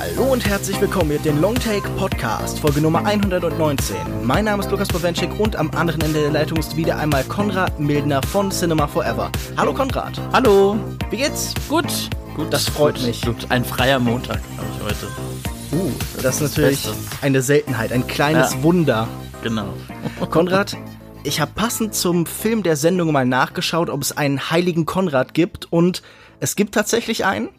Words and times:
Hallo 0.00 0.32
und 0.32 0.46
herzlich 0.46 0.80
willkommen 0.80 1.08
mit 1.08 1.26
dem 1.26 1.42
Longtake 1.42 1.86
Podcast, 1.98 2.58
Folge 2.60 2.80
Nummer 2.80 3.04
119. 3.04 3.96
Mein 4.22 4.46
Name 4.46 4.62
ist 4.62 4.70
Lukas 4.70 4.88
Bowenschik 4.88 5.38
und 5.38 5.56
am 5.56 5.70
anderen 5.72 6.00
Ende 6.00 6.22
der 6.22 6.30
Leitung 6.30 6.56
ist 6.56 6.74
wieder 6.74 6.96
einmal 6.96 7.22
Konrad 7.24 7.78
Mildner 7.78 8.22
von 8.22 8.50
Cinema 8.50 8.86
Forever. 8.86 9.30
Hallo 9.58 9.74
Konrad. 9.74 10.18
Hallo. 10.32 10.78
Wie 11.10 11.18
geht's? 11.18 11.52
Gut. 11.68 11.84
Gut. 12.34 12.50
Das 12.50 12.66
freut 12.66 12.94
gut, 12.94 13.08
mich. 13.08 13.20
Gut. 13.20 13.46
Ein 13.50 13.62
freier 13.62 13.98
Montag 13.98 14.40
habe 14.56 14.68
ich 14.74 14.82
heute. 14.82 15.08
Uh, 15.72 15.92
das, 16.22 16.36
ist 16.40 16.56
natürlich 16.56 16.82
Beste. 16.82 16.96
eine 17.20 17.42
Seltenheit, 17.42 17.92
ein 17.92 18.06
kleines 18.06 18.54
Ja. 18.54 18.62
Wunder. 18.62 19.06
Genau. 19.42 19.74
Konrad, 20.30 20.78
ich 21.24 21.42
habe 21.42 21.52
passend 21.54 21.94
zum 21.94 22.24
Film 22.24 22.62
der 22.62 22.76
Sendung 22.76 23.12
mal 23.12 23.26
nachgeschaut, 23.26 23.90
ob 23.90 24.00
es 24.00 24.16
einen 24.16 24.50
heiligen 24.50 24.86
Konrad 24.86 25.34
gibt 25.34 25.70
und 25.70 26.00
es 26.40 26.56
gibt 26.56 26.74
tatsächlich 26.74 27.26
einen. 27.26 27.50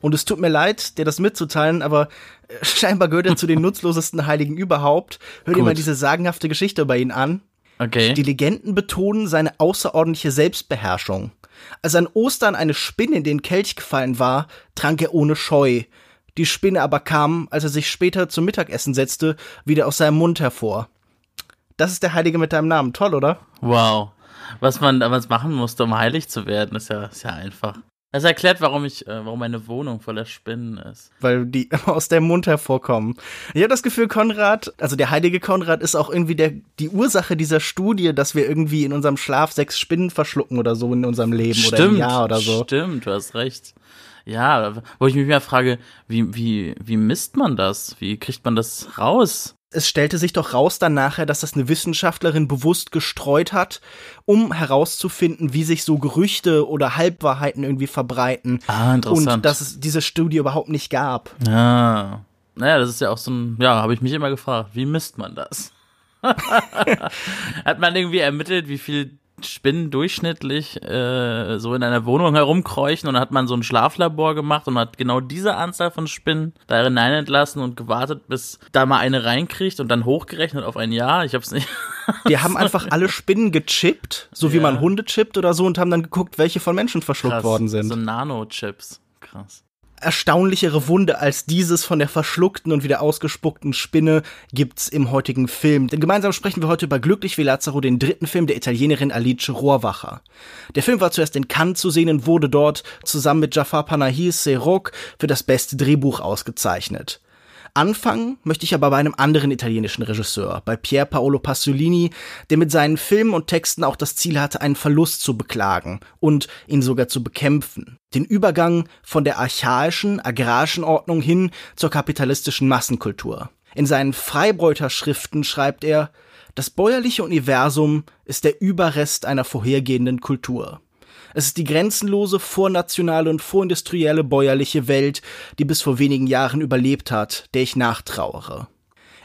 Und 0.00 0.14
es 0.14 0.24
tut 0.24 0.40
mir 0.40 0.48
leid, 0.48 0.98
dir 0.98 1.04
das 1.04 1.18
mitzuteilen, 1.18 1.82
aber 1.82 2.08
äh, 2.48 2.64
scheinbar 2.64 3.08
gehört 3.08 3.26
er 3.26 3.36
zu 3.36 3.46
den 3.46 3.60
nutzlosesten 3.62 4.26
Heiligen 4.26 4.56
überhaupt. 4.56 5.18
Hör 5.44 5.54
dir 5.54 5.62
mal 5.62 5.74
diese 5.74 5.94
sagenhafte 5.94 6.48
Geschichte 6.48 6.82
über 6.82 6.96
ihn 6.96 7.10
an. 7.10 7.42
Okay. 7.78 8.12
Die 8.12 8.22
Legenden 8.22 8.74
betonen 8.74 9.26
seine 9.26 9.58
außerordentliche 9.58 10.30
Selbstbeherrschung. 10.30 11.32
Als 11.82 11.94
an 11.94 12.08
Ostern 12.12 12.54
eine 12.54 12.74
Spinne 12.74 13.16
in 13.16 13.24
den 13.24 13.42
Kelch 13.42 13.76
gefallen 13.76 14.18
war, 14.18 14.48
trank 14.74 15.02
er 15.02 15.14
ohne 15.14 15.36
Scheu. 15.36 15.82
Die 16.36 16.46
Spinne 16.46 16.82
aber 16.82 17.00
kam, 17.00 17.48
als 17.50 17.64
er 17.64 17.70
sich 17.70 17.90
später 17.90 18.28
zum 18.28 18.44
Mittagessen 18.44 18.94
setzte, 18.94 19.36
wieder 19.64 19.86
aus 19.86 19.98
seinem 19.98 20.16
Mund 20.16 20.40
hervor. 20.40 20.88
Das 21.76 21.92
ist 21.92 22.02
der 22.02 22.12
Heilige 22.12 22.38
mit 22.38 22.52
deinem 22.52 22.68
Namen. 22.68 22.92
Toll, 22.92 23.14
oder? 23.14 23.40
Wow. 23.60 24.10
Was 24.60 24.80
man 24.80 25.00
damals 25.00 25.28
machen 25.28 25.52
musste, 25.52 25.84
um 25.84 25.96
heilig 25.96 26.28
zu 26.28 26.46
werden, 26.46 26.76
ist 26.76 26.90
ja, 26.90 27.04
ist 27.04 27.22
ja 27.22 27.30
einfach. 27.30 27.78
Das 28.12 28.24
erklärt, 28.24 28.60
warum 28.60 28.84
ich, 28.84 29.06
äh, 29.06 29.24
warum 29.24 29.38
meine 29.38 29.68
Wohnung 29.68 30.00
voller 30.00 30.24
Spinnen 30.24 30.78
ist. 30.78 31.12
Weil 31.20 31.46
die 31.46 31.68
aus 31.86 32.08
dem 32.08 32.24
Mund 32.24 32.46
hervorkommen. 32.46 33.14
Ich 33.54 33.62
habe 33.62 33.68
das 33.68 33.84
Gefühl, 33.84 34.08
Konrad, 34.08 34.72
also 34.80 34.96
der 34.96 35.10
heilige 35.10 35.38
Konrad 35.38 35.80
ist 35.80 35.94
auch 35.94 36.10
irgendwie 36.10 36.34
der, 36.34 36.52
die 36.80 36.88
Ursache 36.88 37.36
dieser 37.36 37.60
Studie, 37.60 38.12
dass 38.12 38.34
wir 38.34 38.48
irgendwie 38.48 38.84
in 38.84 38.92
unserem 38.92 39.16
Schlaf 39.16 39.52
sechs 39.52 39.78
Spinnen 39.78 40.10
verschlucken 40.10 40.58
oder 40.58 40.74
so 40.74 40.92
in 40.92 41.04
unserem 41.04 41.32
Leben 41.32 41.64
oder 41.66 41.84
im 41.84 41.96
Jahr 41.96 42.24
oder 42.24 42.40
so. 42.40 42.64
Stimmt, 42.64 43.06
du 43.06 43.12
hast 43.12 43.34
recht. 43.34 43.74
Ja, 44.24 44.74
wo 44.98 45.06
ich 45.06 45.14
mich 45.14 45.26
mehr 45.26 45.40
frage, 45.40 45.78
wie, 46.08 46.34
wie, 46.34 46.74
wie 46.82 46.96
misst 46.96 47.36
man 47.36 47.56
das? 47.56 47.96
Wie 48.00 48.18
kriegt 48.18 48.44
man 48.44 48.56
das 48.56 48.98
raus? 48.98 49.56
Es 49.72 49.88
stellte 49.88 50.18
sich 50.18 50.32
doch 50.32 50.52
raus 50.52 50.80
dann 50.80 50.94
nachher, 50.94 51.26
dass 51.26 51.40
das 51.40 51.54
eine 51.54 51.68
Wissenschaftlerin 51.68 52.48
bewusst 52.48 52.90
gestreut 52.90 53.52
hat, 53.52 53.80
um 54.24 54.52
herauszufinden, 54.52 55.52
wie 55.52 55.62
sich 55.62 55.84
so 55.84 55.98
Gerüchte 55.98 56.68
oder 56.68 56.96
Halbwahrheiten 56.96 57.62
irgendwie 57.62 57.86
verbreiten. 57.86 58.60
Ah, 58.66 58.94
interessant. 58.94 59.28
Und 59.36 59.44
dass 59.44 59.60
es 59.60 59.78
diese 59.78 60.02
Studie 60.02 60.38
überhaupt 60.38 60.70
nicht 60.70 60.90
gab. 60.90 61.30
Ja. 61.46 62.24
Naja, 62.56 62.78
das 62.78 62.90
ist 62.90 63.00
ja 63.00 63.10
auch 63.10 63.18
so 63.18 63.30
ein, 63.30 63.56
ja, 63.60 63.76
habe 63.76 63.94
ich 63.94 64.02
mich 64.02 64.12
immer 64.12 64.28
gefragt, 64.28 64.70
wie 64.74 64.86
misst 64.86 65.18
man 65.18 65.36
das? 65.36 65.72
Hat 66.22 67.78
man 67.78 67.94
irgendwie 67.94 68.18
ermittelt, 68.18 68.68
wie 68.68 68.78
viel 68.78 69.19
Spinnen 69.46 69.90
durchschnittlich 69.90 70.82
äh, 70.82 71.58
so 71.58 71.74
in 71.74 71.82
einer 71.82 72.04
Wohnung 72.04 72.34
herumkreuchen 72.34 73.08
und 73.08 73.14
dann 73.14 73.20
hat 73.22 73.30
man 73.32 73.46
so 73.46 73.54
ein 73.54 73.62
Schlaflabor 73.62 74.34
gemacht 74.34 74.66
und 74.68 74.78
hat 74.78 74.96
genau 74.98 75.20
diese 75.20 75.56
Anzahl 75.56 75.90
von 75.90 76.06
Spinnen 76.06 76.54
da 76.66 76.82
hinein 76.82 77.12
entlassen 77.12 77.62
und 77.62 77.76
gewartet, 77.76 78.28
bis 78.28 78.58
da 78.72 78.86
mal 78.86 78.98
eine 78.98 79.24
reinkriegt 79.24 79.80
und 79.80 79.88
dann 79.88 80.04
hochgerechnet 80.04 80.64
auf 80.64 80.76
ein 80.76 80.92
Jahr. 80.92 81.24
Ich 81.24 81.34
hab's 81.34 81.50
nicht. 81.50 81.68
Die 82.28 82.38
haben 82.38 82.56
einfach 82.56 82.88
alle 82.90 83.08
Spinnen 83.08 83.52
gechippt, 83.52 84.28
so 84.32 84.52
wie 84.52 84.56
Ja. 84.56 84.62
man 84.62 84.80
Hunde 84.80 85.04
chippt 85.04 85.38
oder 85.38 85.54
so, 85.54 85.64
und 85.66 85.78
haben 85.78 85.90
dann 85.90 86.02
geguckt, 86.02 86.38
welche 86.38 86.60
von 86.60 86.74
Menschen 86.74 87.02
verschluckt 87.02 87.34
Krass. 87.34 87.44
worden 87.44 87.68
sind. 87.68 87.88
So 87.88 87.96
Nanochips. 87.96 89.00
Krass. 89.20 89.62
Erstaunlichere 90.00 90.88
Wunde 90.88 91.18
als 91.18 91.44
dieses 91.44 91.84
von 91.84 91.98
der 91.98 92.08
verschluckten 92.08 92.72
und 92.72 92.82
wieder 92.82 93.00
ausgespuckten 93.02 93.72
Spinne 93.72 94.22
gibt's 94.52 94.88
im 94.88 95.10
heutigen 95.10 95.48
Film. 95.48 95.88
Denn 95.88 96.00
gemeinsam 96.00 96.32
sprechen 96.32 96.62
wir 96.62 96.68
heute 96.68 96.86
über 96.86 96.98
Glücklich 96.98 97.38
wie 97.38 97.42
Lazaro, 97.42 97.80
den 97.80 97.98
dritten 97.98 98.26
Film 98.26 98.46
der 98.46 98.56
Italienerin 98.56 99.12
Alice 99.12 99.50
Rohrwacher. 99.50 100.22
Der 100.74 100.82
Film 100.82 101.00
war 101.00 101.10
zuerst 101.10 101.36
in 101.36 101.48
Cannes 101.48 101.78
zu 101.78 101.90
sehen 101.90 102.08
und 102.08 102.26
wurde 102.26 102.48
dort 102.48 102.82
zusammen 103.04 103.40
mit 103.40 103.54
Jafar 103.54 103.84
Panahi 103.84 104.30
Serok 104.32 104.92
für 105.18 105.26
das 105.26 105.42
beste 105.42 105.76
Drehbuch 105.76 106.20
ausgezeichnet. 106.20 107.20
Anfangen 107.74 108.38
möchte 108.42 108.64
ich 108.64 108.74
aber 108.74 108.90
bei 108.90 108.96
einem 108.96 109.14
anderen 109.16 109.50
italienischen 109.52 110.02
Regisseur, 110.02 110.62
bei 110.64 110.76
Pier 110.76 111.04
Paolo 111.04 111.38
Pasolini, 111.38 112.10
der 112.50 112.58
mit 112.58 112.70
seinen 112.70 112.96
Filmen 112.96 113.32
und 113.32 113.46
Texten 113.46 113.84
auch 113.84 113.96
das 113.96 114.16
Ziel 114.16 114.40
hatte, 114.40 114.60
einen 114.60 114.74
Verlust 114.74 115.20
zu 115.20 115.36
beklagen 115.36 116.00
und 116.18 116.48
ihn 116.66 116.82
sogar 116.82 117.06
zu 117.06 117.22
bekämpfen. 117.22 117.99
Den 118.12 118.24
Übergang 118.24 118.88
von 119.04 119.22
der 119.22 119.38
archaischen, 119.38 120.18
agrarischen 120.18 120.82
Ordnung 120.82 121.22
hin 121.22 121.52
zur 121.76 121.90
kapitalistischen 121.90 122.66
Massenkultur. 122.66 123.50
In 123.76 123.86
seinen 123.86 124.12
Freibeuter-Schriften 124.12 125.44
schreibt 125.44 125.84
er, 125.84 126.10
das 126.56 126.70
bäuerliche 126.70 127.22
Universum 127.22 128.02
ist 128.24 128.42
der 128.42 128.60
Überrest 128.60 129.26
einer 129.26 129.44
vorhergehenden 129.44 130.20
Kultur. 130.20 130.80
Es 131.34 131.46
ist 131.46 131.58
die 131.58 131.64
grenzenlose, 131.64 132.40
vornationale 132.40 133.30
und 133.30 133.40
vorindustrielle 133.40 134.24
bäuerliche 134.24 134.88
Welt, 134.88 135.22
die 135.60 135.64
bis 135.64 135.80
vor 135.80 136.00
wenigen 136.00 136.26
Jahren 136.26 136.60
überlebt 136.60 137.12
hat, 137.12 137.48
der 137.54 137.62
ich 137.62 137.76
nachtrauere. 137.76 138.66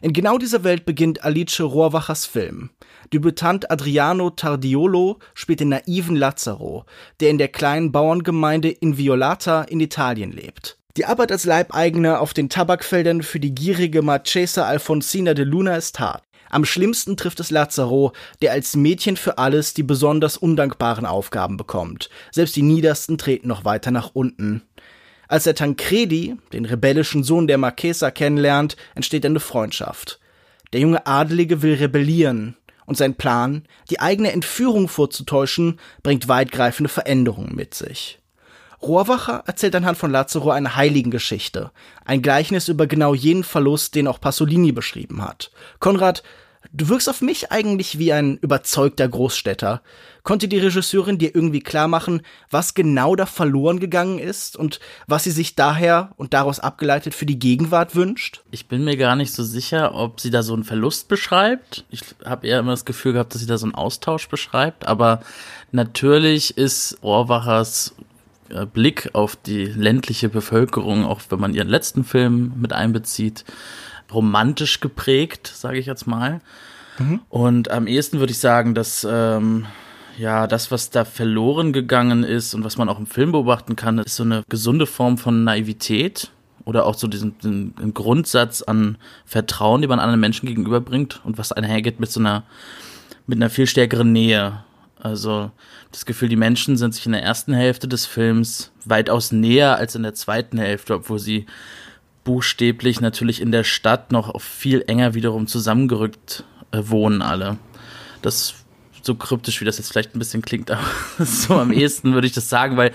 In 0.02 0.14
genau 0.14 0.38
dieser 0.38 0.64
Welt 0.64 0.86
beginnt 0.86 1.24
Alice 1.24 1.60
Rohrwachers 1.60 2.28
Film. 2.28 2.70
Debütant 3.14 3.70
Adriano 3.72 4.30
Tardiolo 4.30 5.20
spielt 5.34 5.60
den 5.60 5.70
naiven 5.70 6.16
Lazaro, 6.16 6.86
der 7.20 7.30
in 7.30 7.38
der 7.38 7.48
kleinen 7.48 7.92
Bauerngemeinde 7.92 8.70
Inviolata 8.70 9.64
in 9.64 9.80
Italien 9.80 10.32
lebt. 10.32 10.78
Die 10.98 11.06
Arbeit 11.06 11.32
als 11.32 11.44
Leibeigener 11.44 12.22
auf 12.22 12.34
den 12.34 12.50
Tabakfeldern 12.50 13.22
für 13.22 13.40
die 13.40 13.54
gierige 13.54 14.02
Marchesa 14.02 14.66
Alfonsina 14.66 15.34
de 15.34 15.44
Luna 15.44 15.76
ist 15.76 16.00
hart. 16.00 16.24
Am 16.50 16.64
schlimmsten 16.64 17.18
trifft 17.18 17.42
es 17.42 17.52
Lazaro, 17.52 18.14
der 18.42 18.54
als 18.54 18.78
Mädchen 18.78 19.18
für 19.18 19.38
alles 19.38 19.74
die 19.74 19.84
besonders 19.84 20.38
undankbaren 20.38 21.06
Aufgaben 21.06 21.58
bekommt. 21.58 22.10
Selbst 22.32 22.56
die 22.56 22.62
Niedersten 22.62 23.18
treten 23.18 23.50
noch 23.50 23.66
weiter 23.66 23.92
nach 23.92 24.12
unten. 24.14 24.62
Als 25.28 25.48
er 25.48 25.56
Tancredi, 25.56 26.38
den 26.54 26.64
rebellischen 26.66 27.24
Sohn 27.24 27.48
der 27.48 27.58
Marchesa, 27.58 28.12
kennenlernt, 28.12 28.78
entsteht 28.94 29.26
eine 29.26 29.40
Freundschaft. 29.40 30.20
Der 30.72 30.80
junge 30.80 31.06
Adelige 31.06 31.62
will 31.62 31.74
rebellieren, 31.74 32.56
und 32.86 32.98
sein 32.98 33.16
Plan, 33.16 33.64
die 33.90 34.00
eigene 34.00 34.32
Entführung 34.32 34.88
vorzutäuschen, 34.88 35.80
bringt 36.04 36.28
weitgreifende 36.28 36.90
Veränderungen 36.90 37.56
mit 37.56 37.74
sich. 37.74 38.20
Rohrwacher 38.82 39.44
erzählt 39.48 39.76
anhand 39.76 39.98
von 39.98 40.12
Lazaro 40.12 40.52
eine 40.52 40.76
Heiligengeschichte, 40.76 41.72
ein 42.04 42.22
Gleichnis 42.22 42.68
über 42.68 42.88
genau 42.88 43.14
jenen 43.14 43.44
Verlust, 43.44 43.96
den 43.96 44.08
auch 44.08 44.22
Pasolini 44.22 44.72
beschrieben 44.72 45.24
hat. 45.24 45.52
Konrad, 45.80 46.24
du 46.76 46.90
wirkst 46.90 47.10
auf 47.10 47.22
mich 47.22 47.52
eigentlich 47.52 47.98
wie 48.00 48.12
ein 48.12 48.38
überzeugter 48.38 49.08
Großstädter. 49.08 49.82
Konnte 50.24 50.48
die 50.48 50.58
Regisseurin 50.58 51.18
dir 51.18 51.36
irgendwie 51.36 51.62
klar 51.62 51.88
machen, 51.88 52.22
was 52.50 52.74
genau 52.74 53.16
da 53.16 53.26
verloren 53.26 53.80
gegangen 53.80 54.20
ist 54.20 54.58
und 54.58 54.80
was 55.08 55.24
sie 55.24 55.32
sich 55.32 55.56
daher 55.56 56.12
und 56.18 56.34
daraus 56.34 56.60
abgeleitet 56.60 57.14
für 57.14 57.26
die 57.26 57.40
Gegenwart 57.40 57.96
wünscht? 57.96 58.42
Ich 58.52 58.68
bin 58.68 58.84
mir 58.84 58.98
gar 58.98 59.16
nicht 59.16 59.34
so 59.34 59.44
sicher, 59.44 59.94
ob 59.94 60.20
sie 60.20 60.32
da 60.32 60.44
so 60.44 60.54
einen 60.54 60.64
Verlust 60.64 61.08
beschreibt. 61.08 61.86
Ich 61.92 62.02
habe 62.26 62.48
eher 62.48 62.60
immer 62.60 62.72
das 62.72 62.86
Gefühl 62.86 63.14
gehabt, 63.14 63.34
dass 63.34 63.42
sie 63.42 63.48
da 63.48 63.58
so 63.58 63.66
einen 63.66 63.76
Austausch 63.76 64.28
beschreibt. 64.28 64.88
Aber 64.88 65.22
natürlich 65.72 66.58
ist 66.58 66.98
Rohrwachers 67.04 67.94
äh, 68.50 68.66
Blick 68.66 69.12
auf 69.14 69.36
die 69.36 69.66
ländliche 69.66 70.30
Bevölkerung, 70.30 71.06
auch 71.06 71.22
wenn 71.30 71.40
man 71.40 71.54
ihren 71.54 71.70
letzten 71.70 72.04
Film 72.04 72.54
mit 72.58 72.74
einbezieht, 72.74 73.46
romantisch 74.14 74.80
geprägt, 74.80 75.52
sage 75.54 75.78
ich 75.78 75.86
jetzt 75.86 76.08
mal. 76.08 76.42
Und 77.30 77.72
am 77.72 77.88
ehesten 77.88 78.20
würde 78.20 78.32
ich 78.32 78.40
sagen, 78.40 78.74
dass 78.74 79.06
ähm, 79.10 79.66
ja 80.18 80.48
das, 80.48 80.72
was 80.72 80.90
da 80.90 81.04
verloren 81.06 81.74
gegangen 81.74 82.24
ist 82.24 82.54
und 82.54 82.64
was 82.64 82.78
man 82.78 82.90
auch 82.90 83.00
im 83.00 83.08
Film 83.08 83.32
beobachten 83.32 83.76
kann, 83.76 84.00
ist 84.00 84.16
so 84.16 84.24
eine 84.24 84.44
gesunde 84.50 84.86
Form 84.86 85.18
von 85.18 85.44
Naivität 85.44 86.32
oder 86.64 86.86
auch 86.86 86.96
so 86.96 87.08
diesen, 87.08 87.38
diesen 87.40 87.94
Grundsatz 87.94 88.62
an 88.62 88.98
Vertrauen, 89.26 89.82
die 89.82 89.88
man 89.88 90.00
anderen 90.00 90.20
Menschen 90.20 90.48
gegenüberbringt 90.48 91.22
und 91.24 91.38
was 91.38 91.52
einhergeht 91.52 92.00
mit 92.00 92.12
so 92.12 92.20
einer 92.20 92.44
mit 93.28 93.40
einer 93.40 93.50
viel 93.50 93.68
stärkeren 93.68 94.12
Nähe. 94.12 94.64
Also 95.00 95.52
das 95.92 96.06
Gefühl, 96.06 96.30
die 96.30 96.36
Menschen 96.36 96.78
sind 96.78 96.94
sich 96.94 97.06
in 97.06 97.12
der 97.12 97.24
ersten 97.24 97.54
Hälfte 97.54 97.88
des 97.88 98.06
Films 98.06 98.72
weitaus 98.86 99.32
näher 99.32 99.78
als 99.78 99.96
in 99.96 100.04
der 100.04 100.14
zweiten 100.14 100.58
Hälfte, 100.58 100.96
obwohl 100.96 101.20
sie 101.20 101.46
buchstäblich 102.26 103.00
natürlich 103.00 103.40
in 103.40 103.54
der 103.54 103.64
Stadt 103.64 104.12
noch 104.12 104.42
viel 104.42 104.84
enger 104.88 105.14
wiederum 105.14 105.48
zusammengerückt 105.48 106.44
äh, 106.72 106.82
wohnen 106.84 107.22
alle. 107.22 107.58
Das 108.22 108.56
so 109.02 109.16
kryptisch, 109.16 109.62
wie 109.62 109.66
das 109.66 109.78
jetzt 109.78 109.92
vielleicht 109.92 110.16
ein 110.16 110.20
bisschen 110.20 110.42
klingt, 110.42 110.72
aber 110.72 110.84
so 111.20 111.56
am 111.56 111.72
ehesten 111.72 112.14
würde 112.14 112.28
ich 112.28 112.34
das 112.34 112.50
sagen, 112.50 112.76
weil 112.76 112.92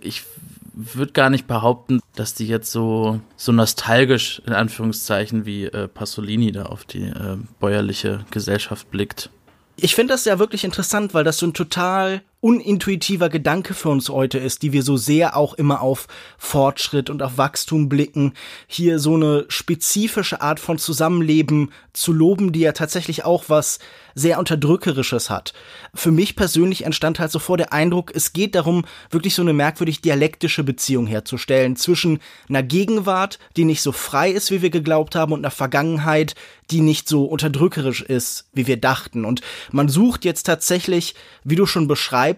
ich 0.00 0.24
würde 0.72 1.12
gar 1.12 1.30
nicht 1.30 1.46
behaupten, 1.46 2.00
dass 2.14 2.34
die 2.34 2.46
jetzt 2.46 2.72
so, 2.72 3.20
so 3.36 3.52
nostalgisch, 3.52 4.40
in 4.46 4.54
Anführungszeichen, 4.54 5.44
wie 5.44 5.64
äh, 5.64 5.88
Pasolini 5.88 6.52
da 6.52 6.66
auf 6.66 6.84
die 6.84 7.02
äh, 7.02 7.36
bäuerliche 7.58 8.24
Gesellschaft 8.30 8.90
blickt. 8.90 9.30
Ich 9.76 9.94
finde 9.94 10.14
das 10.14 10.24
ja 10.24 10.38
wirklich 10.38 10.64
interessant, 10.64 11.12
weil 11.12 11.24
das 11.24 11.38
so 11.38 11.46
ein 11.46 11.54
total 11.54 12.22
unintuitiver 12.40 13.28
Gedanke 13.28 13.74
für 13.74 13.90
uns 13.90 14.08
heute 14.08 14.38
ist, 14.38 14.62
die 14.62 14.72
wir 14.72 14.82
so 14.82 14.96
sehr 14.96 15.36
auch 15.36 15.54
immer 15.54 15.82
auf 15.82 16.06
Fortschritt 16.38 17.10
und 17.10 17.22
auf 17.22 17.36
Wachstum 17.36 17.88
blicken, 17.88 18.32
hier 18.66 18.98
so 18.98 19.14
eine 19.14 19.44
spezifische 19.48 20.40
Art 20.40 20.58
von 20.58 20.78
Zusammenleben 20.78 21.70
zu 21.92 22.12
loben, 22.12 22.52
die 22.52 22.60
ja 22.60 22.72
tatsächlich 22.72 23.24
auch 23.24 23.44
was 23.48 23.78
sehr 24.14 24.38
unterdrückerisches 24.38 25.30
hat. 25.30 25.52
Für 25.94 26.10
mich 26.10 26.36
persönlich 26.36 26.84
entstand 26.84 27.18
halt 27.18 27.30
sofort 27.30 27.60
der 27.60 27.72
Eindruck, 27.72 28.12
es 28.14 28.32
geht 28.32 28.54
darum, 28.54 28.84
wirklich 29.10 29.34
so 29.34 29.42
eine 29.42 29.52
merkwürdig 29.52 30.00
dialektische 30.00 30.64
Beziehung 30.64 31.06
herzustellen 31.06 31.76
zwischen 31.76 32.20
einer 32.48 32.62
Gegenwart, 32.62 33.38
die 33.56 33.64
nicht 33.64 33.82
so 33.82 33.92
frei 33.92 34.30
ist, 34.30 34.50
wie 34.50 34.62
wir 34.62 34.70
geglaubt 34.70 35.14
haben, 35.14 35.32
und 35.32 35.40
einer 35.40 35.50
Vergangenheit, 35.50 36.34
die 36.70 36.80
nicht 36.80 37.08
so 37.08 37.24
unterdrückerisch 37.24 38.02
ist, 38.02 38.48
wie 38.52 38.66
wir 38.66 38.76
dachten. 38.76 39.24
Und 39.24 39.40
man 39.72 39.88
sucht 39.88 40.24
jetzt 40.24 40.44
tatsächlich, 40.44 41.14
wie 41.44 41.56
du 41.56 41.66
schon 41.66 41.88
beschreibst, 41.88 42.29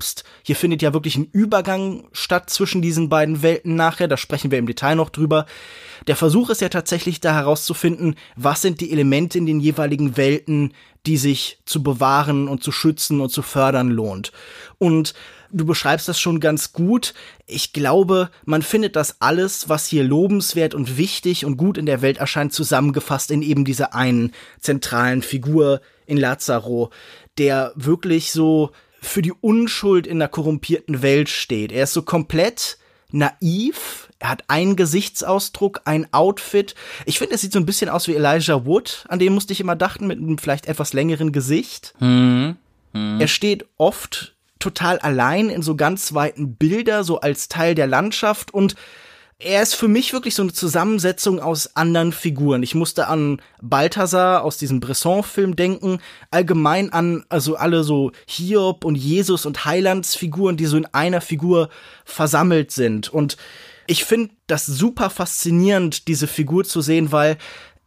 hier 0.42 0.56
findet 0.56 0.82
ja 0.82 0.92
wirklich 0.92 1.16
ein 1.16 1.28
Übergang 1.32 2.08
statt 2.12 2.50
zwischen 2.50 2.82
diesen 2.82 3.08
beiden 3.08 3.42
Welten 3.42 3.74
nachher, 3.74 4.08
da 4.08 4.16
sprechen 4.16 4.50
wir 4.50 4.58
im 4.58 4.66
Detail 4.66 4.94
noch 4.94 5.10
drüber. 5.10 5.46
Der 6.06 6.16
Versuch 6.16 6.50
ist 6.50 6.60
ja 6.60 6.68
tatsächlich 6.68 7.20
da 7.20 7.34
herauszufinden, 7.34 8.16
was 8.36 8.62
sind 8.62 8.80
die 8.80 8.90
Elemente 8.90 9.38
in 9.38 9.46
den 9.46 9.60
jeweiligen 9.60 10.16
Welten, 10.16 10.74
die 11.06 11.16
sich 11.16 11.58
zu 11.64 11.82
bewahren 11.82 12.48
und 12.48 12.62
zu 12.62 12.72
schützen 12.72 13.20
und 13.20 13.30
zu 13.30 13.42
fördern 13.42 13.90
lohnt. 13.90 14.32
Und 14.78 15.14
du 15.50 15.64
beschreibst 15.64 16.08
das 16.08 16.18
schon 16.18 16.40
ganz 16.40 16.72
gut. 16.72 17.14
Ich 17.46 17.72
glaube, 17.72 18.30
man 18.44 18.62
findet 18.62 18.96
das 18.96 19.20
alles, 19.20 19.68
was 19.68 19.86
hier 19.86 20.04
lobenswert 20.04 20.74
und 20.74 20.96
wichtig 20.96 21.44
und 21.44 21.56
gut 21.56 21.78
in 21.78 21.86
der 21.86 22.02
Welt 22.02 22.18
erscheint, 22.18 22.52
zusammengefasst 22.52 23.30
in 23.30 23.42
eben 23.42 23.64
dieser 23.64 23.94
einen 23.94 24.32
zentralen 24.60 25.22
Figur 25.22 25.80
in 26.06 26.16
Lazaro, 26.16 26.90
der 27.38 27.72
wirklich 27.74 28.32
so 28.32 28.70
für 29.02 29.20
die 29.20 29.32
Unschuld 29.32 30.06
in 30.06 30.20
der 30.20 30.28
korrumpierten 30.28 31.02
Welt 31.02 31.28
steht. 31.28 31.72
Er 31.72 31.84
ist 31.84 31.92
so 31.92 32.02
komplett 32.02 32.78
naiv, 33.10 34.08
er 34.20 34.30
hat 34.30 34.44
einen 34.48 34.76
Gesichtsausdruck, 34.76 35.82
ein 35.84 36.10
Outfit. 36.12 36.74
Ich 37.04 37.18
finde, 37.18 37.34
es 37.34 37.42
sieht 37.42 37.52
so 37.52 37.58
ein 37.58 37.66
bisschen 37.66 37.90
aus 37.90 38.08
wie 38.08 38.14
Elijah 38.14 38.64
Wood, 38.64 39.04
an 39.08 39.18
den 39.18 39.34
musste 39.34 39.52
ich 39.52 39.60
immer 39.60 39.76
dachten, 39.76 40.06
mit 40.06 40.18
einem 40.18 40.38
vielleicht 40.38 40.66
etwas 40.66 40.92
längeren 40.92 41.32
Gesicht. 41.32 41.94
Mhm. 41.98 42.56
Mhm. 42.92 43.20
Er 43.20 43.28
steht 43.28 43.66
oft 43.76 44.34
total 44.60 45.00
allein 45.00 45.50
in 45.50 45.62
so 45.62 45.74
ganz 45.74 46.14
weiten 46.14 46.54
Bilder, 46.54 47.02
so 47.02 47.20
als 47.20 47.48
Teil 47.48 47.74
der 47.74 47.88
Landschaft 47.88 48.54
und 48.54 48.76
er 49.44 49.62
ist 49.62 49.74
für 49.74 49.88
mich 49.88 50.12
wirklich 50.12 50.34
so 50.34 50.42
eine 50.42 50.52
Zusammensetzung 50.52 51.40
aus 51.40 51.76
anderen 51.76 52.12
Figuren. 52.12 52.62
Ich 52.62 52.74
musste 52.74 53.08
an 53.08 53.42
Balthasar 53.60 54.42
aus 54.44 54.56
diesem 54.56 54.80
Bresson-Film 54.80 55.56
denken, 55.56 55.98
allgemein 56.30 56.92
an 56.92 57.24
also 57.28 57.56
alle 57.56 57.82
so 57.84 58.12
Hiob 58.26 58.84
und 58.84 58.94
Jesus 58.94 59.44
und 59.44 59.64
Heilandsfiguren, 59.64 60.56
die 60.56 60.66
so 60.66 60.76
in 60.76 60.86
einer 60.86 61.20
Figur 61.20 61.70
versammelt 62.04 62.70
sind. 62.70 63.12
Und 63.12 63.36
ich 63.86 64.04
finde 64.04 64.30
das 64.46 64.66
super 64.66 65.10
faszinierend, 65.10 66.08
diese 66.08 66.26
Figur 66.28 66.64
zu 66.64 66.80
sehen, 66.80 67.10
weil 67.10 67.36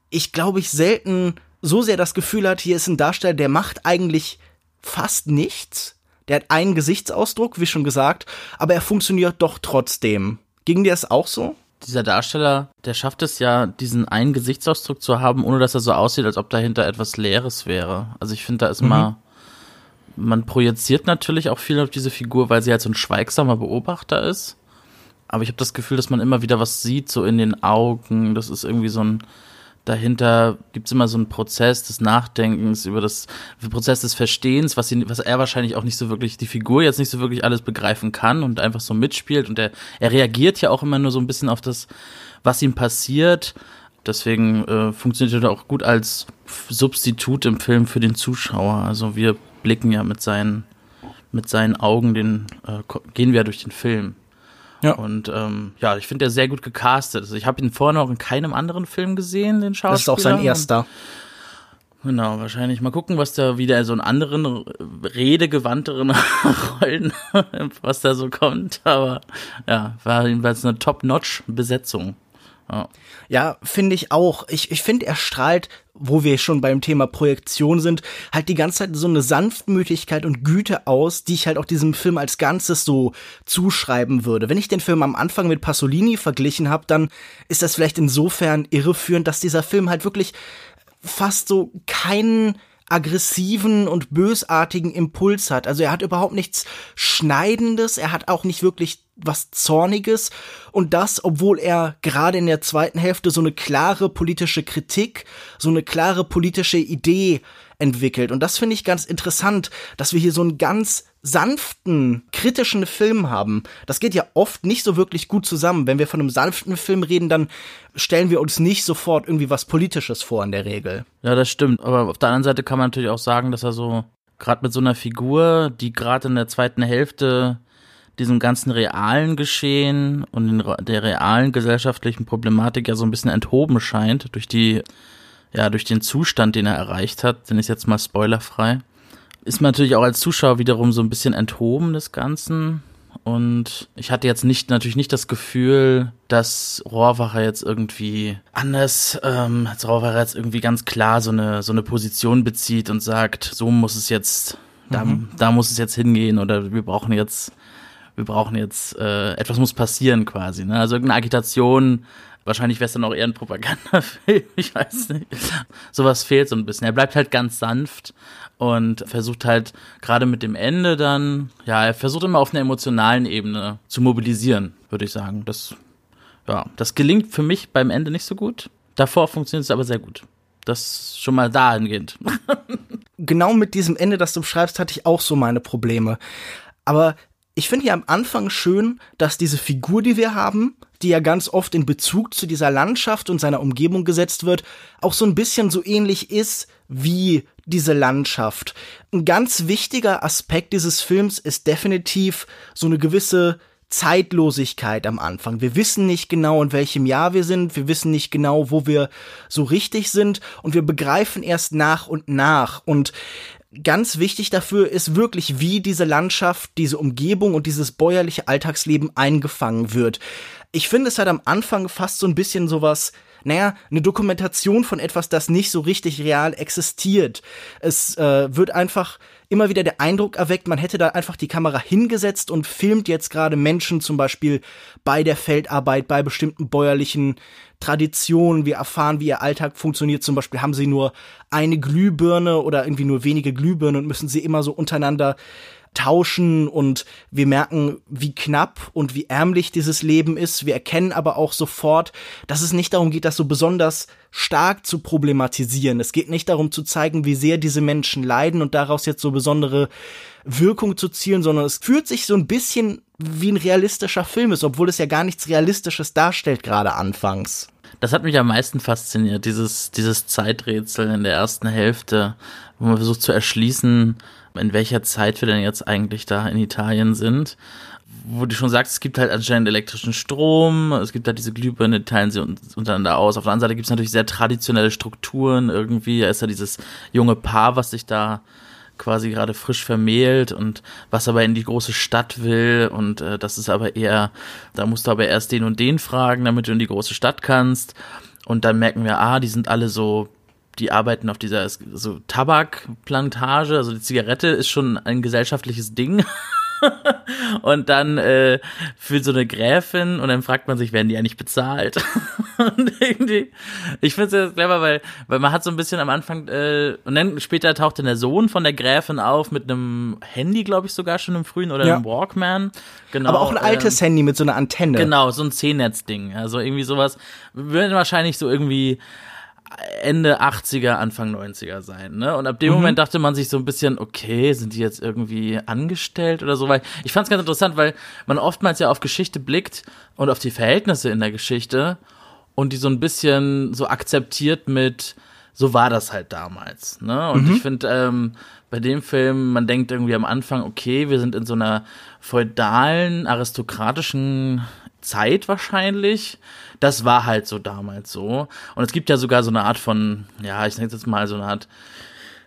ich 0.10 0.32
glaube 0.32 0.60
ich 0.60 0.70
selten 0.70 1.36
so 1.62 1.82
sehr 1.82 1.98
das 1.98 2.14
Gefühl 2.14 2.48
hat, 2.48 2.62
hier 2.62 2.76
ist 2.76 2.88
ein 2.88 2.98
Darsteller, 2.98 3.34
der 3.34 3.50
macht 3.50 3.86
eigentlich 3.86 4.40
fast 4.82 5.28
nichts, 5.28 5.96
der 6.28 6.38
hat 6.38 6.46
einen 6.50 6.76
Gesichtsausdruck, 6.76 7.60
wie 7.60 7.66
schon 7.66 7.84
gesagt, 7.84 8.26
aber 8.60 8.74
er 8.74 8.82
funktioniert 8.82 9.36
doch 9.40 9.58
trotzdem. 9.60 10.40
Ging 10.66 10.84
dir 10.84 10.92
das 10.92 11.10
auch 11.10 11.28
so? 11.28 11.56
Dieser 11.86 12.04
Darsteller, 12.04 12.70
der 12.84 12.96
schafft 12.96 13.22
es 13.22 13.38
ja, 13.40 13.68
diesen 13.68 14.08
einen 14.08 14.34
Gesichtsausdruck 14.34 15.02
zu 15.02 15.20
haben, 15.20 15.44
ohne 15.44 15.60
dass 15.60 15.76
er 15.76 15.82
so 15.82 15.94
aussieht, 15.94 16.26
als 16.26 16.38
ob 16.38 16.50
dahinter 16.50 16.88
etwas 16.88 17.18
Leeres 17.18 17.66
wäre. 17.68 18.08
Also 18.20 18.34
ich 18.34 18.44
finde, 18.44 18.66
da 18.66 18.72
ist 18.72 18.82
mhm. 18.82 18.90
mal, 18.90 19.16
man 20.16 20.46
projiziert 20.46 21.06
natürlich 21.06 21.50
auch 21.50 21.60
viel 21.60 21.80
auf 21.80 21.90
diese 21.90 22.10
Figur, 22.10 22.50
weil 22.50 22.62
sie 22.62 22.72
halt 22.72 22.82
so 22.82 22.90
ein 22.90 22.96
schweigsamer 22.96 23.58
Beobachter 23.58 24.24
ist. 24.24 24.58
Aber 25.28 25.44
ich 25.44 25.50
habe 25.50 25.58
das 25.58 25.74
Gefühl, 25.74 25.98
dass 25.98 26.10
man 26.10 26.20
immer 26.20 26.42
wieder 26.42 26.60
was 26.60 26.82
sieht, 26.82 27.12
so 27.12 27.26
in 27.26 27.38
den 27.38 27.62
Augen. 27.62 28.36
Das 28.36 28.50
ist 28.50 28.64
irgendwie 28.64 28.90
so 28.90 29.04
ein, 29.04 29.20
dahinter 29.86 30.58
gibt 30.74 30.88
es 30.88 30.92
immer 30.92 31.08
so 31.08 31.18
einen 31.18 31.30
Prozess 31.30 31.84
des 31.84 32.02
Nachdenkens, 32.02 32.86
über 32.86 33.02
das 33.02 33.28
Prozess 33.70 34.02
des 34.02 34.16
Verstehens, 34.16 34.76
was, 34.78 34.92
ihn, 34.92 35.08
was 35.08 35.20
er 35.20 35.40
wahrscheinlich 35.40 35.76
auch 35.76 35.84
nicht 35.84 35.96
so 35.96 36.10
wirklich, 36.10 36.38
die 36.38 36.48
Figur 36.48 36.84
jetzt 36.84 37.00
nicht 37.00 37.10
so 37.10 37.20
wirklich 37.20 37.44
alles 37.44 37.62
begreifen 37.62 38.12
kann 38.12 38.44
und 38.44 38.60
einfach 38.60 38.80
so 38.80 38.94
mitspielt. 38.94 39.48
Und 39.48 39.60
er, 39.60 39.72
er 40.00 40.12
reagiert 40.12 40.60
ja 40.62 40.72
auch 40.72 40.84
immer 40.84 41.00
nur 41.00 41.12
so 41.12 41.20
ein 41.20 41.28
bisschen 41.28 41.50
auf 41.50 41.62
das, 41.62 41.88
was 42.44 42.62
ihm 42.62 42.74
passiert. 42.74 43.54
Deswegen 44.06 44.66
äh, 44.66 44.92
funktioniert 44.92 45.44
er 45.44 45.52
auch 45.52 45.68
gut 45.68 45.84
als 45.84 46.28
Substitut 46.70 47.46
im 47.46 47.60
Film 47.60 47.88
für 47.88 48.00
den 48.00 48.16
Zuschauer. 48.16 48.76
Also 48.76 49.16
wir 49.16 49.36
blicken 49.64 49.92
ja 49.92 50.04
mit 50.04 50.22
seinen, 50.22 50.64
mit 51.32 51.48
seinen 51.48 51.76
Augen, 51.76 52.14
den, 52.14 52.48
äh, 52.68 52.82
gehen 53.14 53.32
wir 53.32 53.38
ja 53.38 53.44
durch 53.44 53.64
den 53.64 53.72
Film. 53.72 54.16
Ja. 54.86 54.94
Und 54.94 55.30
ähm, 55.34 55.74
ja, 55.80 55.98
ich 55.98 56.08
finde, 56.08 56.26
er 56.26 56.32
sehr 56.32 56.48
gut 56.48 56.62
gecastet. 56.62 57.22
Also 57.22 57.36
ich 57.36 57.46
habe 57.46 57.62
ihn 57.62 57.72
vorher 57.72 57.94
noch 57.94 58.10
in 58.10 58.18
keinem 58.18 58.54
anderen 58.54 58.86
Film 58.86 59.16
gesehen, 59.16 59.62
den 59.62 59.74
Schauspieler. 59.74 59.92
Das 59.94 60.02
ist 60.02 60.10
auch 60.10 60.20
sein 60.20 60.44
erster. 60.44 60.86
Genau, 62.04 62.40
wahrscheinlich. 62.40 62.82
Mal 62.82 62.92
gucken, 62.92 63.18
was 63.18 63.34
da 63.34 63.58
wieder 63.58 63.84
so 63.84 63.92
in 63.92 64.00
anderen 64.00 64.64
redegewandteren 65.04 66.12
Rollen, 66.82 67.12
was 67.82 68.02
da 68.02 68.14
so 68.14 68.30
kommt. 68.30 68.82
Aber 68.84 69.22
ja, 69.68 69.96
war 70.04 70.28
jedenfalls 70.28 70.64
eine 70.64 70.78
Top-Notch-Besetzung. 70.78 72.16
Ja, 72.72 72.90
ja 73.28 73.58
finde 73.64 73.96
ich 73.96 74.12
auch. 74.12 74.48
Ich, 74.50 74.72
ich 74.72 74.82
finde, 74.82 75.06
er 75.06 75.16
strahlt, 75.16 75.70
wo 75.94 76.24
wir 76.24 76.38
schon 76.38 76.62
beim 76.62 76.82
Thema 76.82 77.08
Projektion 77.08 77.80
sind, 77.80 78.02
halt 78.34 78.50
die 78.50 78.56
ganze 78.56 78.80
Zeit 78.80 78.96
so 78.96 79.08
eine 79.08 79.22
Sanftmütigkeit 79.22 80.26
und 80.26 80.44
Güte 80.44 80.88
aus, 80.88 81.24
die 81.24 81.36
ich 81.36 81.48
halt 81.48 81.58
auch 81.58 81.66
diesem 81.66 81.94
Film 81.94 82.18
als 82.18 82.38
Ganzes 82.38 82.84
so 82.84 83.14
zuschreiben 83.46 84.26
würde. 84.26 84.50
Wenn 84.50 84.58
ich 84.58 84.68
den 84.68 84.82
Film 84.82 85.04
am 85.04 85.16
Anfang 85.16 85.48
mit 85.48 85.62
Pasolini 85.62 86.18
verglichen 86.18 86.70
habe, 86.70 86.86
dann 86.88 87.10
ist 87.48 87.62
das 87.62 87.76
vielleicht 87.76 87.98
insofern 87.98 88.68
irreführend, 88.72 89.28
dass 89.28 89.40
dieser 89.40 89.64
Film 89.64 89.90
halt 89.90 90.04
wirklich 90.04 90.34
fast 91.02 91.48
so 91.48 91.72
keinen 91.86 92.58
aggressiven 92.90 93.88
und 93.88 94.12
bösartigen 94.12 94.92
Impuls 94.92 95.50
hat. 95.50 95.68
Also 95.68 95.84
er 95.84 95.92
hat 95.92 96.02
überhaupt 96.02 96.34
nichts 96.34 96.66
Schneidendes, 96.96 97.98
er 97.98 98.12
hat 98.12 98.28
auch 98.28 98.44
nicht 98.44 98.62
wirklich 98.62 99.05
was 99.16 99.50
Zorniges 99.52 100.30
und 100.72 100.94
das, 100.94 101.24
obwohl 101.24 101.60
er 101.60 101.96
gerade 102.02 102.38
in 102.38 102.48
der 102.48 102.62
zweiten 102.62 103.00
Hälfte 103.00 103.32
so 103.32 103.42
eine 103.42 103.52
klare 103.52 104.10
politische 104.10 104.64
Kritik, 104.64 105.26
so 105.58 105.70
eine 105.70 105.84
klare 105.84 106.24
politische 106.24 106.78
Idee 106.78 107.42
entwickelt. 107.78 108.32
Und 108.32 108.42
das 108.42 108.58
finde 108.58 108.74
ich 108.74 108.84
ganz 108.84 109.06
interessant, 109.06 109.70
dass 109.98 110.14
wir 110.14 110.20
hier 110.20 110.32
so 110.32 110.42
einen 110.42 110.58
ganz 110.58 111.06
sanften, 111.22 112.24
kritischen 112.32 112.86
Film 112.86 113.30
haben. 113.30 113.64
Das 113.86 114.00
geht 114.00 114.14
ja 114.14 114.26
oft 114.34 114.66
nicht 114.66 114.84
so 114.84 114.96
wirklich 114.96 115.28
gut 115.28 115.46
zusammen. 115.46 115.88
Wenn 115.88 116.00
wir 116.00 116.08
von 116.08 116.20
einem 116.20 116.30
sanften 116.30 116.78
Film 116.78 117.04
reden, 117.04 117.30
dann 117.30 117.50
stellen 117.96 118.30
wir 118.30 118.40
uns 118.40 118.60
nicht 118.60 118.86
sofort 118.86 119.28
irgendwie 119.28 119.50
was 119.50 119.66
Politisches 119.66 120.22
vor 120.22 120.44
in 120.44 120.52
der 120.52 120.66
Regel. 120.66 121.06
Ja, 121.24 121.36
das 121.36 121.50
stimmt. 121.50 121.82
Aber 121.82 122.08
auf 122.08 122.18
der 122.18 122.30
anderen 122.30 122.44
Seite 122.44 122.64
kann 122.64 122.78
man 122.78 122.88
natürlich 122.88 123.10
auch 123.10 123.18
sagen, 123.18 123.52
dass 123.52 123.64
er 123.64 123.72
so, 123.72 124.06
gerade 124.38 124.62
mit 124.62 124.72
so 124.72 124.80
einer 124.80 124.96
Figur, 124.96 125.72
die 125.72 125.94
gerade 125.94 126.28
in 126.28 126.36
der 126.36 126.48
zweiten 126.48 126.84
Hälfte 126.84 127.60
diesem 128.20 128.40
ganzen 128.40 128.72
realen 128.72 129.36
Geschehen 129.36 130.26
und 130.32 130.64
der 130.82 131.04
realen 131.04 131.52
gesellschaftlichen 131.52 132.26
Problematik 132.26 132.88
ja 132.88 132.96
so 132.96 133.06
ein 133.06 133.12
bisschen 133.12 133.32
enthoben 133.32 133.80
scheint 133.80 134.34
durch 134.34 134.48
die, 134.48 134.82
ja, 135.54 135.70
durch 135.70 135.84
den 135.84 136.02
Zustand, 136.02 136.56
den 136.56 136.66
er 136.66 136.76
erreicht 136.76 137.24
hat, 137.24 137.50
den 137.50 137.58
ist 137.60 137.68
jetzt 137.68 137.88
mal 137.88 138.00
spoilerfrei 138.00 138.80
ist 139.46 139.62
man 139.62 139.70
natürlich 139.70 139.96
auch 139.96 140.04
als 140.04 140.20
Zuschauer 140.20 140.58
wiederum 140.58 140.92
so 140.92 141.02
ein 141.02 141.10
bisschen 141.10 141.34
enthoben 141.34 141.94
des 141.94 142.12
Ganzen. 142.12 142.84
Und 143.24 143.88
ich 143.96 144.12
hatte 144.12 144.28
jetzt 144.28 144.44
nicht 144.44 144.70
natürlich 144.70 144.98
nicht 144.98 145.14
das 145.14 145.28
Gefühl, 145.28 146.12
dass 146.28 146.84
Rohrwacher 146.92 147.42
jetzt 147.42 147.64
irgendwie 147.64 148.38
anders, 148.52 149.20
ähm, 149.24 149.68
als 149.70 149.88
Rohrwacher 149.88 150.20
jetzt 150.20 150.36
irgendwie 150.36 150.60
ganz 150.60 150.84
klar 150.84 151.22
so 151.22 151.32
eine 151.32 151.64
so 151.64 151.72
eine 151.72 151.82
Position 151.82 152.44
bezieht 152.44 152.90
und 152.90 153.02
sagt, 153.02 153.44
so 153.46 153.72
muss 153.72 153.96
es 153.96 154.10
jetzt, 154.10 154.58
da, 154.90 155.06
mhm. 155.06 155.30
da 155.38 155.52
muss 155.52 155.72
es 155.72 155.78
jetzt 155.78 155.96
hingehen 155.96 156.40
oder 156.40 156.74
wir 156.74 156.82
brauchen 156.82 157.14
jetzt, 157.14 157.52
wir 158.16 158.26
brauchen 158.26 158.56
jetzt, 158.56 158.98
äh, 158.98 159.34
etwas 159.34 159.58
muss 159.60 159.74
passieren 159.74 160.26
quasi. 160.26 160.66
Ne? 160.66 160.80
Also 160.80 160.96
irgendeine 160.96 161.18
Agitation 161.18 162.06
Wahrscheinlich 162.46 162.80
wäre 162.80 162.86
es 162.86 162.94
dann 162.94 163.04
auch 163.04 163.14
eher 163.14 163.26
ein 163.26 163.34
Propagandafilm, 163.34 164.44
ich 164.56 164.74
weiß 164.74 165.10
nicht. 165.10 165.26
Sowas 165.92 166.24
fehlt 166.24 166.48
so 166.48 166.56
ein 166.56 166.66
bisschen. 166.66 166.86
Er 166.86 166.92
bleibt 166.92 167.16
halt 167.16 167.32
ganz 167.32 167.58
sanft 167.58 168.14
und 168.60 169.04
versucht 169.08 169.46
halt 169.46 169.74
gerade 170.00 170.28
mit 170.28 170.44
dem 170.44 170.54
Ende 170.54 170.96
dann, 170.96 171.50
ja, 171.66 171.88
er 171.88 171.96
versucht 171.96 172.24
immer 172.24 172.38
auf 172.38 172.54
einer 172.54 172.62
emotionalen 172.62 173.26
Ebene 173.26 173.80
zu 173.88 174.00
mobilisieren, 174.00 174.76
würde 174.92 175.06
ich 175.06 175.12
sagen. 175.12 175.44
Das, 175.46 175.74
ja, 176.48 176.68
das 176.76 176.94
gelingt 176.94 177.34
für 177.34 177.42
mich 177.42 177.70
beim 177.70 177.90
Ende 177.90 178.12
nicht 178.12 178.26
so 178.26 178.36
gut. 178.36 178.70
Davor 178.94 179.28
funktioniert 179.28 179.64
es 179.64 179.72
aber 179.72 179.84
sehr 179.84 180.00
gut. 180.00 180.22
Das 180.66 181.18
schon 181.18 181.34
mal 181.34 181.50
dahingehend. 181.50 182.20
genau 183.18 183.56
mit 183.56 183.74
diesem 183.74 183.98
Ende, 183.98 184.20
das 184.20 184.34
du 184.34 184.42
beschreibst, 184.42 184.78
hatte 184.78 184.92
ich 184.92 185.08
auch 185.08 185.20
so 185.20 185.36
meine 185.36 185.60
Probleme. 185.60 186.20
Aber 186.86 187.16
ich 187.56 187.70
finde 187.70 187.86
ja 187.86 187.94
am 187.94 188.04
Anfang 188.06 188.50
schön, 188.50 189.00
dass 189.18 189.38
diese 189.38 189.58
Figur, 189.58 190.02
die 190.02 190.18
wir 190.18 190.36
haben, 190.36 190.76
die 191.02 191.08
ja 191.10 191.22
ganz 191.22 191.50
oft 191.50 191.74
in 191.74 191.86
Bezug 191.86 192.34
zu 192.34 192.46
dieser 192.46 192.70
Landschaft 192.70 193.30
und 193.30 193.40
seiner 193.40 193.62
Umgebung 193.62 194.04
gesetzt 194.04 194.46
wird, 194.46 194.64
auch 195.02 195.14
so 195.14 195.26
ein 195.26 195.36
bisschen 195.36 195.70
so 195.70 195.84
ähnlich 195.84 196.32
ist 196.32 196.68
wie 196.90 197.48
diese 197.66 197.94
Landschaft. 197.94 198.76
Ein 199.14 199.24
ganz 199.26 199.68
wichtiger 199.68 200.24
Aspekt 200.24 200.74
dieses 200.74 201.02
Films 201.02 201.40
ist 201.40 201.66
definitiv 201.66 202.46
so 202.74 202.88
eine 202.88 202.98
gewisse 202.98 203.60
Zeitlosigkeit 203.90 205.08
am 205.08 205.20
Anfang. 205.20 205.62
Wir 205.62 205.76
wissen 205.76 206.06
nicht 206.06 206.28
genau, 206.28 206.62
in 206.62 206.74
welchem 206.74 207.06
Jahr 207.06 207.34
wir 207.34 207.44
sind, 207.44 207.76
wir 207.76 207.88
wissen 207.88 208.12
nicht 208.12 208.32
genau, 208.32 208.72
wo 208.72 208.86
wir 208.86 209.10
so 209.48 209.64
richtig 209.64 210.12
sind 210.12 210.42
und 210.64 210.74
wir 210.74 210.82
begreifen 210.82 211.44
erst 211.44 211.74
nach 211.74 212.08
und 212.08 212.28
nach. 212.28 212.82
Und 212.86 213.14
ganz 213.84 214.18
wichtig 214.18 214.50
dafür 214.50 214.90
ist 214.90 215.16
wirklich, 215.16 215.60
wie 215.60 215.82
diese 215.82 216.06
Landschaft, 216.06 216.72
diese 216.78 216.98
Umgebung 216.98 217.54
und 217.54 217.68
dieses 217.68 217.92
bäuerliche 217.92 218.48
Alltagsleben 218.48 219.12
eingefangen 219.16 219.94
wird. 219.94 220.20
Ich 220.72 220.90
finde, 220.90 221.08
es 221.08 221.20
hat 221.20 221.28
am 221.28 221.42
Anfang 221.46 221.90
fast 221.90 222.20
so 222.20 222.28
ein 222.28 222.36
bisschen 222.36 222.68
sowas 222.68 223.12
naja, 223.46 223.76
eine 223.92 224.02
Dokumentation 224.02 224.84
von 224.84 225.00
etwas, 225.00 225.30
das 225.30 225.50
nicht 225.50 225.70
so 225.70 225.80
richtig 225.80 226.20
real 226.20 226.54
existiert. 226.54 227.44
Es 227.80 228.18
äh, 228.18 228.56
wird 228.56 228.72
einfach 228.72 229.20
immer 229.50 229.70
wieder 229.70 229.84
der 229.84 230.02
Eindruck 230.02 230.36
erweckt, 230.36 230.68
man 230.68 230.80
hätte 230.80 230.98
da 230.98 231.10
einfach 231.10 231.36
die 231.36 231.48
Kamera 231.48 231.80
hingesetzt 231.80 232.50
und 232.50 232.66
filmt 232.66 233.08
jetzt 233.08 233.30
gerade 233.30 233.56
Menschen 233.56 234.02
zum 234.02 234.18
Beispiel 234.18 234.62
bei 235.04 235.24
der 235.24 235.36
Feldarbeit, 235.36 236.08
bei 236.08 236.24
bestimmten 236.24 236.70
bäuerlichen 236.70 237.36
Traditionen. 237.80 238.66
Wir 238.66 238.78
erfahren, 238.78 239.20
wie 239.20 239.28
ihr 239.28 239.44
Alltag 239.44 239.78
funktioniert. 239.78 240.24
Zum 240.24 240.34
Beispiel 240.34 240.62
haben 240.64 240.74
sie 240.74 240.88
nur 240.88 241.14
eine 241.52 241.78
Glühbirne 241.78 242.60
oder 242.60 242.84
irgendwie 242.84 243.06
nur 243.06 243.24
wenige 243.24 243.54
Glühbirnen 243.54 244.02
und 244.02 244.08
müssen 244.08 244.28
sie 244.28 244.40
immer 244.40 244.64
so 244.64 244.72
untereinander 244.72 245.36
tauschen 245.96 246.68
und 246.68 247.06
wir 247.32 247.48
merken, 247.48 248.02
wie 248.08 248.36
knapp 248.36 248.92
und 248.94 249.16
wie 249.16 249.26
ärmlich 249.28 249.72
dieses 249.72 250.04
Leben 250.04 250.38
ist. 250.38 250.66
Wir 250.66 250.76
erkennen 250.76 251.12
aber 251.12 251.38
auch 251.38 251.54
sofort, 251.54 252.12
dass 252.46 252.62
es 252.62 252.74
nicht 252.74 252.94
darum 252.94 253.10
geht, 253.10 253.26
das 253.26 253.36
so 253.36 253.46
besonders 253.46 254.08
stark 254.30 254.86
zu 254.86 255.00
problematisieren. 255.00 256.00
Es 256.00 256.12
geht 256.12 256.30
nicht 256.30 256.50
darum 256.50 256.72
zu 256.72 256.84
zeigen, 256.84 257.26
wie 257.26 257.36
sehr 257.36 257.58
diese 257.58 257.82
Menschen 257.82 258.22
leiden 258.22 258.62
und 258.62 258.76
daraus 258.76 259.06
jetzt 259.06 259.22
so 259.22 259.32
besondere 259.32 259.90
Wirkung 260.44 260.98
zu 260.98 261.10
zielen, 261.10 261.42
sondern 261.42 261.66
es 261.66 261.78
fühlt 261.78 262.08
sich 262.08 262.26
so 262.26 262.36
ein 262.36 262.46
bisschen 262.46 263.02
wie 263.18 263.52
ein 263.52 263.58
realistischer 263.58 264.26
Film 264.26 264.52
ist, 264.52 264.64
obwohl 264.64 264.90
es 264.90 264.98
ja 264.98 265.06
gar 265.06 265.24
nichts 265.24 265.48
Realistisches 265.48 266.14
darstellt, 266.14 266.64
gerade 266.64 266.94
anfangs. 266.94 267.68
Das 268.00 268.12
hat 268.12 268.24
mich 268.24 268.38
am 268.38 268.48
meisten 268.48 268.80
fasziniert, 268.80 269.46
dieses, 269.46 269.92
dieses 269.92 270.28
Zeiträtsel 270.28 271.10
in 271.12 271.24
der 271.24 271.34
ersten 271.34 271.68
Hälfte, 271.68 272.36
wo 272.78 272.88
man 272.88 272.98
versucht 272.98 273.22
zu 273.22 273.32
erschließen, 273.32 274.18
in 274.58 274.74
welcher 274.74 275.04
Zeit 275.04 275.42
wir 275.42 275.48
denn 275.48 275.62
jetzt 275.62 275.88
eigentlich 275.88 276.26
da 276.26 276.48
in 276.48 276.58
Italien 276.58 277.16
sind. 277.16 277.58
Wo 278.28 278.46
du 278.46 278.56
schon 278.56 278.70
sagst, 278.70 278.94
es 278.94 279.00
gibt 279.00 279.18
halt 279.18 279.32
anscheinend 279.32 279.68
elektrischen 279.68 280.14
Strom, 280.14 280.92
es 280.94 281.12
gibt 281.12 281.28
halt 281.28 281.38
diese 281.38 281.54
Glühbirne, 281.54 282.06
teilen 282.06 282.32
sie 282.32 282.42
untereinander 282.42 283.18
aus. 283.18 283.38
Auf 283.38 283.44
der 283.44 283.54
anderen 283.54 283.70
Seite 283.70 283.76
gibt 283.76 283.86
es 283.86 283.90
natürlich 283.92 284.12
sehr 284.12 284.26
traditionelle 284.26 284.90
Strukturen 284.90 285.70
irgendwie. 285.70 286.22
Da 286.22 286.30
ist 286.30 286.42
ja 286.42 286.48
dieses 286.48 286.78
junge 287.12 287.36
Paar, 287.36 287.76
was 287.76 287.92
sich 287.92 288.06
da 288.06 288.42
quasi 288.98 289.30
gerade 289.30 289.54
frisch 289.54 289.84
vermählt 289.84 290.52
und 290.52 290.82
was 291.12 291.28
aber 291.28 291.44
in 291.44 291.54
die 291.54 291.64
große 291.64 291.94
Stadt 291.94 292.42
will 292.42 292.90
und 292.92 293.22
äh, 293.22 293.38
das 293.38 293.58
ist 293.58 293.70
aber 293.70 293.96
eher, 293.96 294.32
da 294.74 294.86
musst 294.86 295.08
du 295.08 295.12
aber 295.12 295.28
erst 295.28 295.52
den 295.52 295.64
und 295.64 295.80
den 295.80 296.00
fragen, 296.00 296.46
damit 296.46 296.68
du 296.68 296.72
in 296.72 296.80
die 296.80 296.88
große 296.88 297.14
Stadt 297.14 297.42
kannst. 297.42 297.94
Und 298.46 298.64
dann 298.64 298.80
merken 298.80 299.04
wir, 299.04 299.20
ah, 299.20 299.40
die 299.40 299.48
sind 299.48 299.68
alle 299.68 299.90
so 299.90 300.30
die 300.80 300.92
arbeiten 300.92 301.30
auf 301.30 301.38
dieser 301.38 301.68
so 301.70 302.20
Tabakplantage, 302.28 303.78
also 303.78 303.94
die 303.94 304.02
Zigarette 304.02 304.48
ist 304.48 304.68
schon 304.68 304.98
ein 304.98 305.22
gesellschaftliches 305.22 305.96
Ding. 305.96 306.24
und 307.62 307.90
dann 307.90 308.18
äh, 308.18 308.60
für 308.98 309.24
so 309.24 309.32
eine 309.32 309.46
Gräfin 309.46 310.20
und 310.20 310.28
dann 310.28 310.42
fragt 310.42 310.68
man 310.68 310.78
sich, 310.78 310.94
werden 310.94 311.10
die 311.10 311.18
eigentlich 311.18 311.38
bezahlt? 311.38 311.98
und 312.58 312.92
irgendwie, 313.00 313.52
ich 314.02 314.14
finde 314.14 314.26
es 314.26 314.32
sehr 314.32 314.50
clever, 314.52 314.82
weil, 314.82 315.02
weil 315.28 315.40
man 315.40 315.52
hat 315.52 315.64
so 315.64 315.70
ein 315.70 315.78
bisschen 315.78 316.00
am 316.00 316.10
Anfang, 316.10 316.48
äh, 316.48 316.98
und 317.06 317.16
dann 317.16 317.40
später 317.40 317.74
taucht 317.74 318.00
dann 318.00 318.06
der 318.06 318.18
Sohn 318.18 318.50
von 318.50 318.64
der 318.64 318.74
Gräfin 318.74 319.20
auf 319.20 319.52
mit 319.52 319.64
einem 319.64 320.18
Handy, 320.22 320.64
glaube 320.64 320.88
ich 320.88 320.94
sogar 320.94 321.20
schon 321.20 321.36
im 321.36 321.46
frühen 321.46 321.72
oder 321.72 321.86
ja. 321.86 321.96
einem 321.96 322.06
Walkman. 322.06 322.72
Genau, 323.12 323.30
Aber 323.30 323.42
auch 323.42 323.52
ein 323.52 323.58
altes 323.58 324.02
ähm, 324.02 324.08
Handy 324.08 324.24
mit 324.24 324.38
so 324.38 324.44
einer 324.44 324.56
Antenne. 324.56 324.98
Genau, 324.98 325.32
so 325.32 325.44
ein 325.44 325.52
C-Netz-Ding. 325.52 326.36
Also 326.36 326.60
irgendwie 326.60 326.84
sowas. 326.84 327.18
Würden 327.54 327.94
wahrscheinlich 327.94 328.38
so 328.38 328.50
irgendwie 328.50 329.00
Ende 330.02 330.42
80er, 330.42 330.94
Anfang 330.94 331.36
90er 331.36 331.82
sein, 331.82 332.18
ne? 332.18 332.38
Und 332.38 332.46
ab 332.46 332.60
dem 332.60 332.70
mhm. 332.70 332.80
Moment 332.80 333.00
dachte 333.00 333.18
man 333.18 333.34
sich 333.34 333.50
so 333.50 333.58
ein 333.58 333.66
bisschen, 333.66 333.98
okay, 333.98 334.54
sind 334.54 334.74
die 334.74 334.80
jetzt 334.80 335.02
irgendwie 335.02 335.60
angestellt 335.66 336.44
oder 336.44 336.56
so? 336.56 336.70
Weil 336.70 336.82
ich 337.04 337.12
fand 337.12 337.26
es 337.26 337.30
ganz 337.30 337.42
interessant, 337.42 337.76
weil 337.76 337.96
man 338.28 338.38
oftmals 338.38 338.80
ja 338.80 338.90
auf 338.90 339.00
Geschichte 339.00 339.40
blickt 339.40 339.84
und 340.16 340.30
auf 340.30 340.40
die 340.40 340.52
Verhältnisse 340.52 341.10
in 341.10 341.20
der 341.20 341.32
Geschichte 341.32 341.98
und 342.54 342.74
die 342.74 342.78
so 342.78 342.88
ein 342.88 343.00
bisschen 343.00 343.74
so 343.74 343.88
akzeptiert 343.88 344.68
mit, 344.68 345.16
so 345.54 345.74
war 345.74 345.90
das 345.90 346.14
halt 346.14 346.32
damals, 346.32 347.02
ne? 347.02 347.32
Und 347.32 347.48
mhm. 347.48 347.56
ich 347.56 347.62
finde, 347.62 347.88
ähm, 347.90 348.34
bei 348.70 348.80
dem 348.80 349.02
Film, 349.02 349.54
man 349.54 349.68
denkt 349.68 349.92
irgendwie 349.92 350.16
am 350.16 350.26
Anfang, 350.26 350.64
okay, 350.64 351.10
wir 351.10 351.20
sind 351.20 351.34
in 351.34 351.46
so 351.46 351.54
einer 351.54 351.86
feudalen, 352.20 353.26
aristokratischen 353.26 354.62
Zeit 355.06 355.48
wahrscheinlich. 355.48 356.38
Das 356.80 357.06
war 357.06 357.26
halt 357.26 357.48
so 357.48 357.60
damals 357.60 358.12
so. 358.12 358.48
Und 358.76 358.84
es 358.84 358.92
gibt 358.92 359.10
ja 359.10 359.18
sogar 359.18 359.44
so 359.44 359.50
eine 359.50 359.64
Art 359.64 359.78
von, 359.78 360.26
ja, 360.42 360.66
ich 360.66 360.78
nenne 360.78 360.92
jetzt 360.92 361.08
mal 361.08 361.28
so 361.28 361.36
eine 361.36 361.46
Art 361.46 361.68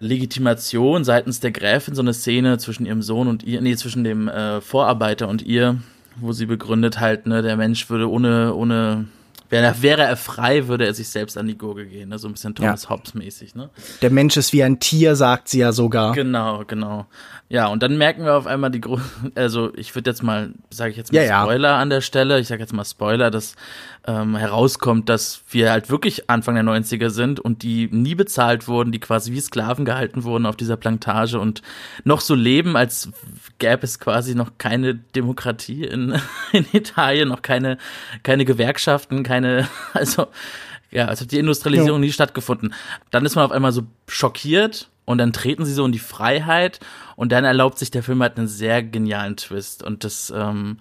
Legitimation 0.01 1.05
seitens 1.05 1.41
der 1.41 1.51
Gräfin, 1.51 1.95
so 1.95 2.03
eine 2.03 2.15
Szene 2.15 2.59
zwischen 2.59 2.87
ihrem 2.87 3.03
Sohn 3.03 3.29
und 3.29 3.43
ihr, 3.43 3.61
nee, 3.61 3.75
zwischen 3.77 4.05
dem 4.05 4.29
äh, 4.29 4.61
Vorarbeiter 4.61 5.29
und 5.29 5.43
ihr, 5.43 5.79
wo 6.17 6.33
sie 6.33 6.47
begründet 6.47 7.01
halt, 7.01 7.27
ne, 7.27 7.43
der 7.43 7.57
Mensch 7.57 7.89
würde 7.91 8.09
ohne, 8.11 8.55
ohne 8.55 9.07
Wäre, 9.51 9.75
wäre 9.81 10.03
er 10.03 10.17
frei, 10.17 10.69
würde 10.69 10.85
er 10.87 10.93
sich 10.93 11.09
selbst 11.09 11.39
an 11.39 11.47
die 11.47 11.57
Gurgel 11.57 11.87
gehen, 11.87 12.11
ne? 12.11 12.19
so 12.19 12.29
ein 12.29 12.33
bisschen 12.33 12.55
Thomas 12.55 12.85
ja. 12.85 12.91
Hobbes 12.91 13.15
mäßig. 13.15 13.55
Ne? 13.55 13.71
Der 14.03 14.11
Mensch 14.11 14.37
ist 14.37 14.53
wie 14.53 14.63
ein 14.63 14.79
Tier, 14.79 15.17
sagt 15.17 15.49
sie 15.49 15.61
ja 15.61 15.73
sogar. 15.73 16.13
Genau, 16.13 16.65
genau. 16.67 17.07
Ja, 17.49 17.69
und 17.69 17.83
dann 17.83 17.97
merken 17.97 18.25
wir 18.25 18.35
auf 18.35 18.47
einmal 18.47 18.71
die, 18.71 18.81
Gro 18.81 19.01
also 19.35 19.73
ich 19.75 19.95
würde 19.95 20.11
jetzt 20.11 20.23
mal, 20.23 20.53
sage 20.71 20.91
ich 20.91 20.97
jetzt 20.99 21.13
mal 21.13 21.25
ja, 21.25 21.43
Spoiler 21.43 21.69
ja. 21.71 21.79
an 21.79 21.89
der 21.89 22.03
Stelle, 22.03 22.41
ich 22.41 22.49
sage 22.49 22.61
jetzt 22.61 22.75
mal 22.75 22.85
Spoiler, 22.85 23.31
dass 23.31 23.57
ähm, 24.09 24.37
herauskommt, 24.37 25.11
dass 25.11 25.43
wir 25.51 25.71
halt 25.71 25.91
wirklich 25.91 26.31
Anfang 26.31 26.55
der 26.55 26.65
90er 26.65 27.11
sind 27.11 27.41
und 27.41 27.63
die 27.63 27.89
nie 27.93 28.15
bezahlt 28.15 28.67
wurden, 28.67 28.91
die 28.91 29.01
quasi 29.01 29.33
wie 29.33 29.41
Sklaven 29.41 29.85
gehalten 29.85 30.25
wurden 30.25 30.47
auf 30.47 30.57
dieser 30.57 30.79
Plantage 30.79 31.39
und 31.39 31.61
noch 32.05 32.23
so 32.23 32.35
leben, 32.35 32.75
als 32.75 33.11
gäbe 33.59 33.83
es 33.83 34.01
quasi 34.01 34.35
noch 34.35 34.53
keine 34.57 34.95
Demokratie 34.95 35.85
in, 35.85 36.19
in 36.53 36.65
Italien, 36.73 37.29
noch 37.29 37.43
keine, 37.43 37.77
keine 38.23 38.47
Gewerkschaften, 38.47 39.23
keine, 39.25 39.69
also 39.93 40.29
ja, 40.91 41.05
als 41.05 41.21
hat 41.21 41.31
die 41.31 41.39
Industrialisierung 41.39 42.01
ja. 42.01 42.07
nie 42.07 42.13
stattgefunden. 42.13 42.73
Dann 43.11 43.27
ist 43.27 43.37
man 43.37 43.45
auf 43.45 43.53
einmal 43.53 43.73
so 43.73 43.83
schockiert 44.07 44.89
und 45.05 45.19
dann 45.19 45.35
treten 45.35 45.67
sie 45.67 45.75
so 45.75 45.85
in 45.85 45.93
die 45.93 45.99
Freiheit 45.99 46.81
und 47.15 47.31
dann 47.31 47.45
erlaubt 47.45 47.79
sich 47.79 47.91
der 47.91 48.03
Film 48.03 48.23
halt 48.23 48.39
einen 48.39 48.49
sehr 48.49 48.83
genialen 48.83 49.37
Twist 49.37 49.83
und 49.83 50.03
das 50.03 50.33
ähm, 50.35 50.79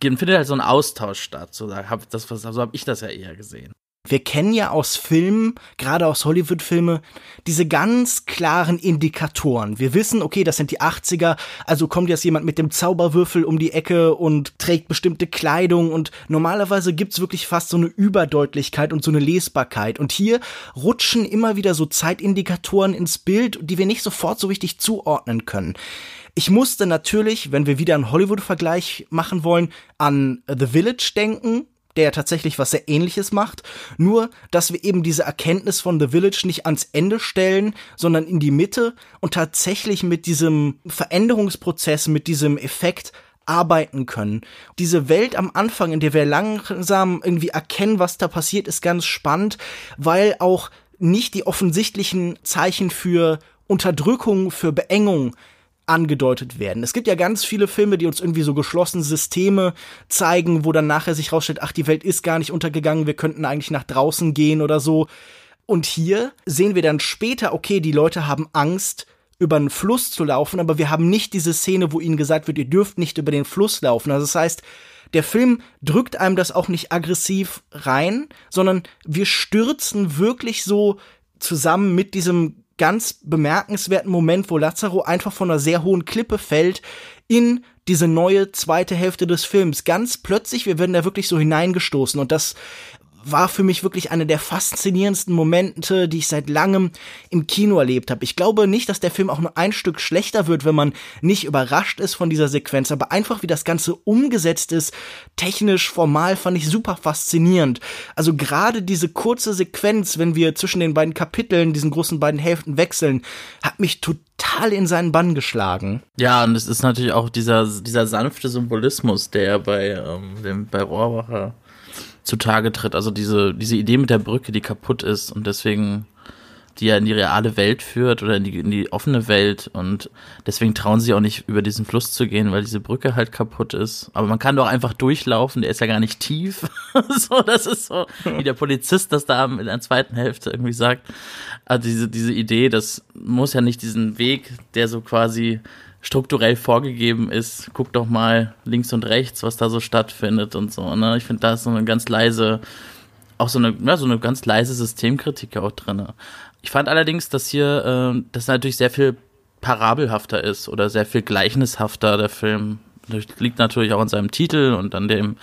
findet 0.00 0.36
halt 0.36 0.46
so 0.46 0.54
ein 0.54 0.60
Austausch 0.60 1.20
statt. 1.20 1.54
So, 1.54 1.74
hab 1.74 2.08
das, 2.10 2.24
so 2.24 2.60
habe 2.60 2.74
ich 2.74 2.84
das 2.84 3.00
ja 3.00 3.08
eher 3.08 3.36
gesehen 3.36 3.72
wir 4.10 4.20
kennen 4.20 4.52
ja 4.52 4.70
aus 4.70 4.96
Filmen, 4.96 5.54
gerade 5.76 6.06
aus 6.06 6.24
Hollywood-Filme, 6.24 7.02
diese 7.46 7.66
ganz 7.66 8.26
klaren 8.26 8.78
Indikatoren. 8.78 9.78
Wir 9.78 9.94
wissen, 9.94 10.22
okay, 10.22 10.44
das 10.44 10.56
sind 10.56 10.70
die 10.70 10.80
80er, 10.80 11.36
also 11.66 11.88
kommt 11.88 12.08
jetzt 12.08 12.24
jemand 12.24 12.44
mit 12.44 12.58
dem 12.58 12.70
Zauberwürfel 12.70 13.44
um 13.44 13.58
die 13.58 13.72
Ecke 13.72 14.14
und 14.14 14.58
trägt 14.58 14.88
bestimmte 14.88 15.26
Kleidung 15.26 15.92
und 15.92 16.10
normalerweise 16.28 16.92
gibt's 16.94 17.20
wirklich 17.20 17.46
fast 17.46 17.68
so 17.68 17.76
eine 17.76 17.86
Überdeutlichkeit 17.86 18.92
und 18.92 19.04
so 19.04 19.10
eine 19.10 19.20
Lesbarkeit. 19.20 19.98
Und 19.98 20.12
hier 20.12 20.40
rutschen 20.74 21.24
immer 21.24 21.56
wieder 21.56 21.74
so 21.74 21.86
Zeitindikatoren 21.86 22.94
ins 22.94 23.18
Bild, 23.18 23.58
die 23.62 23.78
wir 23.78 23.86
nicht 23.86 24.02
sofort 24.02 24.38
so 24.38 24.46
richtig 24.46 24.78
zuordnen 24.78 25.44
können. 25.44 25.74
Ich 26.38 26.50
musste 26.50 26.84
natürlich, 26.84 27.50
wenn 27.50 27.64
wir 27.64 27.78
wieder 27.78 27.94
einen 27.94 28.12
Hollywood-Vergleich 28.12 29.06
machen 29.08 29.42
wollen, 29.42 29.72
an 29.96 30.42
The 30.46 30.66
Village 30.66 31.12
denken, 31.16 31.66
der 31.96 32.12
tatsächlich 32.12 32.58
was 32.58 32.72
sehr 32.72 32.90
ähnliches 32.90 33.32
macht, 33.32 33.62
nur 33.96 34.28
dass 34.50 34.70
wir 34.70 34.84
eben 34.84 35.02
diese 35.02 35.22
Erkenntnis 35.22 35.80
von 35.80 35.98
The 35.98 36.08
Village 36.08 36.42
nicht 36.44 36.66
ans 36.66 36.90
Ende 36.92 37.20
stellen, 37.20 37.74
sondern 37.96 38.26
in 38.26 38.38
die 38.38 38.50
Mitte 38.50 38.94
und 39.20 39.32
tatsächlich 39.32 40.02
mit 40.02 40.26
diesem 40.26 40.78
Veränderungsprozess, 40.86 42.06
mit 42.06 42.26
diesem 42.26 42.58
Effekt 42.58 43.12
arbeiten 43.46 44.04
können. 44.04 44.42
Diese 44.78 45.08
Welt 45.08 45.36
am 45.36 45.52
Anfang, 45.54 45.92
in 45.92 46.00
der 46.00 46.12
wir 46.12 46.26
langsam 46.26 47.22
irgendwie 47.24 47.48
erkennen, 47.48 47.98
was 47.98 48.18
da 48.18 48.28
passiert, 48.28 48.68
ist 48.68 48.82
ganz 48.82 49.06
spannend, 49.06 49.56
weil 49.96 50.36
auch 50.38 50.70
nicht 50.98 51.32
die 51.32 51.46
offensichtlichen 51.46 52.38
Zeichen 52.42 52.90
für 52.90 53.38
Unterdrückung, 53.68 54.50
für 54.50 54.72
Beengung 54.72 55.34
angedeutet 55.86 56.58
werden. 56.58 56.82
Es 56.82 56.92
gibt 56.92 57.06
ja 57.06 57.14
ganz 57.14 57.44
viele 57.44 57.68
Filme, 57.68 57.96
die 57.98 58.06
uns 58.06 58.20
irgendwie 58.20 58.42
so 58.42 58.54
geschlossene 58.54 59.04
Systeme 59.04 59.74
zeigen, 60.08 60.64
wo 60.64 60.72
dann 60.72 60.86
nachher 60.86 61.14
sich 61.14 61.32
rausstellt, 61.32 61.62
ach, 61.62 61.72
die 61.72 61.86
Welt 61.86 62.04
ist 62.04 62.22
gar 62.22 62.38
nicht 62.38 62.50
untergegangen, 62.50 63.06
wir 63.06 63.14
könnten 63.14 63.44
eigentlich 63.44 63.70
nach 63.70 63.84
draußen 63.84 64.34
gehen 64.34 64.62
oder 64.62 64.80
so. 64.80 65.06
Und 65.64 65.86
hier 65.86 66.32
sehen 66.44 66.74
wir 66.74 66.82
dann 66.82 67.00
später, 67.00 67.52
okay, 67.52 67.80
die 67.80 67.92
Leute 67.92 68.26
haben 68.26 68.48
Angst, 68.52 69.06
über 69.38 69.56
einen 69.56 69.70
Fluss 69.70 70.10
zu 70.10 70.24
laufen, 70.24 70.60
aber 70.60 70.78
wir 70.78 70.88
haben 70.90 71.10
nicht 71.10 71.32
diese 71.34 71.52
Szene, 71.52 71.92
wo 71.92 72.00
ihnen 72.00 72.16
gesagt 72.16 72.46
wird, 72.46 72.58
ihr 72.58 72.64
dürft 72.64 72.98
nicht 72.98 73.18
über 73.18 73.30
den 73.30 73.44
Fluss 73.44 73.82
laufen. 73.82 74.10
Also 74.10 74.24
das 74.24 74.34
heißt, 74.34 74.62
der 75.12 75.22
Film 75.22 75.60
drückt 75.82 76.16
einem 76.16 76.36
das 76.36 76.52
auch 76.52 76.68
nicht 76.68 76.90
aggressiv 76.90 77.62
rein, 77.70 78.28
sondern 78.50 78.82
wir 79.04 79.26
stürzen 79.26 80.18
wirklich 80.18 80.64
so 80.64 80.98
zusammen 81.38 81.94
mit 81.94 82.14
diesem 82.14 82.64
ganz 82.78 83.20
bemerkenswerten 83.22 84.10
Moment, 84.10 84.50
wo 84.50 84.58
Lazaro 84.58 85.02
einfach 85.02 85.32
von 85.32 85.50
einer 85.50 85.58
sehr 85.58 85.82
hohen 85.82 86.04
Klippe 86.04 86.38
fällt 86.38 86.82
in 87.28 87.64
diese 87.88 88.08
neue 88.08 88.52
zweite 88.52 88.94
Hälfte 88.94 89.26
des 89.26 89.44
Films. 89.44 89.84
Ganz 89.84 90.18
plötzlich, 90.18 90.66
wir 90.66 90.78
werden 90.78 90.92
da 90.92 91.04
wirklich 91.04 91.28
so 91.28 91.38
hineingestoßen 91.38 92.20
und 92.20 92.32
das 92.32 92.54
war 93.30 93.48
für 93.48 93.62
mich 93.62 93.82
wirklich 93.82 94.10
eine 94.10 94.26
der 94.26 94.38
faszinierendsten 94.38 95.34
Momente, 95.34 96.08
die 96.08 96.18
ich 96.18 96.28
seit 96.28 96.48
langem 96.48 96.90
im 97.30 97.46
Kino 97.46 97.78
erlebt 97.78 98.10
habe. 98.10 98.24
Ich 98.24 98.36
glaube 98.36 98.66
nicht, 98.66 98.88
dass 98.88 99.00
der 99.00 99.10
Film 99.10 99.30
auch 99.30 99.40
nur 99.40 99.56
ein 99.58 99.72
Stück 99.72 100.00
schlechter 100.00 100.46
wird, 100.46 100.64
wenn 100.64 100.74
man 100.74 100.92
nicht 101.20 101.44
überrascht 101.44 102.00
ist 102.00 102.14
von 102.14 102.30
dieser 102.30 102.48
Sequenz, 102.48 102.92
aber 102.92 103.12
einfach 103.12 103.42
wie 103.42 103.46
das 103.48 103.64
Ganze 103.64 103.94
umgesetzt 103.94 104.72
ist, 104.72 104.94
technisch, 105.34 105.90
formal, 105.90 106.36
fand 106.36 106.56
ich 106.56 106.68
super 106.68 106.96
faszinierend. 106.96 107.80
Also 108.14 108.34
gerade 108.34 108.82
diese 108.82 109.08
kurze 109.08 109.54
Sequenz, 109.54 110.18
wenn 110.18 110.34
wir 110.36 110.54
zwischen 110.54 110.80
den 110.80 110.94
beiden 110.94 111.14
Kapiteln, 111.14 111.72
diesen 111.72 111.90
großen 111.90 112.20
beiden 112.20 112.38
Hälften 112.38 112.76
wechseln, 112.76 113.22
hat 113.62 113.80
mich 113.80 114.00
total 114.00 114.72
in 114.72 114.86
seinen 114.86 115.12
Bann 115.12 115.34
geschlagen. 115.34 116.02
Ja, 116.16 116.44
und 116.44 116.54
es 116.54 116.66
ist 116.66 116.82
natürlich 116.82 117.12
auch 117.12 117.28
dieser, 117.28 117.66
dieser 117.66 118.06
sanfte 118.06 118.48
Symbolismus, 118.48 119.30
der 119.30 119.58
bei, 119.58 119.90
ähm, 119.90 120.42
dem, 120.42 120.66
bei 120.66 120.82
Rohrwacher 120.82 121.54
zutage 122.26 122.72
tritt. 122.72 122.94
Also 122.94 123.10
diese, 123.10 123.54
diese 123.54 123.76
Idee 123.76 123.98
mit 123.98 124.10
der 124.10 124.18
Brücke, 124.18 124.52
die 124.52 124.60
kaputt 124.60 125.02
ist 125.02 125.30
und 125.30 125.46
deswegen 125.46 126.06
die 126.78 126.86
ja 126.86 126.96
in 126.96 127.06
die 127.06 127.12
reale 127.12 127.56
Welt 127.56 127.82
führt 127.82 128.22
oder 128.22 128.36
in 128.36 128.44
die, 128.44 128.58
in 128.58 128.70
die 128.70 128.92
offene 128.92 129.28
Welt 129.28 129.70
und 129.72 130.10
deswegen 130.46 130.74
trauen 130.74 131.00
sie 131.00 131.14
auch 131.14 131.20
nicht 131.20 131.48
über 131.48 131.62
diesen 131.62 131.86
Fluss 131.86 132.12
zu 132.12 132.26
gehen, 132.26 132.52
weil 132.52 132.62
diese 132.62 132.80
Brücke 132.80 133.16
halt 133.16 133.32
kaputt 133.32 133.72
ist. 133.72 134.10
Aber 134.12 134.26
man 134.26 134.38
kann 134.38 134.56
doch 134.56 134.66
einfach 134.66 134.92
durchlaufen, 134.92 135.62
der 135.62 135.70
ist 135.70 135.80
ja 135.80 135.86
gar 135.86 136.00
nicht 136.00 136.20
tief. 136.20 136.68
so, 137.08 137.40
das 137.40 137.66
ist 137.66 137.86
so, 137.86 138.06
wie 138.24 138.44
der 138.44 138.52
Polizist 138.52 139.12
das 139.12 139.24
da 139.24 139.46
in 139.46 139.64
der 139.64 139.80
zweiten 139.80 140.16
Hälfte 140.16 140.50
irgendwie 140.50 140.74
sagt. 140.74 141.06
Also 141.64 141.88
diese, 141.88 142.08
diese 142.08 142.32
Idee, 142.32 142.68
das 142.68 143.02
muss 143.14 143.54
ja 143.54 143.62
nicht 143.62 143.80
diesen 143.80 144.18
Weg, 144.18 144.52
der 144.74 144.88
so 144.88 145.00
quasi 145.00 145.60
strukturell 146.00 146.56
vorgegeben 146.56 147.30
ist. 147.30 147.70
Guck 147.72 147.92
doch 147.92 148.06
mal 148.06 148.54
links 148.64 148.92
und 148.92 149.04
rechts, 149.04 149.42
was 149.42 149.56
da 149.56 149.68
so 149.68 149.80
stattfindet 149.80 150.54
und 150.54 150.72
so. 150.72 150.94
Ne? 150.94 151.16
Ich 151.16 151.24
finde, 151.24 151.40
da 151.40 151.54
ist 151.54 151.64
so 151.64 151.70
eine 151.70 151.84
ganz 151.84 152.08
leise, 152.08 152.60
auch 153.38 153.48
so 153.48 153.58
eine, 153.58 153.74
ja, 153.84 153.96
so 153.96 154.04
eine 154.04 154.18
ganz 154.18 154.44
leise 154.44 154.74
Systemkritik 154.74 155.56
auch 155.56 155.72
drin. 155.72 156.06
Ich 156.62 156.70
fand 156.70 156.88
allerdings, 156.88 157.28
dass 157.28 157.48
hier 157.48 158.14
äh, 158.16 158.22
das 158.32 158.46
natürlich 158.46 158.76
sehr 158.76 158.90
viel 158.90 159.16
parabelhafter 159.60 160.42
ist 160.42 160.68
oder 160.68 160.90
sehr 160.90 161.06
viel 161.06 161.22
gleichnishafter 161.22 162.16
der 162.16 162.28
Film. 162.28 162.78
Das 163.08 163.24
liegt 163.38 163.58
natürlich 163.58 163.92
auch 163.92 164.00
an 164.00 164.08
seinem 164.08 164.30
Titel 164.30 164.74
und 164.78 164.94
an 164.94 165.08
dem 165.08 165.36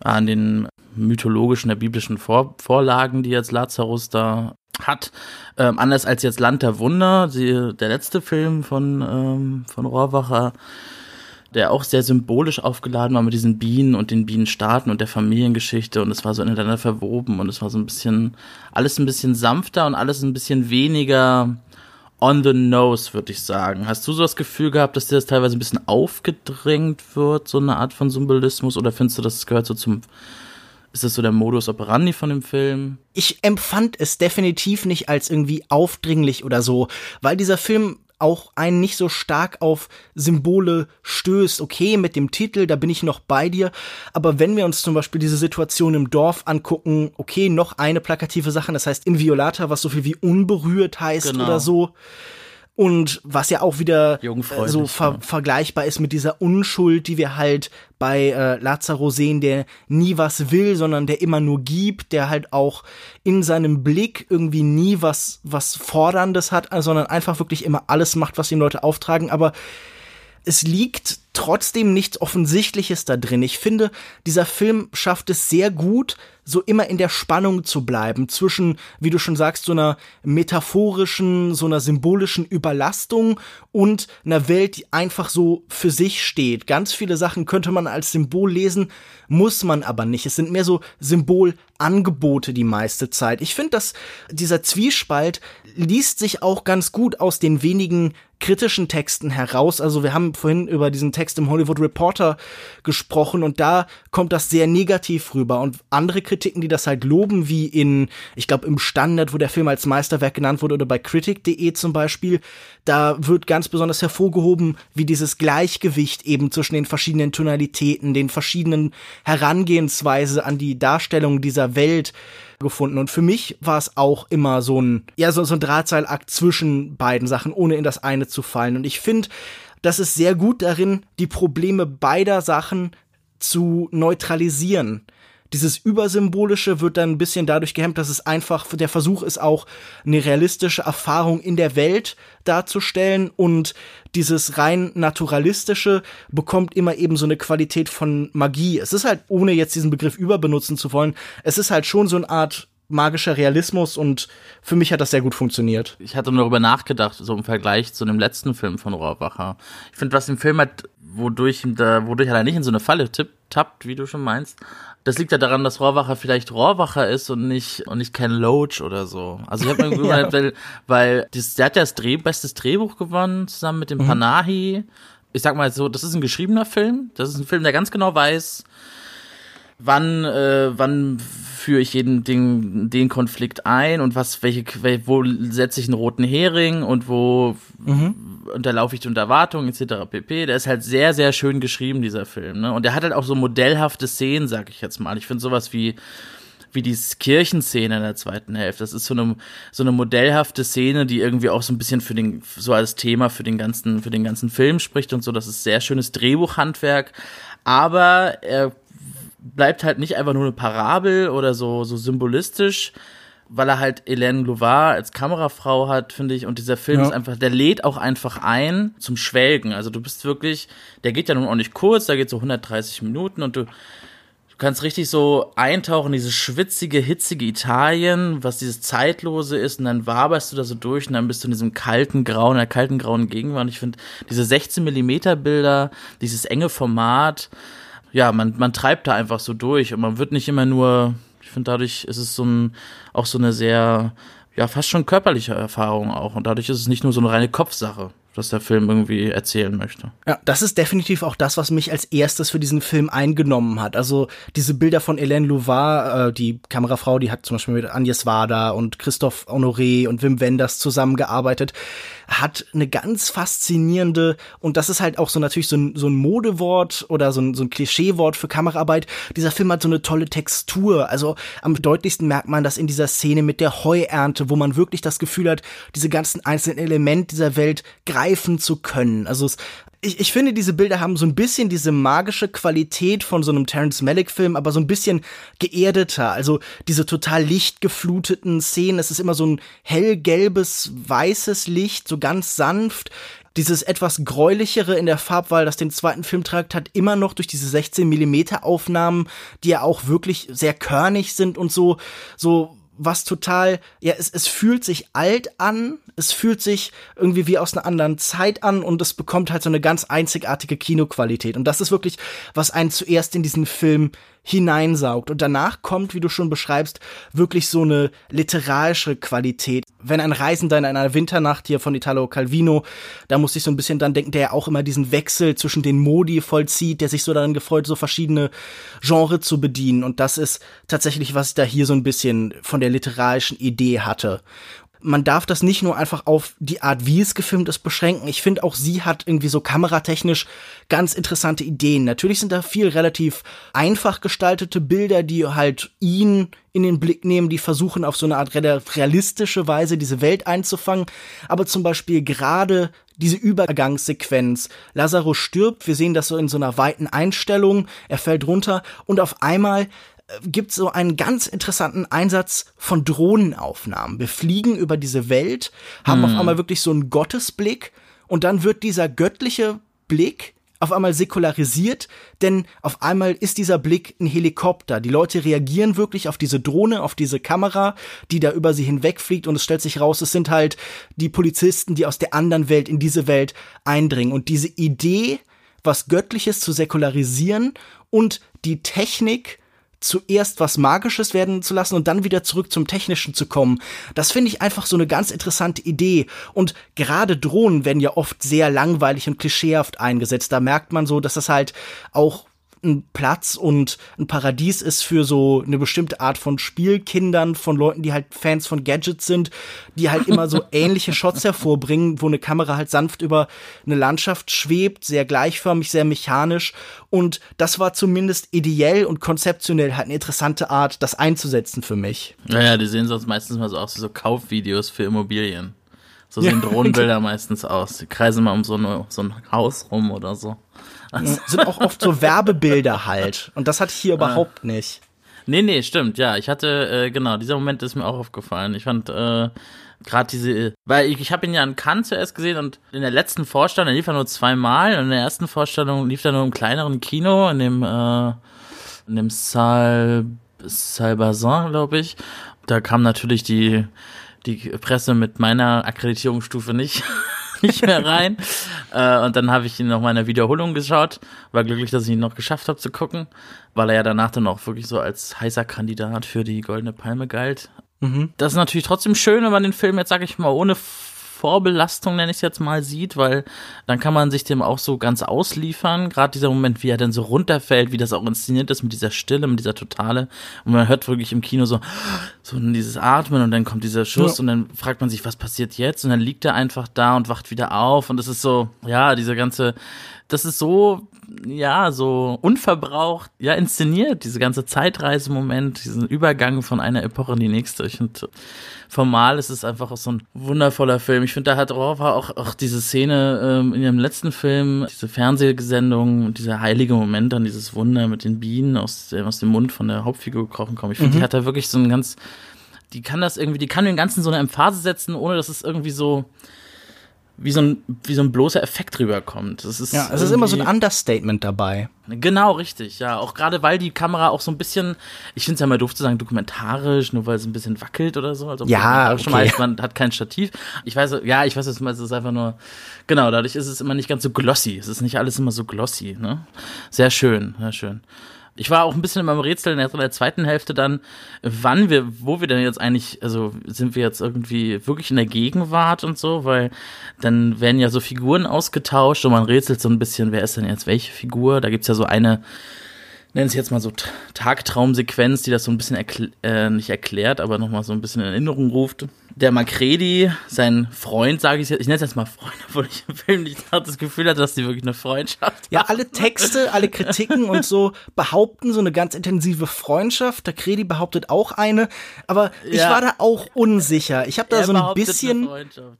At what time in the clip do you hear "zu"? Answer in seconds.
77.64-77.86, 128.26-128.42, 133.38-133.88, 150.76-150.92, 157.94-158.04, 278.58-278.76, 329.38-329.60, 386.58-386.72, 391.62-391.74, 393.34-393.46, 462.78-462.90, 525.94-526.02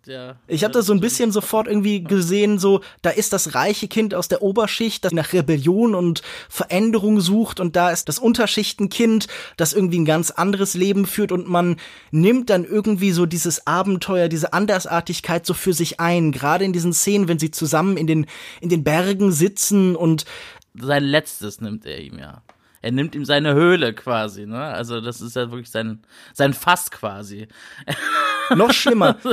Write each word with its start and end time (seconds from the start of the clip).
ja. 0.07 0.37
ich 0.47 0.65
habe 0.65 0.73
da 0.73 0.83
so 0.83 0.93
ein 0.93 1.01
bisschen 1.01 1.33
sofort 1.33 1.67
irgendwie 1.67 2.03
gesehen, 2.03 2.59
so 2.59 2.81
da 3.03 3.11
ist 3.11 3.33
das 3.33 3.55
reiche 3.55 3.89
Kind 3.89 4.15
aus 4.15 4.29
der 4.29 4.43
Oberschicht, 4.43 5.05
das 5.05 5.13
nach 5.13 5.33
Rebellion 5.33 5.95
und 5.95 6.23
Veränderung 6.49 7.21
sucht 7.21 7.61
und 7.61 7.77
da 7.77 7.91
ist 7.91 8.09
das 8.09 8.19
Unterschichtenkind, 8.19 9.29
das 9.57 9.73
irgendwie 9.73 10.01
ein 10.01 10.05
ganz 10.05 10.31
anderes 10.31 10.75
Leben 10.75 11.07
führt 11.07 11.33
und 11.33 11.49
man 11.49 11.77
nimmt 12.11 12.51
dann 12.51 12.65
irgendwie 12.65 13.13
so 13.13 13.22
so 13.23 13.27
dieses 13.27 13.69
Abenteuer, 13.69 14.29
diese 14.29 14.53
Andersartigkeit 14.53 15.47
so 15.47 15.55
für 15.55 15.73
sich 15.73 16.01
ein, 16.01 16.33
gerade 16.33 16.65
in 16.65 16.73
diesen 16.73 16.93
Szenen, 16.93 17.29
wenn 17.29 17.39
sie 17.39 17.53
zusammen 17.53 17.97
in 17.97 18.09
den, 18.09 18.27
in 18.61 18.69
den 18.69 18.83
Bergen 18.83 19.31
sitzen 19.31 19.95
und 19.95 20.25
sein 20.75 21.05
letztes 21.05 21.61
nimmt 21.61 21.87
er 21.87 22.01
ihm 22.01 22.19
ja. 22.19 22.43
Er 22.83 22.91
nimmt 22.91 23.15
ihm 23.15 23.25
seine 23.25 23.55
Höhle 23.55 23.95
quasi, 23.95 24.45
ne? 24.47 24.61
Also 24.61 25.01
das 25.01 25.21
ist 25.21 25.37
ja 25.37 25.51
wirklich 25.51 25.71
sein, 25.71 26.01
sein 26.35 26.53
Fass 26.53 26.91
quasi. 26.91 27.49
Noch 28.57 28.73
schlimmer. 28.73 29.17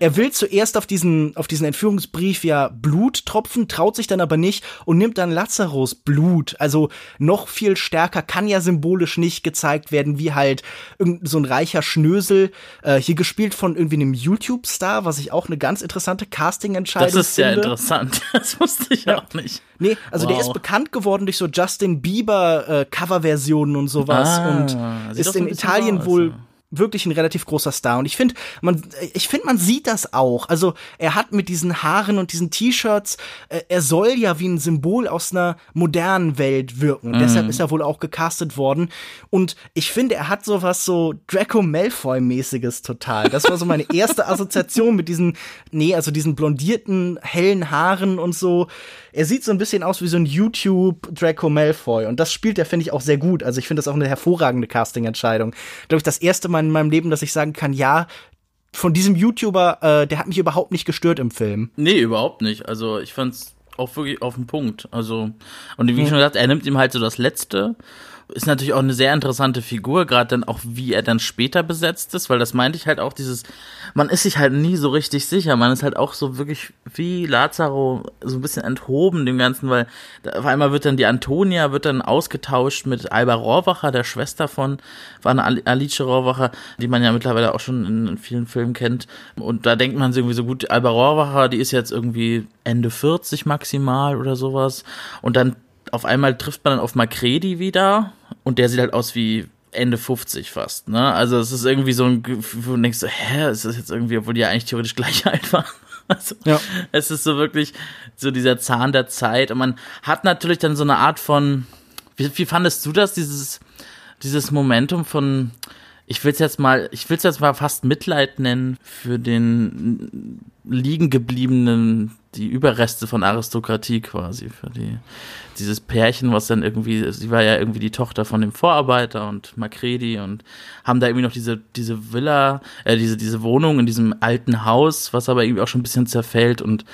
Er 0.00 0.16
will 0.16 0.30
zuerst 0.30 0.78
auf 0.78 0.86
diesen, 0.86 1.36
auf 1.36 1.46
diesen 1.46 1.66
Entführungsbrief 1.66 2.42
ja 2.42 2.68
Blut 2.68 3.26
tropfen, 3.26 3.68
traut 3.68 3.96
sich 3.96 4.06
dann 4.06 4.20
aber 4.20 4.38
nicht 4.38 4.64
und 4.86 4.96
nimmt 4.96 5.18
dann 5.18 5.30
Lazarus 5.30 5.94
Blut. 5.94 6.56
Also 6.58 6.88
noch 7.18 7.48
viel 7.48 7.76
stärker 7.76 8.22
kann 8.22 8.48
ja 8.48 8.60
symbolisch 8.60 9.18
nicht 9.18 9.42
gezeigt 9.42 9.92
werden, 9.92 10.18
wie 10.18 10.32
halt 10.32 10.62
irgend 10.98 11.28
so 11.28 11.38
ein 11.38 11.44
reicher 11.44 11.82
Schnösel, 11.82 12.50
äh, 12.82 12.96
hier 12.98 13.14
gespielt 13.14 13.52
von 13.52 13.76
irgendwie 13.76 13.96
einem 13.96 14.14
YouTube-Star, 14.14 15.04
was 15.04 15.18
ich 15.18 15.32
auch 15.32 15.48
eine 15.48 15.58
ganz 15.58 15.82
interessante 15.82 16.24
Casting-Entscheidung 16.24 17.08
finde. 17.08 17.18
Das 17.18 17.28
ist 17.28 17.34
sehr 17.34 17.54
interessant. 17.54 18.22
Das 18.32 18.58
wusste 18.58 18.94
ich 18.94 19.04
ja. 19.04 19.18
auch 19.18 19.34
nicht. 19.34 19.60
Nee, 19.78 19.96
also 20.10 20.26
wow. 20.26 20.32
der 20.32 20.40
ist 20.40 20.52
bekannt 20.52 20.92
geworden 20.92 21.26
durch 21.26 21.36
so 21.36 21.46
Justin 21.46 22.00
Bieber 22.00 22.68
äh, 22.70 22.84
Coverversionen 22.88 23.76
und 23.76 23.88
sowas 23.88 24.28
ah, 24.28 24.48
und 24.48 25.18
ist 25.18 25.34
in 25.34 25.48
Italien 25.48 26.04
wohl 26.04 26.32
wirklich 26.70 27.04
ein 27.06 27.12
relativ 27.12 27.46
großer 27.46 27.72
Star. 27.72 27.98
Und 27.98 28.06
ich 28.06 28.16
finde 28.16 28.34
man 28.60 28.82
ich 29.12 29.28
finde 29.28 29.46
man 29.46 29.58
sieht 29.58 29.86
das 29.86 30.12
auch. 30.12 30.48
Also 30.48 30.74
er 30.98 31.14
hat 31.14 31.32
mit 31.32 31.48
diesen 31.48 31.82
Haaren 31.82 32.18
und 32.18 32.32
diesen 32.32 32.50
T-Shirts 32.50 33.16
äh, 33.48 33.62
er 33.68 33.82
soll 33.82 34.10
ja 34.10 34.38
wie 34.38 34.48
ein 34.48 34.58
Symbol 34.58 35.08
aus 35.08 35.32
einer 35.32 35.56
modernen 35.74 36.38
Welt 36.38 36.80
wirken. 36.80 37.10
Mhm. 37.10 37.18
deshalb 37.18 37.48
ist 37.48 37.58
er 37.58 37.70
wohl 37.70 37.82
auch 37.82 37.98
gecastet 37.98 38.56
worden. 38.56 38.90
Und 39.30 39.56
ich 39.74 39.90
finde 39.90 40.14
er 40.14 40.28
hat 40.28 40.44
sowas 40.44 40.84
so 40.84 41.14
Draco 41.26 41.60
Malfoy 41.60 42.20
mäßiges 42.20 42.82
total. 42.82 43.28
Das 43.28 43.44
war 43.44 43.56
so 43.56 43.64
meine 43.64 43.86
erste 43.92 44.28
Assoziation 44.28 44.94
mit 44.94 45.08
diesen 45.08 45.36
nee 45.72 45.94
also 45.94 46.12
diesen 46.12 46.36
blondierten 46.36 47.18
hellen 47.22 47.70
Haaren 47.70 48.20
und 48.20 48.34
so. 48.34 48.68
Er 49.12 49.24
sieht 49.24 49.42
so 49.42 49.50
ein 49.50 49.58
bisschen 49.58 49.82
aus 49.82 50.02
wie 50.02 50.08
so 50.08 50.16
ein 50.16 50.26
YouTube 50.26 51.12
Draco 51.12 51.50
Malfoy. 51.50 52.06
Und 52.06 52.20
das 52.20 52.32
spielt 52.32 52.58
er 52.58 52.66
finde 52.66 52.84
ich 52.84 52.92
auch 52.92 53.00
sehr 53.00 53.18
gut. 53.18 53.42
Also 53.42 53.58
ich 53.58 53.66
finde 53.66 53.80
das 53.80 53.88
auch 53.88 53.94
eine 53.94 54.06
hervorragende 54.06 54.68
Casting 54.68 55.04
Entscheidung 55.04 55.52
glaube 55.88 55.98
ich 55.98 56.04
das 56.04 56.18
erste 56.18 56.48
Mal 56.48 56.59
in 56.66 56.72
meinem 56.72 56.90
Leben, 56.90 57.10
dass 57.10 57.22
ich 57.22 57.32
sagen 57.32 57.52
kann, 57.52 57.72
ja, 57.72 58.06
von 58.72 58.92
diesem 58.92 59.16
YouTuber, 59.16 59.78
äh, 59.82 60.06
der 60.06 60.18
hat 60.18 60.28
mich 60.28 60.38
überhaupt 60.38 60.72
nicht 60.72 60.84
gestört 60.84 61.18
im 61.18 61.30
Film. 61.30 61.70
Nee, 61.76 61.98
überhaupt 61.98 62.40
nicht. 62.40 62.68
Also 62.68 62.98
ich 63.00 63.12
fand's 63.12 63.54
auch 63.76 63.94
wirklich 63.96 64.22
auf 64.22 64.34
den 64.34 64.46
Punkt. 64.46 64.88
Also, 64.92 65.30
und 65.76 65.88
wie 65.88 65.96
hm. 65.96 66.06
schon 66.06 66.18
gesagt, 66.18 66.36
er 66.36 66.46
nimmt 66.46 66.66
ihm 66.66 66.78
halt 66.78 66.92
so 66.92 67.00
das 67.00 67.18
Letzte 67.18 67.74
ist 68.34 68.46
natürlich 68.46 68.72
auch 68.72 68.80
eine 68.80 68.92
sehr 68.92 69.12
interessante 69.12 69.62
Figur, 69.62 70.06
gerade 70.06 70.28
dann 70.28 70.44
auch, 70.44 70.60
wie 70.62 70.92
er 70.92 71.02
dann 71.02 71.18
später 71.18 71.62
besetzt 71.62 72.14
ist, 72.14 72.30
weil 72.30 72.38
das 72.38 72.54
meinte 72.54 72.76
ich 72.76 72.86
halt 72.86 73.00
auch, 73.00 73.12
dieses, 73.12 73.42
man 73.94 74.08
ist 74.08 74.22
sich 74.22 74.38
halt 74.38 74.52
nie 74.52 74.76
so 74.76 74.88
richtig 74.90 75.26
sicher, 75.26 75.56
man 75.56 75.72
ist 75.72 75.82
halt 75.82 75.96
auch 75.96 76.14
so 76.14 76.38
wirklich 76.38 76.72
wie 76.94 77.26
Lazaro 77.26 78.04
so 78.22 78.38
ein 78.38 78.40
bisschen 78.40 78.64
enthoben 78.64 79.26
dem 79.26 79.38
Ganzen, 79.38 79.68
weil 79.70 79.86
auf 80.34 80.46
einmal 80.46 80.72
wird 80.72 80.84
dann 80.84 80.96
die 80.96 81.06
Antonia, 81.06 81.72
wird 81.72 81.84
dann 81.84 82.02
ausgetauscht 82.02 82.86
mit 82.86 83.12
Alba 83.12 83.34
Rohrwacher, 83.34 83.90
der 83.90 84.04
Schwester 84.04 84.48
von, 84.48 84.78
eine 85.24 85.66
Alice 85.66 86.00
Rohrwacher, 86.00 86.50
die 86.78 86.88
man 86.88 87.02
ja 87.02 87.12
mittlerweile 87.12 87.54
auch 87.54 87.60
schon 87.60 87.84
in, 87.84 88.06
in 88.06 88.18
vielen 88.18 88.46
Filmen 88.46 88.72
kennt. 88.72 89.06
Und 89.36 89.66
da 89.66 89.76
denkt 89.76 89.98
man 89.98 90.12
irgendwie 90.12 90.34
so 90.34 90.44
gut, 90.44 90.70
Alba 90.70 90.90
Rohrwacher, 90.90 91.48
die 91.48 91.58
ist 91.58 91.70
jetzt 91.70 91.92
irgendwie 91.92 92.46
Ende 92.64 92.90
40 92.90 93.46
maximal 93.46 94.16
oder 94.16 94.36
sowas. 94.36 94.84
Und 95.22 95.36
dann 95.36 95.56
auf 95.92 96.04
einmal 96.04 96.36
trifft 96.36 96.64
man 96.64 96.72
dann 96.72 96.80
auf 96.80 96.94
Macready 96.94 97.58
wieder 97.58 98.12
und 98.44 98.58
der 98.58 98.68
sieht 98.68 98.80
halt 98.80 98.92
aus 98.92 99.14
wie 99.14 99.46
Ende 99.72 99.98
50 99.98 100.50
fast, 100.50 100.88
ne? 100.88 101.12
Also 101.12 101.38
es 101.38 101.52
ist 101.52 101.64
irgendwie 101.64 101.92
so 101.92 102.04
ein 102.04 102.22
Gefühl, 102.22 102.66
wo 102.66 102.76
du 102.76 102.82
denkst, 102.82 102.98
so, 102.98 103.06
hä, 103.06 103.50
ist 103.50 103.64
das 103.64 103.76
jetzt 103.76 103.90
irgendwie, 103.90 104.18
obwohl 104.18 104.34
die 104.34 104.40
ja 104.40 104.48
eigentlich 104.48 104.64
theoretisch 104.64 104.94
gleich 104.96 105.26
alt 105.26 105.52
waren. 105.52 105.66
Also, 106.08 106.34
ja. 106.44 106.60
es 106.90 107.12
ist 107.12 107.22
so 107.22 107.36
wirklich 107.36 107.72
so 108.16 108.32
dieser 108.32 108.58
Zahn 108.58 108.90
der 108.90 109.06
Zeit 109.06 109.52
und 109.52 109.58
man 109.58 109.78
hat 110.02 110.24
natürlich 110.24 110.58
dann 110.58 110.74
so 110.74 110.82
eine 110.82 110.96
Art 110.96 111.20
von, 111.20 111.66
wie, 112.16 112.36
wie 112.36 112.46
fandest 112.46 112.84
du 112.84 112.90
das, 112.90 113.14
dieses, 113.14 113.60
dieses 114.22 114.50
Momentum 114.50 115.04
von, 115.04 115.52
ich 116.06 116.24
will 116.24 116.32
es 116.32 116.40
jetzt 116.40 116.58
mal, 116.58 116.88
ich 116.90 117.08
will 117.08 117.16
es 117.16 117.22
jetzt 117.22 117.40
mal 117.40 117.54
fast 117.54 117.84
Mitleid 117.84 118.40
nennen 118.40 118.76
für 118.82 119.20
den 119.20 120.40
liegen 120.64 121.10
gebliebenen, 121.10 122.16
die 122.34 122.46
Überreste 122.46 123.06
von 123.06 123.24
Aristokratie 123.24 124.00
quasi, 124.00 124.48
für 124.48 124.70
die, 124.70 124.98
dieses 125.58 125.80
Pärchen, 125.80 126.32
was 126.32 126.46
dann 126.46 126.62
irgendwie, 126.62 127.10
sie 127.12 127.30
war 127.30 127.42
ja 127.42 127.58
irgendwie 127.58 127.80
die 127.80 127.90
Tochter 127.90 128.24
von 128.24 128.40
dem 128.40 128.52
Vorarbeiter 128.52 129.28
und 129.28 129.56
Macready 129.56 130.18
und 130.18 130.44
haben 130.84 131.00
da 131.00 131.08
irgendwie 131.08 131.24
noch 131.24 131.32
diese, 131.32 131.60
diese 131.74 132.12
Villa, 132.12 132.60
äh, 132.84 132.96
diese, 132.96 133.16
diese 133.16 133.42
Wohnung 133.42 133.80
in 133.80 133.86
diesem 133.86 134.14
alten 134.20 134.64
Haus, 134.64 135.12
was 135.12 135.28
aber 135.28 135.44
irgendwie 135.44 135.62
auch 135.62 135.68
schon 135.68 135.80
ein 135.80 135.84
bisschen 135.84 136.06
zerfällt 136.06 136.62
und 136.62 136.84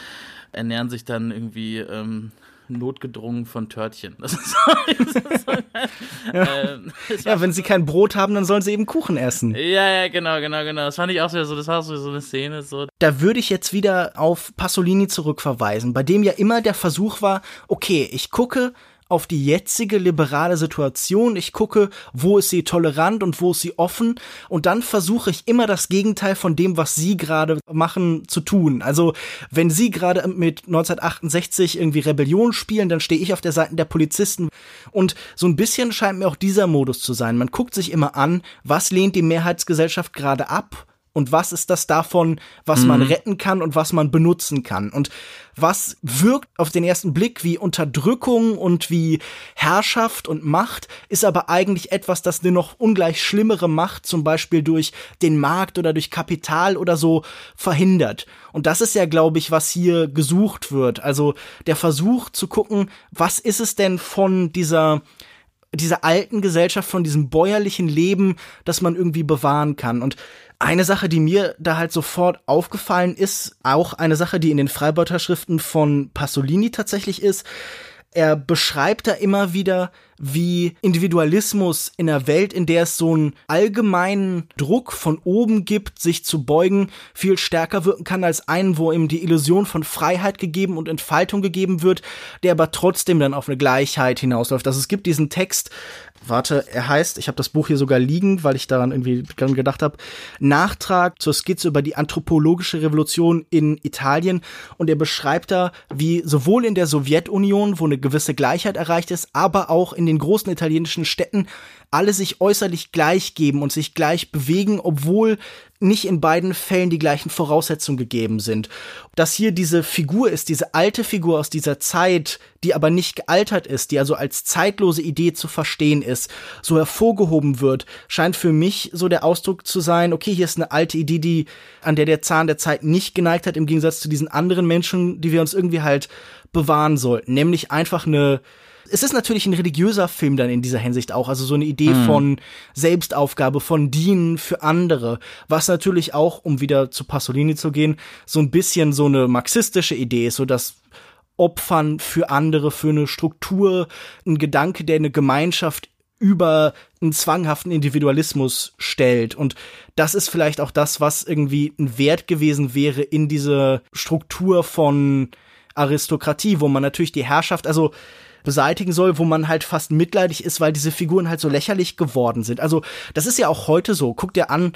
ernähren 0.52 0.88
sich 0.88 1.04
dann 1.04 1.30
irgendwie 1.30 1.78
ähm, 1.78 2.32
notgedrungen 2.68 3.46
von 3.46 3.68
Törtchen. 3.68 4.16
Das 4.18 4.32
ist 4.32 4.56
das 4.98 5.24
ist 5.24 5.46
so, 5.46 5.52
ja. 6.32 6.62
Ähm, 6.64 6.92
ja, 7.24 7.40
wenn 7.40 7.52
sie 7.52 7.62
kein 7.62 7.86
Brot 7.86 8.16
haben, 8.16 8.34
dann 8.34 8.44
sollen 8.44 8.62
sie 8.62 8.72
eben 8.72 8.86
Kuchen 8.86 9.16
essen. 9.16 9.54
Ja, 9.54 9.88
ja, 9.88 10.08
genau, 10.08 10.40
genau, 10.40 10.64
genau. 10.64 10.86
Das 10.86 10.96
fand 10.96 11.12
ich 11.12 11.20
auch 11.20 11.30
so, 11.30 11.56
das 11.56 11.66
war 11.66 11.82
so, 11.82 11.96
so 11.96 12.10
eine 12.10 12.20
Szene. 12.20 12.62
So. 12.62 12.86
Da 12.98 13.20
würde 13.20 13.40
ich 13.40 13.50
jetzt 13.50 13.72
wieder 13.72 14.12
auf 14.16 14.52
Pasolini 14.56 15.08
zurückverweisen, 15.08 15.92
bei 15.92 16.02
dem 16.02 16.22
ja 16.22 16.32
immer 16.32 16.62
der 16.62 16.74
Versuch 16.74 17.22
war, 17.22 17.42
okay, 17.68 18.08
ich 18.10 18.30
gucke, 18.30 18.72
auf 19.08 19.26
die 19.26 19.44
jetzige 19.44 19.98
liberale 19.98 20.56
Situation. 20.56 21.36
Ich 21.36 21.52
gucke, 21.52 21.90
wo 22.12 22.38
ist 22.38 22.50
sie 22.50 22.64
tolerant 22.64 23.22
und 23.22 23.40
wo 23.40 23.52
ist 23.52 23.60
sie 23.60 23.78
offen. 23.78 24.18
Und 24.48 24.66
dann 24.66 24.82
versuche 24.82 25.30
ich 25.30 25.42
immer 25.46 25.66
das 25.66 25.88
Gegenteil 25.88 26.34
von 26.34 26.56
dem, 26.56 26.76
was 26.76 26.94
sie 26.94 27.16
gerade 27.16 27.58
machen, 27.70 28.26
zu 28.26 28.40
tun. 28.40 28.82
Also, 28.82 29.14
wenn 29.50 29.70
sie 29.70 29.90
gerade 29.90 30.26
mit 30.26 30.66
1968 30.66 31.78
irgendwie 31.78 32.00
Rebellion 32.00 32.52
spielen, 32.52 32.88
dann 32.88 33.00
stehe 33.00 33.20
ich 33.20 33.32
auf 33.32 33.40
der 33.40 33.52
Seite 33.52 33.76
der 33.76 33.84
Polizisten. 33.84 34.48
Und 34.90 35.14
so 35.36 35.46
ein 35.46 35.56
bisschen 35.56 35.92
scheint 35.92 36.18
mir 36.18 36.26
auch 36.26 36.36
dieser 36.36 36.66
Modus 36.66 37.00
zu 37.00 37.12
sein. 37.12 37.38
Man 37.38 37.48
guckt 37.48 37.74
sich 37.74 37.92
immer 37.92 38.16
an, 38.16 38.42
was 38.64 38.90
lehnt 38.90 39.14
die 39.14 39.22
Mehrheitsgesellschaft 39.22 40.12
gerade 40.12 40.50
ab 40.50 40.86
und 41.16 41.32
was 41.32 41.50
ist 41.50 41.70
das 41.70 41.86
davon, 41.86 42.38
was 42.66 42.82
mhm. 42.82 42.88
man 42.88 43.02
retten 43.02 43.38
kann 43.38 43.62
und 43.62 43.74
was 43.74 43.94
man 43.94 44.10
benutzen 44.10 44.62
kann 44.62 44.90
und 44.90 45.08
was 45.56 45.96
wirkt 46.02 46.50
auf 46.58 46.68
den 46.68 46.84
ersten 46.84 47.14
Blick 47.14 47.42
wie 47.42 47.56
Unterdrückung 47.56 48.58
und 48.58 48.90
wie 48.90 49.20
Herrschaft 49.54 50.28
und 50.28 50.44
Macht, 50.44 50.88
ist 51.08 51.24
aber 51.24 51.48
eigentlich 51.48 51.90
etwas, 51.90 52.20
das 52.20 52.40
eine 52.40 52.52
noch 52.52 52.78
ungleich 52.78 53.22
schlimmere 53.22 53.66
Macht, 53.66 54.04
zum 54.04 54.24
Beispiel 54.24 54.62
durch 54.62 54.92
den 55.22 55.40
Markt 55.40 55.78
oder 55.78 55.94
durch 55.94 56.10
Kapital 56.10 56.76
oder 56.76 56.98
so, 56.98 57.24
verhindert. 57.56 58.26
Und 58.52 58.66
das 58.66 58.82
ist 58.82 58.94
ja, 58.94 59.06
glaube 59.06 59.38
ich, 59.38 59.50
was 59.50 59.70
hier 59.70 60.08
gesucht 60.08 60.70
wird. 60.70 61.00
Also 61.00 61.32
der 61.66 61.76
Versuch 61.76 62.28
zu 62.28 62.46
gucken, 62.46 62.90
was 63.10 63.38
ist 63.38 63.60
es 63.60 63.74
denn 63.74 63.98
von 63.98 64.52
dieser 64.52 65.00
dieser 65.76 66.04
alten 66.04 66.40
Gesellschaft, 66.40 66.88
von 66.88 67.04
diesem 67.04 67.28
bäuerlichen 67.28 67.88
Leben, 67.88 68.36
das 68.64 68.80
man 68.80 68.96
irgendwie 68.96 69.22
bewahren 69.22 69.76
kann. 69.76 70.02
Und 70.02 70.16
eine 70.58 70.84
Sache, 70.84 71.08
die 71.08 71.20
mir 71.20 71.54
da 71.58 71.76
halt 71.76 71.92
sofort 71.92 72.40
aufgefallen 72.46 73.14
ist, 73.14 73.56
auch 73.62 73.92
eine 73.92 74.16
Sache, 74.16 74.40
die 74.40 74.50
in 74.50 74.56
den 74.56 74.68
Freibeuter-Schriften 74.68 75.58
von 75.58 76.10
Pasolini 76.14 76.70
tatsächlich 76.70 77.22
ist, 77.22 77.44
er 78.16 78.34
beschreibt 78.34 79.06
da 79.06 79.12
immer 79.12 79.52
wieder, 79.52 79.92
wie 80.18 80.74
Individualismus 80.80 81.92
in 81.98 82.08
einer 82.08 82.26
Welt, 82.26 82.54
in 82.54 82.64
der 82.64 82.84
es 82.84 82.96
so 82.96 83.12
einen 83.12 83.34
allgemeinen 83.46 84.48
Druck 84.56 84.92
von 84.92 85.20
oben 85.24 85.66
gibt, 85.66 85.98
sich 85.98 86.24
zu 86.24 86.44
beugen, 86.44 86.88
viel 87.12 87.36
stärker 87.36 87.84
wirken 87.84 88.04
kann 88.04 88.24
als 88.24 88.48
einen, 88.48 88.78
wo 88.78 88.90
ihm 88.90 89.08
die 89.08 89.22
Illusion 89.22 89.66
von 89.66 89.84
Freiheit 89.84 90.38
gegeben 90.38 90.78
und 90.78 90.88
Entfaltung 90.88 91.42
gegeben 91.42 91.82
wird, 91.82 92.00
der 92.42 92.52
aber 92.52 92.70
trotzdem 92.70 93.20
dann 93.20 93.34
auf 93.34 93.48
eine 93.48 93.58
Gleichheit 93.58 94.18
hinausläuft. 94.18 94.66
Also 94.66 94.78
es 94.78 94.88
gibt 94.88 95.04
diesen 95.04 95.28
Text, 95.28 95.70
warte, 96.26 96.64
er 96.72 96.88
heißt, 96.88 97.18
ich 97.18 97.28
habe 97.28 97.36
das 97.36 97.48
Buch 97.48 97.66
hier 97.68 97.76
sogar 97.76 97.98
liegen, 97.98 98.44
weil 98.44 98.56
ich 98.56 98.66
daran 98.66 98.92
irgendwie 98.92 99.22
gedacht 99.36 99.82
habe, 99.82 99.96
Nachtrag 100.38 101.20
zur 101.20 101.32
Skizze 101.32 101.68
über 101.68 101.82
die 101.82 101.96
anthropologische 101.96 102.82
Revolution 102.82 103.46
in 103.50 103.78
Italien. 103.82 104.42
Und 104.76 104.90
er 104.90 104.96
beschreibt 104.96 105.50
da, 105.50 105.72
wie 105.94 106.22
sowohl 106.24 106.64
in 106.64 106.74
der 106.74 106.86
Sowjetunion, 106.86 107.78
wo 107.78 107.86
eine 107.86 107.98
gewisse 107.98 108.34
Gleichheit 108.34 108.76
erreicht 108.76 109.10
ist, 109.10 109.28
aber 109.32 109.70
auch 109.70 109.92
in 109.92 110.06
den 110.06 110.18
großen 110.18 110.52
italienischen 110.52 111.04
Städten 111.04 111.46
alle 111.90 112.12
sich 112.12 112.40
äußerlich 112.40 112.92
gleich 112.92 113.34
geben 113.34 113.62
und 113.62 113.72
sich 113.72 113.94
gleich 113.94 114.32
bewegen, 114.32 114.80
obwohl 114.80 115.38
nicht 115.80 116.06
in 116.06 116.20
beiden 116.20 116.54
Fällen 116.54 116.90
die 116.90 116.98
gleichen 116.98 117.30
Voraussetzungen 117.30 117.98
gegeben 117.98 118.40
sind. 118.40 118.68
Dass 119.14 119.32
hier 119.32 119.52
diese 119.52 119.82
Figur 119.82 120.30
ist, 120.30 120.48
diese 120.48 120.74
alte 120.74 121.04
Figur 121.04 121.38
aus 121.38 121.50
dieser 121.50 121.78
Zeit, 121.78 122.38
die 122.64 122.74
aber 122.74 122.90
nicht 122.90 123.16
gealtert 123.16 123.66
ist, 123.66 123.90
die 123.90 123.98
also 123.98 124.14
als 124.14 124.44
zeitlose 124.44 125.02
Idee 125.02 125.32
zu 125.32 125.48
verstehen 125.48 126.02
ist, 126.02 126.30
so 126.62 126.76
hervorgehoben 126.76 127.60
wird, 127.60 127.86
scheint 128.08 128.36
für 128.36 128.52
mich 128.52 128.90
so 128.92 129.08
der 129.08 129.24
Ausdruck 129.24 129.66
zu 129.66 129.80
sein, 129.80 130.12
okay, 130.12 130.34
hier 130.34 130.46
ist 130.46 130.56
eine 130.56 130.72
alte 130.72 130.98
Idee, 130.98 131.18
die, 131.18 131.46
an 131.82 131.96
der 131.96 132.06
der 132.06 132.22
Zahn 132.22 132.46
der 132.46 132.58
Zeit 132.58 132.82
nicht 132.82 133.14
geneigt 133.14 133.46
hat, 133.46 133.56
im 133.56 133.66
Gegensatz 133.66 134.00
zu 134.00 134.08
diesen 134.08 134.28
anderen 134.28 134.66
Menschen, 134.66 135.20
die 135.20 135.32
wir 135.32 135.40
uns 135.40 135.54
irgendwie 135.54 135.82
halt 135.82 136.08
bewahren 136.52 136.96
sollten, 136.96 137.34
nämlich 137.34 137.70
einfach 137.70 138.06
eine, 138.06 138.40
es 138.90 139.02
ist 139.02 139.12
natürlich 139.12 139.46
ein 139.46 139.54
religiöser 139.54 140.08
Film 140.08 140.36
dann 140.36 140.50
in 140.50 140.62
dieser 140.62 140.78
Hinsicht 140.78 141.12
auch, 141.12 141.28
also 141.28 141.44
so 141.44 141.54
eine 141.54 141.64
Idee 141.64 141.90
mhm. 141.90 142.04
von 142.04 142.40
Selbstaufgabe, 142.74 143.60
von 143.60 143.90
Dienen 143.90 144.38
für 144.38 144.62
andere, 144.62 145.18
was 145.48 145.68
natürlich 145.68 146.14
auch, 146.14 146.44
um 146.44 146.60
wieder 146.60 146.90
zu 146.90 147.04
Pasolini 147.04 147.54
zu 147.54 147.72
gehen, 147.72 147.96
so 148.24 148.40
ein 148.40 148.50
bisschen 148.50 148.92
so 148.92 149.06
eine 149.06 149.28
marxistische 149.28 149.94
Idee 149.94 150.26
ist, 150.26 150.36
so 150.36 150.44
dass 150.44 150.76
Opfern 151.36 151.98
für 151.98 152.30
andere, 152.30 152.70
für 152.70 152.90
eine 152.90 153.06
Struktur, 153.06 153.88
ein 154.26 154.38
Gedanke, 154.38 154.84
der 154.84 154.96
eine 154.96 155.10
Gemeinschaft 155.10 155.90
über 156.18 156.72
einen 157.02 157.12
zwanghaften 157.12 157.70
Individualismus 157.70 158.74
stellt. 158.78 159.34
Und 159.34 159.54
das 159.96 160.14
ist 160.14 160.30
vielleicht 160.30 160.60
auch 160.60 160.70
das, 160.70 161.00
was 161.00 161.22
irgendwie 161.22 161.74
ein 161.78 161.98
Wert 161.98 162.26
gewesen 162.26 162.74
wäre 162.74 163.02
in 163.02 163.28
diese 163.28 163.82
Struktur 163.92 164.64
von 164.64 165.30
Aristokratie, 165.74 166.60
wo 166.60 166.68
man 166.68 166.82
natürlich 166.82 167.12
die 167.12 167.26
Herrschaft, 167.26 167.66
also 167.66 167.92
beseitigen 168.46 168.92
soll, 168.92 169.18
wo 169.18 169.24
man 169.24 169.48
halt 169.48 169.62
fast 169.62 169.90
mitleidig 169.90 170.42
ist, 170.42 170.60
weil 170.60 170.72
diese 170.72 170.90
Figuren 170.90 171.28
halt 171.28 171.40
so 171.40 171.50
lächerlich 171.50 171.98
geworden 171.98 172.42
sind. 172.42 172.60
Also 172.60 172.80
das 173.12 173.26
ist 173.26 173.38
ja 173.38 173.48
auch 173.48 173.68
heute 173.68 173.94
so. 173.94 174.14
Guck 174.14 174.32
dir 174.32 174.48
an, 174.50 174.72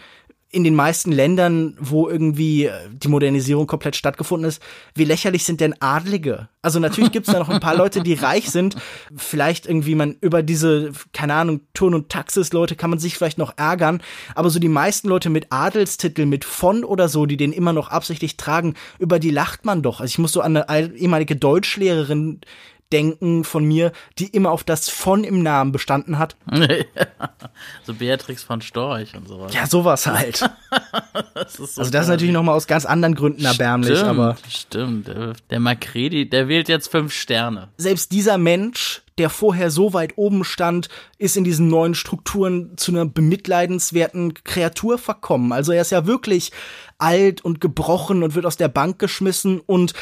in 0.52 0.64
den 0.64 0.74
meisten 0.74 1.12
Ländern, 1.12 1.76
wo 1.78 2.08
irgendwie 2.08 2.64
äh, 2.64 2.72
die 2.92 3.08
Modernisierung 3.08 3.68
komplett 3.68 3.94
stattgefunden 3.94 4.48
ist, 4.48 4.60
wie 4.94 5.04
lächerlich 5.04 5.44
sind 5.44 5.60
denn 5.60 5.80
Adlige? 5.80 6.48
Also 6.60 6.80
natürlich 6.80 7.12
gibt 7.12 7.28
es 7.28 7.32
da 7.32 7.38
noch 7.38 7.48
ein 7.48 7.60
paar 7.60 7.76
Leute, 7.76 8.02
die 8.02 8.14
reich 8.14 8.50
sind. 8.50 8.74
Vielleicht 9.16 9.66
irgendwie 9.66 9.94
man 9.94 10.16
über 10.20 10.42
diese, 10.42 10.90
keine 11.12 11.34
Ahnung, 11.34 11.60
Turn- 11.72 11.94
und 11.94 12.08
Taxis-Leute 12.08 12.74
kann 12.74 12.90
man 12.90 12.98
sich 12.98 13.14
vielleicht 13.14 13.38
noch 13.38 13.56
ärgern. 13.56 14.02
Aber 14.34 14.50
so 14.50 14.58
die 14.58 14.68
meisten 14.68 15.08
Leute 15.08 15.30
mit 15.30 15.46
Adelstitel, 15.50 16.26
mit 16.26 16.44
von 16.44 16.82
oder 16.82 17.08
so, 17.08 17.26
die 17.26 17.36
den 17.36 17.52
immer 17.52 17.72
noch 17.72 17.88
absichtlich 17.88 18.36
tragen, 18.36 18.74
über 18.98 19.20
die 19.20 19.30
lacht 19.30 19.64
man 19.64 19.82
doch. 19.82 20.00
Also 20.00 20.10
ich 20.10 20.18
muss 20.18 20.32
so 20.32 20.40
an 20.40 20.56
eine 20.56 20.96
ehemalige 20.96 21.36
Deutschlehrerin 21.36 22.40
denken 22.92 23.44
von 23.44 23.64
mir, 23.64 23.92
die 24.18 24.26
immer 24.26 24.50
auf 24.50 24.64
das 24.64 24.88
von 24.88 25.24
im 25.24 25.42
Namen 25.42 25.72
bestanden 25.72 26.18
hat. 26.18 26.36
so 27.84 27.94
Beatrix 27.94 28.42
von 28.42 28.60
Storch 28.60 29.14
und 29.14 29.28
sowas. 29.28 29.54
Ja, 29.54 29.66
sowas 29.66 30.06
halt. 30.06 30.42
das 31.34 31.54
so 31.54 31.62
also 31.80 31.90
das 31.90 32.04
ist 32.04 32.08
natürlich 32.08 32.34
nochmal 32.34 32.56
aus 32.56 32.66
ganz 32.66 32.84
anderen 32.84 33.14
Gründen 33.14 33.44
erbärmlich, 33.44 33.98
stimmt, 33.98 34.10
aber. 34.10 34.36
Stimmt, 34.48 35.10
der 35.50 35.60
Macredi, 35.60 36.28
der 36.28 36.48
wählt 36.48 36.68
jetzt 36.68 36.88
fünf 36.88 37.12
Sterne. 37.12 37.68
Selbst 37.76 38.12
dieser 38.12 38.38
Mensch, 38.38 39.02
der 39.18 39.30
vorher 39.30 39.70
so 39.70 39.92
weit 39.92 40.16
oben 40.16 40.44
stand, 40.44 40.88
ist 41.18 41.36
in 41.36 41.44
diesen 41.44 41.68
neuen 41.68 41.94
Strukturen 41.94 42.76
zu 42.76 42.92
einer 42.92 43.06
bemitleidenswerten 43.06 44.34
Kreatur 44.44 44.98
verkommen. 44.98 45.52
Also 45.52 45.72
er 45.72 45.82
ist 45.82 45.92
ja 45.92 46.06
wirklich 46.06 46.52
alt 47.00 47.44
und 47.44 47.60
gebrochen 47.60 48.22
und 48.22 48.34
wird 48.34 48.46
aus 48.46 48.56
der 48.56 48.68
Bank 48.68 48.98
geschmissen 48.98 49.60
und 49.60 49.94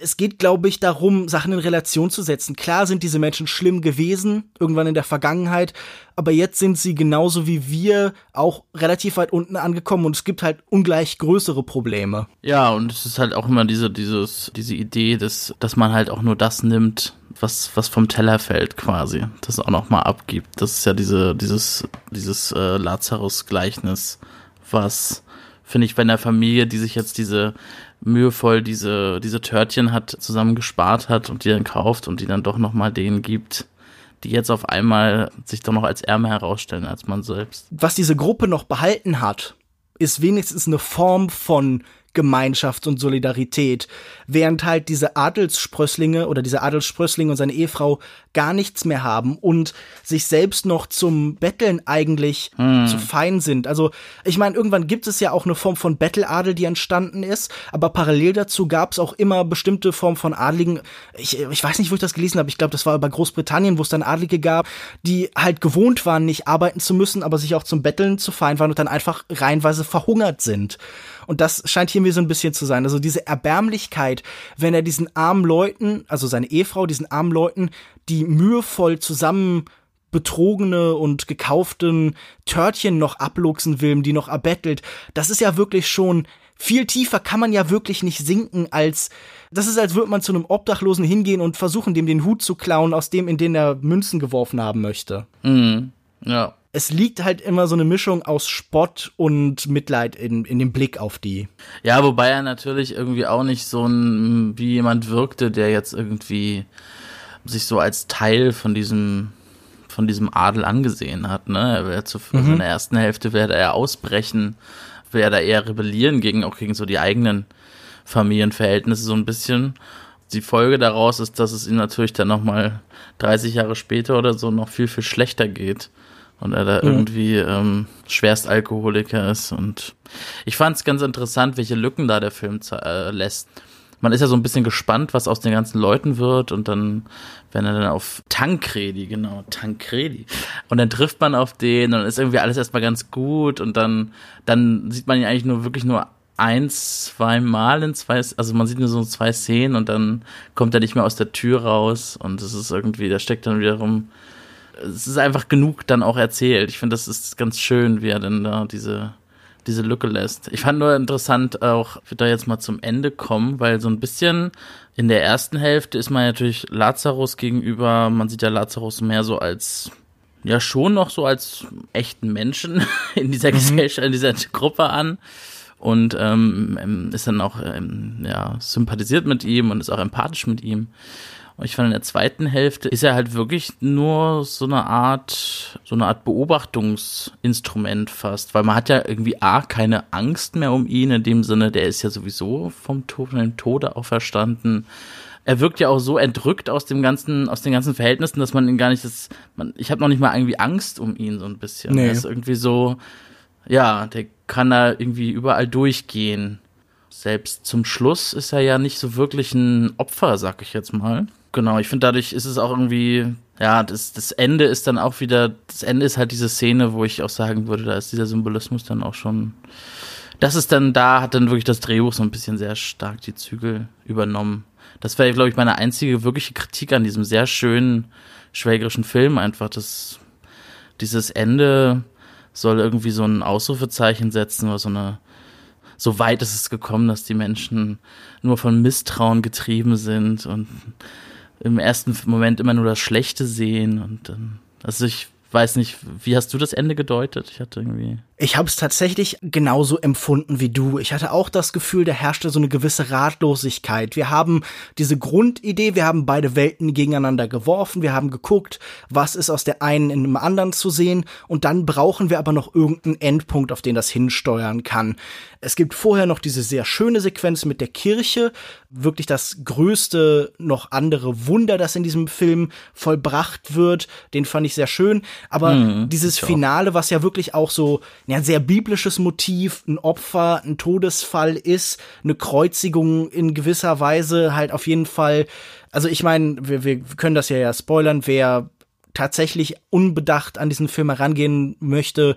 es 0.00 0.16
geht, 0.16 0.38
glaube 0.38 0.68
ich, 0.68 0.78
darum, 0.78 1.28
Sachen 1.28 1.52
in 1.52 1.58
Relation 1.58 2.08
zu 2.08 2.22
setzen. 2.22 2.54
Klar 2.54 2.86
sind 2.86 3.02
diese 3.02 3.18
Menschen 3.18 3.48
schlimm 3.48 3.80
gewesen, 3.80 4.44
irgendwann 4.60 4.86
in 4.86 4.94
der 4.94 5.02
Vergangenheit, 5.02 5.72
aber 6.14 6.30
jetzt 6.30 6.58
sind 6.58 6.78
sie 6.78 6.94
genauso 6.94 7.48
wie 7.48 7.68
wir 7.68 8.12
auch 8.32 8.62
relativ 8.74 9.16
weit 9.16 9.32
unten 9.32 9.56
angekommen 9.56 10.06
und 10.06 10.14
es 10.14 10.22
gibt 10.22 10.42
halt 10.42 10.58
ungleich 10.70 11.18
größere 11.18 11.64
Probleme. 11.64 12.28
Ja, 12.42 12.70
und 12.70 12.92
es 12.92 13.06
ist 13.06 13.18
halt 13.18 13.34
auch 13.34 13.48
immer 13.48 13.64
diese, 13.64 13.90
dieses, 13.90 14.52
diese 14.54 14.76
Idee, 14.76 15.16
dass, 15.16 15.54
dass 15.58 15.76
man 15.76 15.92
halt 15.92 16.10
auch 16.10 16.22
nur 16.22 16.36
das 16.36 16.62
nimmt, 16.62 17.16
was, 17.40 17.70
was 17.74 17.88
vom 17.88 18.08
Teller 18.08 18.38
fällt 18.38 18.76
quasi, 18.76 19.24
das 19.40 19.58
auch 19.58 19.70
nochmal 19.70 20.04
abgibt. 20.04 20.60
Das 20.60 20.78
ist 20.78 20.84
ja 20.84 20.92
diese, 20.92 21.34
dieses, 21.34 21.88
dieses 22.10 22.52
äh, 22.52 22.76
Lazarus-Gleichnis, 22.76 24.20
was, 24.70 25.24
finde 25.68 25.84
ich, 25.84 25.94
bei 25.94 26.02
einer 26.02 26.18
Familie, 26.18 26.66
die 26.66 26.78
sich 26.78 26.94
jetzt 26.94 27.18
diese 27.18 27.52
mühevoll 28.00 28.62
diese, 28.62 29.20
diese 29.20 29.40
Törtchen 29.40 29.92
hat, 29.92 30.10
zusammen 30.18 30.54
gespart 30.54 31.08
hat 31.10 31.28
und 31.28 31.44
die 31.44 31.50
dann 31.50 31.64
kauft 31.64 32.08
und 32.08 32.20
die 32.20 32.26
dann 32.26 32.42
doch 32.42 32.56
nochmal 32.56 32.90
denen 32.90 33.20
gibt, 33.20 33.66
die 34.24 34.30
jetzt 34.30 34.50
auf 34.50 34.68
einmal 34.68 35.30
sich 35.44 35.60
doch 35.60 35.74
noch 35.74 35.82
als 35.82 36.00
ärmer 36.00 36.30
herausstellen 36.30 36.86
als 36.86 37.06
man 37.06 37.22
selbst. 37.22 37.66
Was 37.70 37.94
diese 37.94 38.16
Gruppe 38.16 38.48
noch 38.48 38.64
behalten 38.64 39.20
hat, 39.20 39.56
ist 39.98 40.22
wenigstens 40.22 40.66
eine 40.66 40.78
Form 40.78 41.28
von 41.28 41.84
Gemeinschaft 42.18 42.88
und 42.88 42.98
Solidarität, 42.98 43.86
während 44.26 44.64
halt 44.64 44.88
diese 44.88 45.14
Adelssprösslinge 45.14 46.26
oder 46.26 46.42
diese 46.42 46.62
Adelssprössling 46.62 47.30
und 47.30 47.36
seine 47.36 47.52
Ehefrau 47.52 48.00
gar 48.32 48.52
nichts 48.52 48.84
mehr 48.84 49.04
haben 49.04 49.38
und 49.38 49.72
sich 50.02 50.26
selbst 50.26 50.66
noch 50.66 50.88
zum 50.88 51.36
Betteln 51.36 51.80
eigentlich 51.86 52.50
hm. 52.56 52.88
zu 52.88 52.98
fein 52.98 53.40
sind. 53.40 53.68
Also 53.68 53.92
ich 54.24 54.36
meine, 54.36 54.56
irgendwann 54.56 54.88
gibt 54.88 55.06
es 55.06 55.20
ja 55.20 55.30
auch 55.30 55.44
eine 55.44 55.54
Form 55.54 55.76
von 55.76 55.96
Betteladel, 55.96 56.54
die 56.56 56.64
entstanden 56.64 57.22
ist, 57.22 57.54
aber 57.70 57.90
parallel 57.90 58.32
dazu 58.32 58.66
gab 58.66 58.90
es 58.90 58.98
auch 58.98 59.12
immer 59.12 59.44
bestimmte 59.44 59.92
Formen 59.92 60.16
von 60.16 60.34
Adligen. 60.34 60.80
Ich, 61.16 61.40
ich 61.40 61.62
weiß 61.62 61.78
nicht, 61.78 61.92
wo 61.92 61.94
ich 61.94 62.00
das 62.00 62.14
gelesen 62.14 62.40
habe. 62.40 62.48
Ich 62.48 62.58
glaube, 62.58 62.72
das 62.72 62.84
war 62.84 62.98
bei 62.98 63.08
Großbritannien, 63.08 63.78
wo 63.78 63.82
es 63.82 63.90
dann 63.90 64.02
Adlige 64.02 64.40
gab, 64.40 64.66
die 65.04 65.30
halt 65.36 65.60
gewohnt 65.60 66.04
waren, 66.04 66.24
nicht 66.24 66.48
arbeiten 66.48 66.80
zu 66.80 66.94
müssen, 66.94 67.22
aber 67.22 67.38
sich 67.38 67.54
auch 67.54 67.62
zum 67.62 67.82
Betteln 67.82 68.18
zu 68.18 68.32
fein 68.32 68.58
waren 68.58 68.70
und 68.70 68.78
dann 68.80 68.88
einfach 68.88 69.24
reihenweise 69.30 69.84
verhungert 69.84 70.40
sind. 70.40 70.78
Und 71.28 71.42
das 71.42 71.62
scheint 71.66 71.90
hier 71.90 72.00
mir 72.00 72.12
so 72.14 72.22
ein 72.22 72.26
bisschen 72.26 72.54
zu 72.54 72.64
sein. 72.64 72.84
Also 72.84 72.98
diese 72.98 73.26
Erbärmlichkeit, 73.26 74.22
wenn 74.56 74.72
er 74.72 74.80
diesen 74.80 75.14
armen 75.14 75.44
Leuten, 75.44 76.06
also 76.08 76.26
seine 76.26 76.50
Ehefrau, 76.50 76.86
diesen 76.86 77.10
armen 77.10 77.30
Leuten, 77.30 77.68
die 78.08 78.24
mühevoll 78.24 78.98
zusammen 78.98 79.66
betrogene 80.10 80.94
und 80.94 81.28
gekauften 81.28 82.16
Törtchen 82.46 82.96
noch 82.96 83.16
abluchsen 83.16 83.82
will, 83.82 84.00
die 84.00 84.14
noch 84.14 84.28
erbettelt, 84.28 84.80
das 85.12 85.28
ist 85.28 85.42
ja 85.42 85.58
wirklich 85.58 85.86
schon 85.86 86.26
viel 86.60 86.86
tiefer 86.86 87.20
kann 87.20 87.38
man 87.38 87.52
ja 87.52 87.70
wirklich 87.70 88.02
nicht 88.02 88.18
sinken 88.18 88.66
als 88.72 89.10
das 89.52 89.68
ist 89.68 89.78
als 89.78 89.94
würde 89.94 90.10
man 90.10 90.22
zu 90.22 90.32
einem 90.32 90.44
Obdachlosen 90.48 91.04
hingehen 91.04 91.40
und 91.40 91.56
versuchen 91.56 91.94
dem 91.94 92.06
den 92.06 92.24
Hut 92.24 92.42
zu 92.42 92.56
klauen 92.56 92.94
aus 92.94 93.10
dem 93.10 93.28
in 93.28 93.36
den 93.36 93.54
er 93.54 93.76
Münzen 93.76 94.18
geworfen 94.18 94.60
haben 94.60 94.80
möchte. 94.80 95.28
Mhm. 95.44 95.92
Ja 96.24 96.57
es 96.72 96.90
liegt 96.90 97.24
halt 97.24 97.40
immer 97.40 97.66
so 97.66 97.74
eine 97.74 97.84
Mischung 97.84 98.22
aus 98.22 98.46
Spott 98.46 99.12
und 99.16 99.68
Mitleid 99.68 100.16
in, 100.16 100.44
in 100.44 100.58
dem 100.58 100.72
Blick 100.72 100.98
auf 100.98 101.18
die. 101.18 101.48
Ja, 101.82 102.02
wobei 102.02 102.28
er 102.28 102.42
natürlich 102.42 102.94
irgendwie 102.94 103.26
auch 103.26 103.42
nicht 103.42 103.64
so 103.64 103.86
ein, 103.86 104.58
wie 104.58 104.74
jemand 104.74 105.08
wirkte, 105.08 105.50
der 105.50 105.70
jetzt 105.70 105.94
irgendwie 105.94 106.66
sich 107.44 107.64
so 107.64 107.78
als 107.78 108.06
Teil 108.06 108.52
von 108.52 108.74
diesem, 108.74 109.32
von 109.88 110.06
diesem 110.06 110.32
Adel 110.32 110.64
angesehen 110.64 111.30
hat, 111.30 111.48
ne? 111.48 111.76
Er 111.78 111.86
wäre 111.86 112.04
zu, 112.04 112.20
mhm. 112.32 112.52
in 112.52 112.58
der 112.58 112.68
ersten 112.68 112.98
Hälfte 112.98 113.32
werde 113.32 113.54
er 113.54 113.72
ausbrechen, 113.72 114.56
werde 115.10 115.36
er 115.36 115.42
eher 115.42 115.66
rebellieren 115.66 116.20
gegen, 116.20 116.44
auch 116.44 116.58
gegen 116.58 116.74
so 116.74 116.84
die 116.84 116.98
eigenen 116.98 117.46
Familienverhältnisse 118.04 119.04
so 119.04 119.14
ein 119.14 119.24
bisschen. 119.24 119.74
Die 120.34 120.42
Folge 120.42 120.78
daraus 120.78 121.20
ist, 121.20 121.38
dass 121.38 121.52
es 121.52 121.66
ihm 121.66 121.76
natürlich 121.76 122.12
dann 122.12 122.28
nochmal 122.28 122.80
30 123.18 123.54
Jahre 123.54 123.74
später 123.74 124.18
oder 124.18 124.34
so 124.34 124.50
noch 124.50 124.68
viel, 124.68 124.86
viel 124.86 125.02
schlechter 125.02 125.48
geht 125.48 125.88
und 126.40 126.52
er 126.52 126.64
da 126.64 126.76
mhm. 126.82 126.88
irgendwie 126.88 127.36
ähm, 127.36 127.86
Schwerstalkoholiker 128.06 129.30
ist. 129.30 129.52
Und 129.52 129.94
ich 130.44 130.56
fand 130.56 130.76
es 130.76 130.84
ganz 130.84 131.02
interessant, 131.02 131.56
welche 131.56 131.74
Lücken 131.74 132.08
da 132.08 132.20
der 132.20 132.30
Film 132.30 132.60
äh, 132.72 133.10
lässt. 133.10 133.48
man 134.00 134.12
ist 134.12 134.20
ja 134.20 134.26
so 134.26 134.36
ein 134.36 134.42
bisschen 134.42 134.64
gespannt, 134.64 135.14
was 135.14 135.26
aus 135.26 135.40
den 135.40 135.52
ganzen 135.52 135.80
Leuten 135.80 136.18
wird 136.18 136.52
und 136.52 136.68
dann, 136.68 137.06
wenn 137.52 137.64
er 137.64 137.72
dann 137.72 137.88
auf 137.88 138.22
Tankredi, 138.28 139.06
genau, 139.06 139.44
Tankredi. 139.50 140.26
Und 140.68 140.78
dann 140.78 140.90
trifft 140.90 141.20
man 141.20 141.34
auf 141.34 141.52
den 141.52 141.86
und 141.86 142.00
dann 142.00 142.06
ist 142.06 142.18
irgendwie 142.18 142.38
alles 142.38 142.56
erstmal 142.56 142.82
ganz 142.82 143.10
gut 143.10 143.60
und 143.60 143.76
dann, 143.76 144.12
dann 144.46 144.90
sieht 144.90 145.06
man 145.06 145.18
ihn 145.18 145.24
eigentlich 145.24 145.44
nur 145.44 145.64
wirklich 145.64 145.84
nur 145.84 146.06
ein, 146.36 146.70
zwei 146.70 147.40
Mal 147.40 147.82
in 147.82 147.94
zwei, 147.94 148.22
also 148.36 148.54
man 148.54 148.68
sieht 148.68 148.78
nur 148.78 148.86
so 148.86 149.02
zwei 149.02 149.32
Szenen 149.32 149.74
und 149.74 149.88
dann 149.88 150.22
kommt 150.54 150.72
er 150.72 150.78
nicht 150.78 150.94
mehr 150.94 151.04
aus 151.04 151.16
der 151.16 151.32
Tür 151.32 151.62
raus 151.62 152.16
und 152.16 152.40
es 152.40 152.54
ist 152.54 152.70
irgendwie, 152.70 153.08
da 153.08 153.18
steckt 153.18 153.44
dann 153.46 153.58
wiederum, 153.58 154.08
es 154.82 155.06
ist 155.06 155.18
einfach 155.18 155.48
genug 155.48 155.86
dann 155.86 156.02
auch 156.02 156.16
erzählt. 156.16 156.70
Ich 156.70 156.78
finde, 156.78 156.94
das 156.94 157.08
ist 157.08 157.36
ganz 157.36 157.58
schön, 157.58 158.02
wie 158.02 158.10
er 158.10 158.20
dann 158.20 158.44
da 158.44 158.66
diese, 158.66 159.14
diese 159.66 159.82
Lücke 159.82 160.06
lässt. 160.06 160.48
Ich 160.52 160.60
fand 160.60 160.78
nur 160.78 160.94
interessant 160.94 161.62
auch, 161.62 161.96
ich 162.04 162.10
würde 162.10 162.24
da 162.24 162.26
jetzt 162.26 162.46
mal 162.46 162.58
zum 162.58 162.80
Ende 162.80 163.10
kommen, 163.10 163.60
weil 163.60 163.80
so 163.80 163.88
ein 163.88 164.00
bisschen 164.00 164.50
in 164.96 165.08
der 165.08 165.22
ersten 165.22 165.58
Hälfte 165.58 165.98
ist 165.98 166.10
man 166.10 166.24
natürlich 166.24 166.66
Lazarus 166.70 167.36
gegenüber, 167.36 168.10
man 168.10 168.28
sieht 168.28 168.42
ja 168.42 168.48
Lazarus 168.48 169.00
mehr 169.00 169.24
so 169.24 169.38
als 169.38 169.90
ja 170.44 170.60
schon 170.60 170.94
noch 170.94 171.10
so 171.10 171.26
als 171.26 171.66
echten 171.92 172.32
Menschen 172.32 172.82
in 173.14 173.30
dieser 173.30 173.50
mhm. 173.50 173.54
Gesellschaft, 173.54 174.06
in 174.06 174.12
dieser 174.12 174.32
Gruppe 174.32 174.84
an 174.90 175.18
und 175.78 176.16
ähm, 176.18 177.10
ist 177.12 177.26
dann 177.26 177.40
auch 177.40 177.56
ähm, 177.62 178.24
ja 178.24 178.56
sympathisiert 178.58 179.26
mit 179.26 179.44
ihm 179.44 179.70
und 179.70 179.80
ist 179.80 179.90
auch 179.90 179.98
empathisch 179.98 180.46
mit 180.46 180.62
ihm. 180.62 180.88
Und 181.58 181.64
ich 181.64 181.74
fand 181.74 181.86
in 181.86 181.92
der 181.92 182.02
zweiten 182.02 182.46
Hälfte 182.46 182.88
ist 182.88 183.02
er 183.02 183.14
halt 183.14 183.34
wirklich 183.34 183.72
nur 183.80 184.44
so 184.44 184.64
eine 184.64 184.86
Art, 184.86 185.80
so 185.84 185.96
eine 185.96 186.06
Art 186.06 186.24
Beobachtungsinstrument 186.24 188.10
fast, 188.10 188.54
weil 188.54 188.62
man 188.62 188.76
hat 188.76 188.88
ja 188.88 189.02
irgendwie 189.04 189.42
A, 189.42 189.62
keine 189.62 190.04
Angst 190.12 190.54
mehr 190.54 190.70
um 190.70 190.86
ihn, 190.86 191.10
in 191.10 191.24
dem 191.24 191.42
Sinne, 191.42 191.72
der 191.72 191.88
ist 191.88 192.02
ja 192.02 192.10
sowieso 192.10 192.70
vom 192.70 193.08
Tod, 193.08 193.30
von 193.30 193.40
dem 193.40 193.56
Tode 193.56 193.96
auferstanden. 193.96 194.86
Er 195.44 195.58
wirkt 195.58 195.80
ja 195.80 195.88
auch 195.88 195.98
so 195.98 196.16
entrückt 196.16 196.70
aus 196.70 196.86
dem 196.86 197.02
ganzen, 197.02 197.48
aus 197.48 197.60
den 197.60 197.72
ganzen 197.72 197.92
Verhältnissen, 197.92 198.38
dass 198.38 198.54
man 198.54 198.68
ihn 198.68 198.78
gar 198.78 198.90
nicht, 198.90 199.04
das, 199.04 199.28
man, 199.56 199.74
ich 199.76 199.90
habe 199.90 200.00
noch 200.00 200.08
nicht 200.08 200.20
mal 200.20 200.36
irgendwie 200.36 200.60
Angst 200.60 201.00
um 201.00 201.16
ihn 201.16 201.40
so 201.40 201.46
ein 201.46 201.58
bisschen. 201.58 201.96
Nee. 201.96 202.06
Er 202.06 202.12
ist 202.12 202.24
irgendwie 202.24 202.54
so, 202.54 202.98
ja, 203.66 204.06
der 204.06 204.26
kann 204.46 204.70
da 204.70 204.90
irgendwie 204.90 205.32
überall 205.32 205.66
durchgehen. 205.66 206.60
Selbst 207.10 207.66
zum 207.66 207.84
Schluss 207.84 208.32
ist 208.32 208.52
er 208.52 208.60
ja 208.60 208.78
nicht 208.78 208.98
so 208.98 209.16
wirklich 209.16 209.54
ein 209.54 209.94
Opfer, 209.96 210.38
sag 210.38 210.62
ich 210.62 210.72
jetzt 210.72 210.92
mal. 210.92 211.26
Genau, 211.52 211.78
ich 211.78 211.88
finde, 211.88 212.06
dadurch 212.06 212.32
ist 212.32 212.44
es 212.44 212.58
auch 212.58 212.70
irgendwie, 212.70 213.34
ja, 213.58 213.82
das, 213.82 214.12
das 214.12 214.32
Ende 214.32 214.64
ist 214.64 214.86
dann 214.86 214.98
auch 214.98 215.20
wieder, 215.20 215.54
das 215.66 215.82
Ende 215.82 216.04
ist 216.04 216.18
halt 216.18 216.30
diese 216.30 216.48
Szene, 216.48 216.92
wo 216.92 217.04
ich 217.04 217.22
auch 217.22 217.30
sagen 217.30 217.66
würde, 217.66 217.84
da 217.84 217.94
ist 217.94 218.12
dieser 218.12 218.26
Symbolismus 218.26 218.84
dann 218.84 219.02
auch 219.02 219.14
schon, 219.14 219.54
das 220.40 220.54
ist 220.54 220.70
dann, 220.70 220.92
da 220.92 221.22
hat 221.22 221.34
dann 221.34 221.46
wirklich 221.46 221.64
das 221.64 221.80
Drehbuch 221.80 222.12
so 222.12 222.22
ein 222.22 222.30
bisschen 222.30 222.58
sehr 222.58 222.76
stark 222.76 223.22
die 223.22 223.34
Zügel 223.34 223.88
übernommen. 224.04 224.64
Das 225.00 225.18
wäre, 225.18 225.32
glaube 225.32 225.48
ich, 225.48 225.56
meine 225.56 225.78
einzige 225.78 226.22
wirkliche 226.22 226.54
Kritik 226.54 226.92
an 226.92 227.04
diesem 227.04 227.24
sehr 227.24 227.46
schönen 227.46 228.06
schwägerischen 228.52 229.04
Film 229.04 229.38
einfach, 229.38 229.68
dass 229.68 230.18
dieses 231.00 231.30
Ende 231.30 232.04
soll 232.52 232.78
irgendwie 232.80 233.10
so 233.10 233.24
ein 233.24 233.42
Ausrufezeichen 233.42 234.30
setzen 234.30 234.68
oder 234.68 234.78
so 234.78 234.88
eine, 234.88 235.18
so 235.98 236.18
weit 236.18 236.40
ist 236.40 236.54
es 236.54 236.70
gekommen, 236.70 237.08
dass 237.08 237.24
die 237.24 237.34
Menschen 237.34 237.98
nur 238.40 238.56
von 238.56 238.80
Misstrauen 238.80 239.42
getrieben 239.42 239.96
sind 239.96 240.46
und 240.46 240.68
im 241.60 241.78
ersten 241.78 242.16
Moment 242.24 242.60
immer 242.60 242.72
nur 242.72 242.84
das 242.84 243.00
Schlechte 243.00 243.46
sehen 243.46 244.00
und 244.00 244.28
dann, 244.28 244.60
also 244.84 245.04
ich 245.04 245.26
weiß 245.50 245.76
nicht, 245.76 245.96
wie 246.24 246.36
hast 246.36 246.52
du 246.52 246.58
das 246.58 246.72
Ende 246.72 246.94
gedeutet? 246.94 247.50
Ich 247.50 247.60
hatte 247.60 247.80
irgendwie. 247.80 248.18
Ich 248.36 248.56
habe 248.56 248.68
es 248.68 248.76
tatsächlich 248.76 249.38
genauso 249.42 249.98
empfunden 249.98 250.60
wie 250.60 250.68
du. 250.68 250.98
Ich 250.98 251.12
hatte 251.12 251.32
auch 251.32 251.48
das 251.48 251.72
Gefühl, 251.72 252.04
da 252.04 252.12
herrschte 252.12 252.50
so 252.50 252.60
eine 252.60 252.68
gewisse 252.68 253.10
Ratlosigkeit. 253.10 254.14
Wir 254.14 254.30
haben 254.30 254.62
diese 254.98 255.18
Grundidee, 255.18 255.94
wir 255.94 256.04
haben 256.04 256.26
beide 256.26 256.54
Welten 256.54 256.94
gegeneinander 256.94 257.48
geworfen, 257.48 258.02
wir 258.02 258.12
haben 258.12 258.30
geguckt, 258.30 258.78
was 259.10 259.34
ist 259.34 259.50
aus 259.50 259.64
der 259.64 259.82
einen 259.82 260.10
in 260.10 260.22
dem 260.22 260.36
anderen 260.36 260.72
zu 260.72 260.90
sehen 260.90 261.24
und 261.48 261.64
dann 261.64 261.84
brauchen 261.84 262.30
wir 262.30 262.38
aber 262.38 262.52
noch 262.52 262.74
irgendeinen 262.74 263.20
Endpunkt, 263.20 263.72
auf 263.72 263.82
den 263.82 263.96
das 263.96 264.08
hinsteuern 264.08 264.84
kann. 264.84 265.16
Es 265.60 265.74
gibt 265.74 265.94
vorher 265.94 266.26
noch 266.26 266.38
diese 266.38 266.62
sehr 266.62 266.84
schöne 266.84 267.20
Sequenz 267.20 267.64
mit 267.64 267.80
der 267.80 267.88
Kirche, 267.88 268.52
wirklich 268.90 269.26
das 269.26 269.58
größte 269.64 270.52
noch 270.58 270.92
andere 270.92 271.46
Wunder, 271.46 271.76
das 271.76 271.94
in 271.94 272.02
diesem 272.02 272.26
Film 272.26 272.70
vollbracht 272.94 273.74
wird. 273.74 274.08
Den 274.32 274.44
fand 274.44 274.66
ich 274.66 274.74
sehr 274.74 274.86
schön. 274.86 275.22
Aber 275.50 275.74
mhm, 275.74 276.08
dieses 276.08 276.38
Finale, 276.38 276.94
was 276.94 277.10
ja 277.10 277.22
wirklich 277.22 277.54
auch 277.54 277.70
so 277.70 278.00
ja, 278.26 278.36
ein 278.36 278.44
sehr 278.44 278.60
biblisches 278.60 279.18
Motiv, 279.18 279.84
ein 279.86 279.98
Opfer, 279.98 280.62
ein 280.64 280.78
Todesfall 280.78 281.56
ist, 281.56 282.00
eine 282.24 282.34
Kreuzigung 282.34 283.30
in 283.30 283.54
gewisser 283.54 284.00
Weise 284.00 284.54
halt 284.54 284.72
auf 284.72 284.86
jeden 284.86 285.06
Fall. 285.06 285.46
Also 285.92 286.08
ich 286.08 286.22
meine, 286.22 286.56
wir, 286.60 286.84
wir 286.84 287.00
können 287.00 287.34
das 287.34 287.50
ja 287.50 287.58
ja 287.58 287.72
spoilern, 287.72 288.26
wer 288.26 288.70
tatsächlich 289.12 289.74
unbedacht 289.90 290.58
an 290.58 290.68
diesen 290.68 290.88
Film 290.88 291.10
herangehen 291.10 291.76
möchte, 291.80 292.36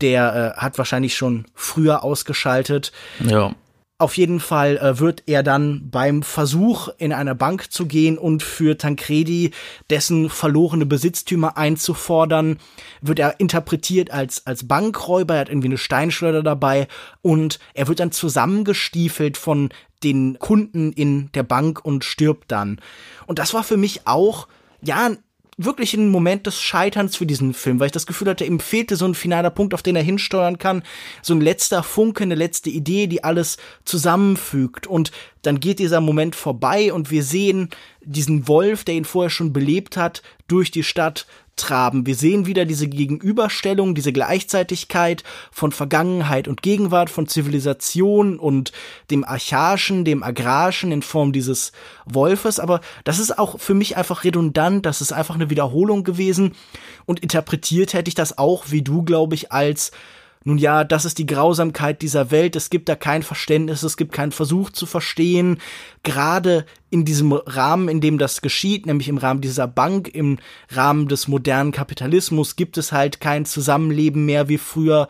der 0.00 0.54
äh, 0.56 0.60
hat 0.60 0.78
wahrscheinlich 0.78 1.16
schon 1.16 1.46
früher 1.54 2.04
ausgeschaltet. 2.04 2.92
Ja. 3.20 3.54
Auf 4.00 4.16
jeden 4.16 4.38
Fall 4.38 4.76
äh, 4.76 5.00
wird 5.00 5.24
er 5.26 5.42
dann 5.42 5.90
beim 5.90 6.22
Versuch, 6.22 6.88
in 6.98 7.12
eine 7.12 7.34
Bank 7.34 7.72
zu 7.72 7.86
gehen 7.86 8.16
und 8.16 8.44
für 8.44 8.78
Tancredi 8.78 9.50
dessen 9.90 10.30
verlorene 10.30 10.86
Besitztümer 10.86 11.56
einzufordern, 11.56 12.58
wird 13.02 13.18
er 13.18 13.40
interpretiert 13.40 14.12
als, 14.12 14.46
als 14.46 14.68
Bankräuber, 14.68 15.34
er 15.34 15.40
hat 15.40 15.48
irgendwie 15.48 15.66
eine 15.66 15.78
Steinschleuder 15.78 16.44
dabei 16.44 16.86
und 17.22 17.58
er 17.74 17.88
wird 17.88 17.98
dann 17.98 18.12
zusammengestiefelt 18.12 19.36
von 19.36 19.70
den 20.04 20.38
Kunden 20.38 20.92
in 20.92 21.32
der 21.32 21.42
Bank 21.42 21.84
und 21.84 22.04
stirbt 22.04 22.52
dann. 22.52 22.80
Und 23.26 23.40
das 23.40 23.52
war 23.52 23.64
für 23.64 23.76
mich 23.76 24.06
auch, 24.06 24.46
ja, 24.80 25.10
wirklich 25.58 25.92
ein 25.94 26.08
Moment 26.08 26.46
des 26.46 26.60
Scheiterns 26.60 27.16
für 27.16 27.26
diesen 27.26 27.52
Film, 27.52 27.80
weil 27.80 27.86
ich 27.86 27.92
das 27.92 28.06
Gefühl 28.06 28.28
hatte, 28.28 28.44
ihm 28.44 28.60
fehlte 28.60 28.96
so 28.96 29.04
ein 29.04 29.14
finaler 29.14 29.50
Punkt, 29.50 29.74
auf 29.74 29.82
den 29.82 29.96
er 29.96 30.02
hinsteuern 30.02 30.58
kann, 30.58 30.84
so 31.20 31.34
ein 31.34 31.40
letzter 31.40 31.82
Funke, 31.82 32.22
eine 32.22 32.36
letzte 32.36 32.70
Idee, 32.70 33.08
die 33.08 33.24
alles 33.24 33.58
zusammenfügt. 33.84 34.86
Und 34.86 35.10
dann 35.42 35.58
geht 35.60 35.80
dieser 35.80 36.00
Moment 36.00 36.36
vorbei 36.36 36.92
und 36.92 37.10
wir 37.10 37.24
sehen 37.24 37.70
diesen 38.00 38.46
Wolf, 38.46 38.84
der 38.84 38.94
ihn 38.94 39.04
vorher 39.04 39.30
schon 39.30 39.52
belebt 39.52 39.96
hat, 39.96 40.22
durch 40.46 40.70
die 40.70 40.84
Stadt 40.84 41.26
traben. 41.58 42.06
Wir 42.06 42.14
sehen 42.14 42.46
wieder 42.46 42.64
diese 42.64 42.88
Gegenüberstellung, 42.88 43.94
diese 43.94 44.12
Gleichzeitigkeit 44.12 45.24
von 45.50 45.72
Vergangenheit 45.72 46.48
und 46.48 46.62
Gegenwart, 46.62 47.10
von 47.10 47.28
Zivilisation 47.28 48.38
und 48.38 48.72
dem 49.10 49.24
Archaischen, 49.24 50.04
dem 50.04 50.22
Agrarischen 50.22 50.92
in 50.92 51.02
Form 51.02 51.32
dieses 51.32 51.72
Wolfes. 52.06 52.60
Aber 52.60 52.80
das 53.04 53.18
ist 53.18 53.38
auch 53.38 53.60
für 53.60 53.74
mich 53.74 53.96
einfach 53.96 54.24
redundant, 54.24 54.86
das 54.86 55.00
ist 55.00 55.12
einfach 55.12 55.34
eine 55.34 55.50
Wiederholung 55.50 56.04
gewesen. 56.04 56.52
Und 57.04 57.20
interpretiert 57.20 57.92
hätte 57.92 58.08
ich 58.08 58.14
das 58.14 58.38
auch, 58.38 58.66
wie 58.68 58.82
du, 58.82 59.02
glaube 59.02 59.34
ich, 59.34 59.52
als 59.52 59.92
nun 60.48 60.56
ja, 60.56 60.82
das 60.82 61.04
ist 61.04 61.18
die 61.18 61.26
Grausamkeit 61.26 62.00
dieser 62.00 62.30
Welt, 62.30 62.56
es 62.56 62.70
gibt 62.70 62.88
da 62.88 62.96
kein 62.96 63.22
Verständnis, 63.22 63.82
es 63.82 63.98
gibt 63.98 64.12
keinen 64.12 64.32
Versuch 64.32 64.70
zu 64.70 64.86
verstehen. 64.86 65.58
Gerade 66.04 66.64
in 66.88 67.04
diesem 67.04 67.32
Rahmen, 67.32 67.90
in 67.90 68.00
dem 68.00 68.16
das 68.16 68.40
geschieht, 68.40 68.86
nämlich 68.86 69.10
im 69.10 69.18
Rahmen 69.18 69.42
dieser 69.42 69.68
Bank, 69.68 70.08
im 70.08 70.38
Rahmen 70.70 71.06
des 71.06 71.28
modernen 71.28 71.70
Kapitalismus, 71.70 72.56
gibt 72.56 72.78
es 72.78 72.92
halt 72.92 73.20
kein 73.20 73.44
Zusammenleben 73.44 74.24
mehr 74.24 74.48
wie 74.48 74.56
früher 74.56 75.08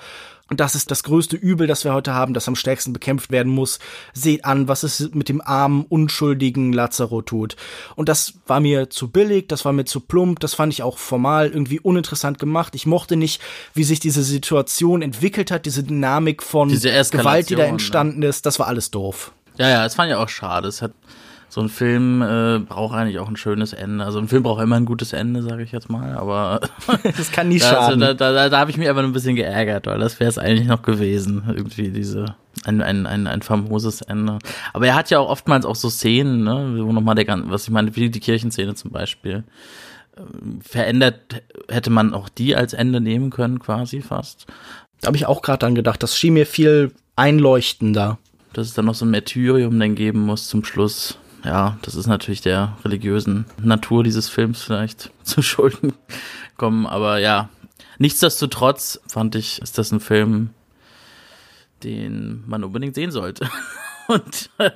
und 0.51 0.61
das 0.61 0.75
ist 0.75 0.91
das 0.91 1.03
größte 1.03 1.37
Übel, 1.37 1.67
das 1.67 1.85
wir 1.85 1.93
heute 1.93 2.15
haben, 2.15 2.33
das 2.33 2.49
am 2.49 2.57
stärksten 2.57 2.93
bekämpft 2.95 3.31
werden 3.31 3.53
muss. 3.53 3.79
Seht 4.15 4.47
an, 4.47 4.67
was 4.67 4.83
es 4.83 5.11
mit 5.13 5.29
dem 5.29 5.43
armen, 5.43 5.85
unschuldigen 5.87 6.73
Lazaro 6.73 7.21
tut. 7.21 7.57
Und 7.97 8.09
das 8.09 8.35
war 8.47 8.61
mir 8.61 8.89
zu 8.89 9.11
billig, 9.11 9.49
das 9.49 9.67
war 9.67 9.73
mir 9.75 9.85
zu 9.85 10.01
plump, 10.01 10.41
das 10.41 10.55
fand 10.55 10.73
ich 10.73 10.83
auch 10.83 10.97
formal 10.97 11.49
irgendwie 11.49 11.81
uninteressant 11.81 12.39
gemacht. 12.39 12.75
Ich 12.75 12.87
mochte 12.87 13.17
nicht, 13.17 13.43
wie 13.75 13.85
sich 13.85 14.01
diese 14.01 14.23
Situation 14.23 15.03
entwickelt 15.03 15.51
hat, 15.51 15.67
diese 15.67 15.85
Dynamik 15.85 16.43
von 16.43 16.71
diese 16.71 16.91
Gewalt, 17.11 17.51
die 17.51 17.55
da 17.55 17.65
entstanden 17.65 18.23
ist. 18.23 18.47
Das 18.47 18.59
war 18.59 18.69
alles 18.69 18.91
doof. 18.91 19.33
Ja, 19.59 19.69
ja, 19.69 19.85
das 19.85 19.97
fand 19.97 20.11
ich 20.11 20.17
auch 20.17 20.29
schade. 20.29 20.69
Es 20.69 20.81
hat 20.81 20.93
so 21.51 21.63
ein 21.63 21.71
Film 21.71 22.21
äh, 22.21 22.59
braucht 22.59 22.95
eigentlich 22.95 23.19
auch 23.19 23.29
ein 23.29 23.37
schönes 23.37 23.73
Ende. 23.73 24.05
Also 24.05 24.19
ein 24.19 24.29
Film 24.29 24.43
braucht 24.43 24.63
immer 24.63 24.77
ein 24.77 24.85
gutes 24.85 25.15
Ende, 25.15 25.43
sage 25.43 25.63
ich 25.63 25.73
jetzt 25.73 25.89
mal. 25.89 26.15
Aber 26.17 26.61
das 27.03 27.33
kann 27.33 27.49
nie 27.49 27.59
schaden. 27.59 28.03
Also, 28.03 28.15
da, 28.15 28.33
da, 28.33 28.49
da 28.51 28.59
habe 28.59 28.71
ich 28.71 28.77
mich 28.77 28.89
einfach 28.89 29.03
ein 29.03 29.13
bisschen 29.13 29.35
geärgert, 29.35 29.87
weil 29.87 29.99
das 29.99 30.21
wäre 30.21 30.29
es 30.29 30.37
eigentlich 30.37 30.69
noch 30.69 30.83
gewesen. 30.83 31.45
Irgendwie 31.49 31.89
diese 31.91 32.37
ein, 32.65 32.83
ein, 32.83 33.07
ein, 33.07 33.27
ein 33.27 33.43
famoses 33.43 34.03
Ende. 34.03 34.39
Aber 34.75 34.87
er 34.87 34.95
hat 34.95 35.09
ja 35.11 35.21
auch 35.21 35.31
oftmals 35.31 35.65
auch 35.65 35.77
so 35.77 35.89
Szenen, 35.89 36.45
ne, 36.45 36.77
wo 36.85 36.93
nochmal 36.93 37.15
der 37.15 37.25
ganze, 37.25 37.51
was 37.51 37.65
ich 37.65 37.71
meine, 37.71 37.97
wie 37.97 38.11
die 38.11 38.21
Kirchenszene 38.21 38.75
zum 38.75 38.91
Beispiel 38.91 39.45
ähm, 40.19 40.61
verändert 40.61 41.43
hätte 41.69 41.91
man 41.91 42.13
auch 42.13 42.29
die 42.29 42.57
als 42.57 42.75
Ende 42.75 43.01
nehmen 43.01 43.31
können, 43.31 43.59
quasi 43.59 44.03
fast. 44.03 44.47
Da 45.01 45.07
habe 45.07 45.17
ich 45.17 45.27
auch 45.27 45.41
gerade 45.41 45.61
dran 45.61 45.75
gedacht. 45.75 46.03
Das 46.03 46.19
schien 46.19 46.35
mir 46.35 46.47
viel 46.47 46.93
einleuchtender. 47.17 48.19
Dass 48.53 48.67
es 48.67 48.75
dann 48.75 48.87
noch 48.87 48.95
so 48.95 49.05
ein 49.05 49.11
Märtyrium 49.11 49.79
dann 49.79 49.95
geben 49.95 50.21
muss 50.21 50.49
zum 50.49 50.65
Schluss 50.65 51.19
ja, 51.45 51.78
das 51.82 51.95
ist 51.95 52.07
natürlich 52.07 52.41
der 52.41 52.76
religiösen 52.84 53.47
Natur 53.61 54.05
dieses 54.05 54.28
Films 54.28 54.62
vielleicht 54.62 55.11
zu 55.22 55.43
Schulden 55.43 55.93
kommen, 56.57 56.86
aber 56.86 57.18
ja, 57.18 57.49
nichtsdestotrotz 57.99 59.01
fand 59.07 59.34
ich, 59.34 59.61
ist 59.62 59.78
das 59.78 59.93
ein 59.93 60.01
Film, 60.01 60.51
den 61.84 62.45
man 62.47 62.64
unbedingt 62.64 62.95
sehen 62.95 63.11
sollte. 63.11 63.49
Und 64.09 64.51
äh, 64.57 64.70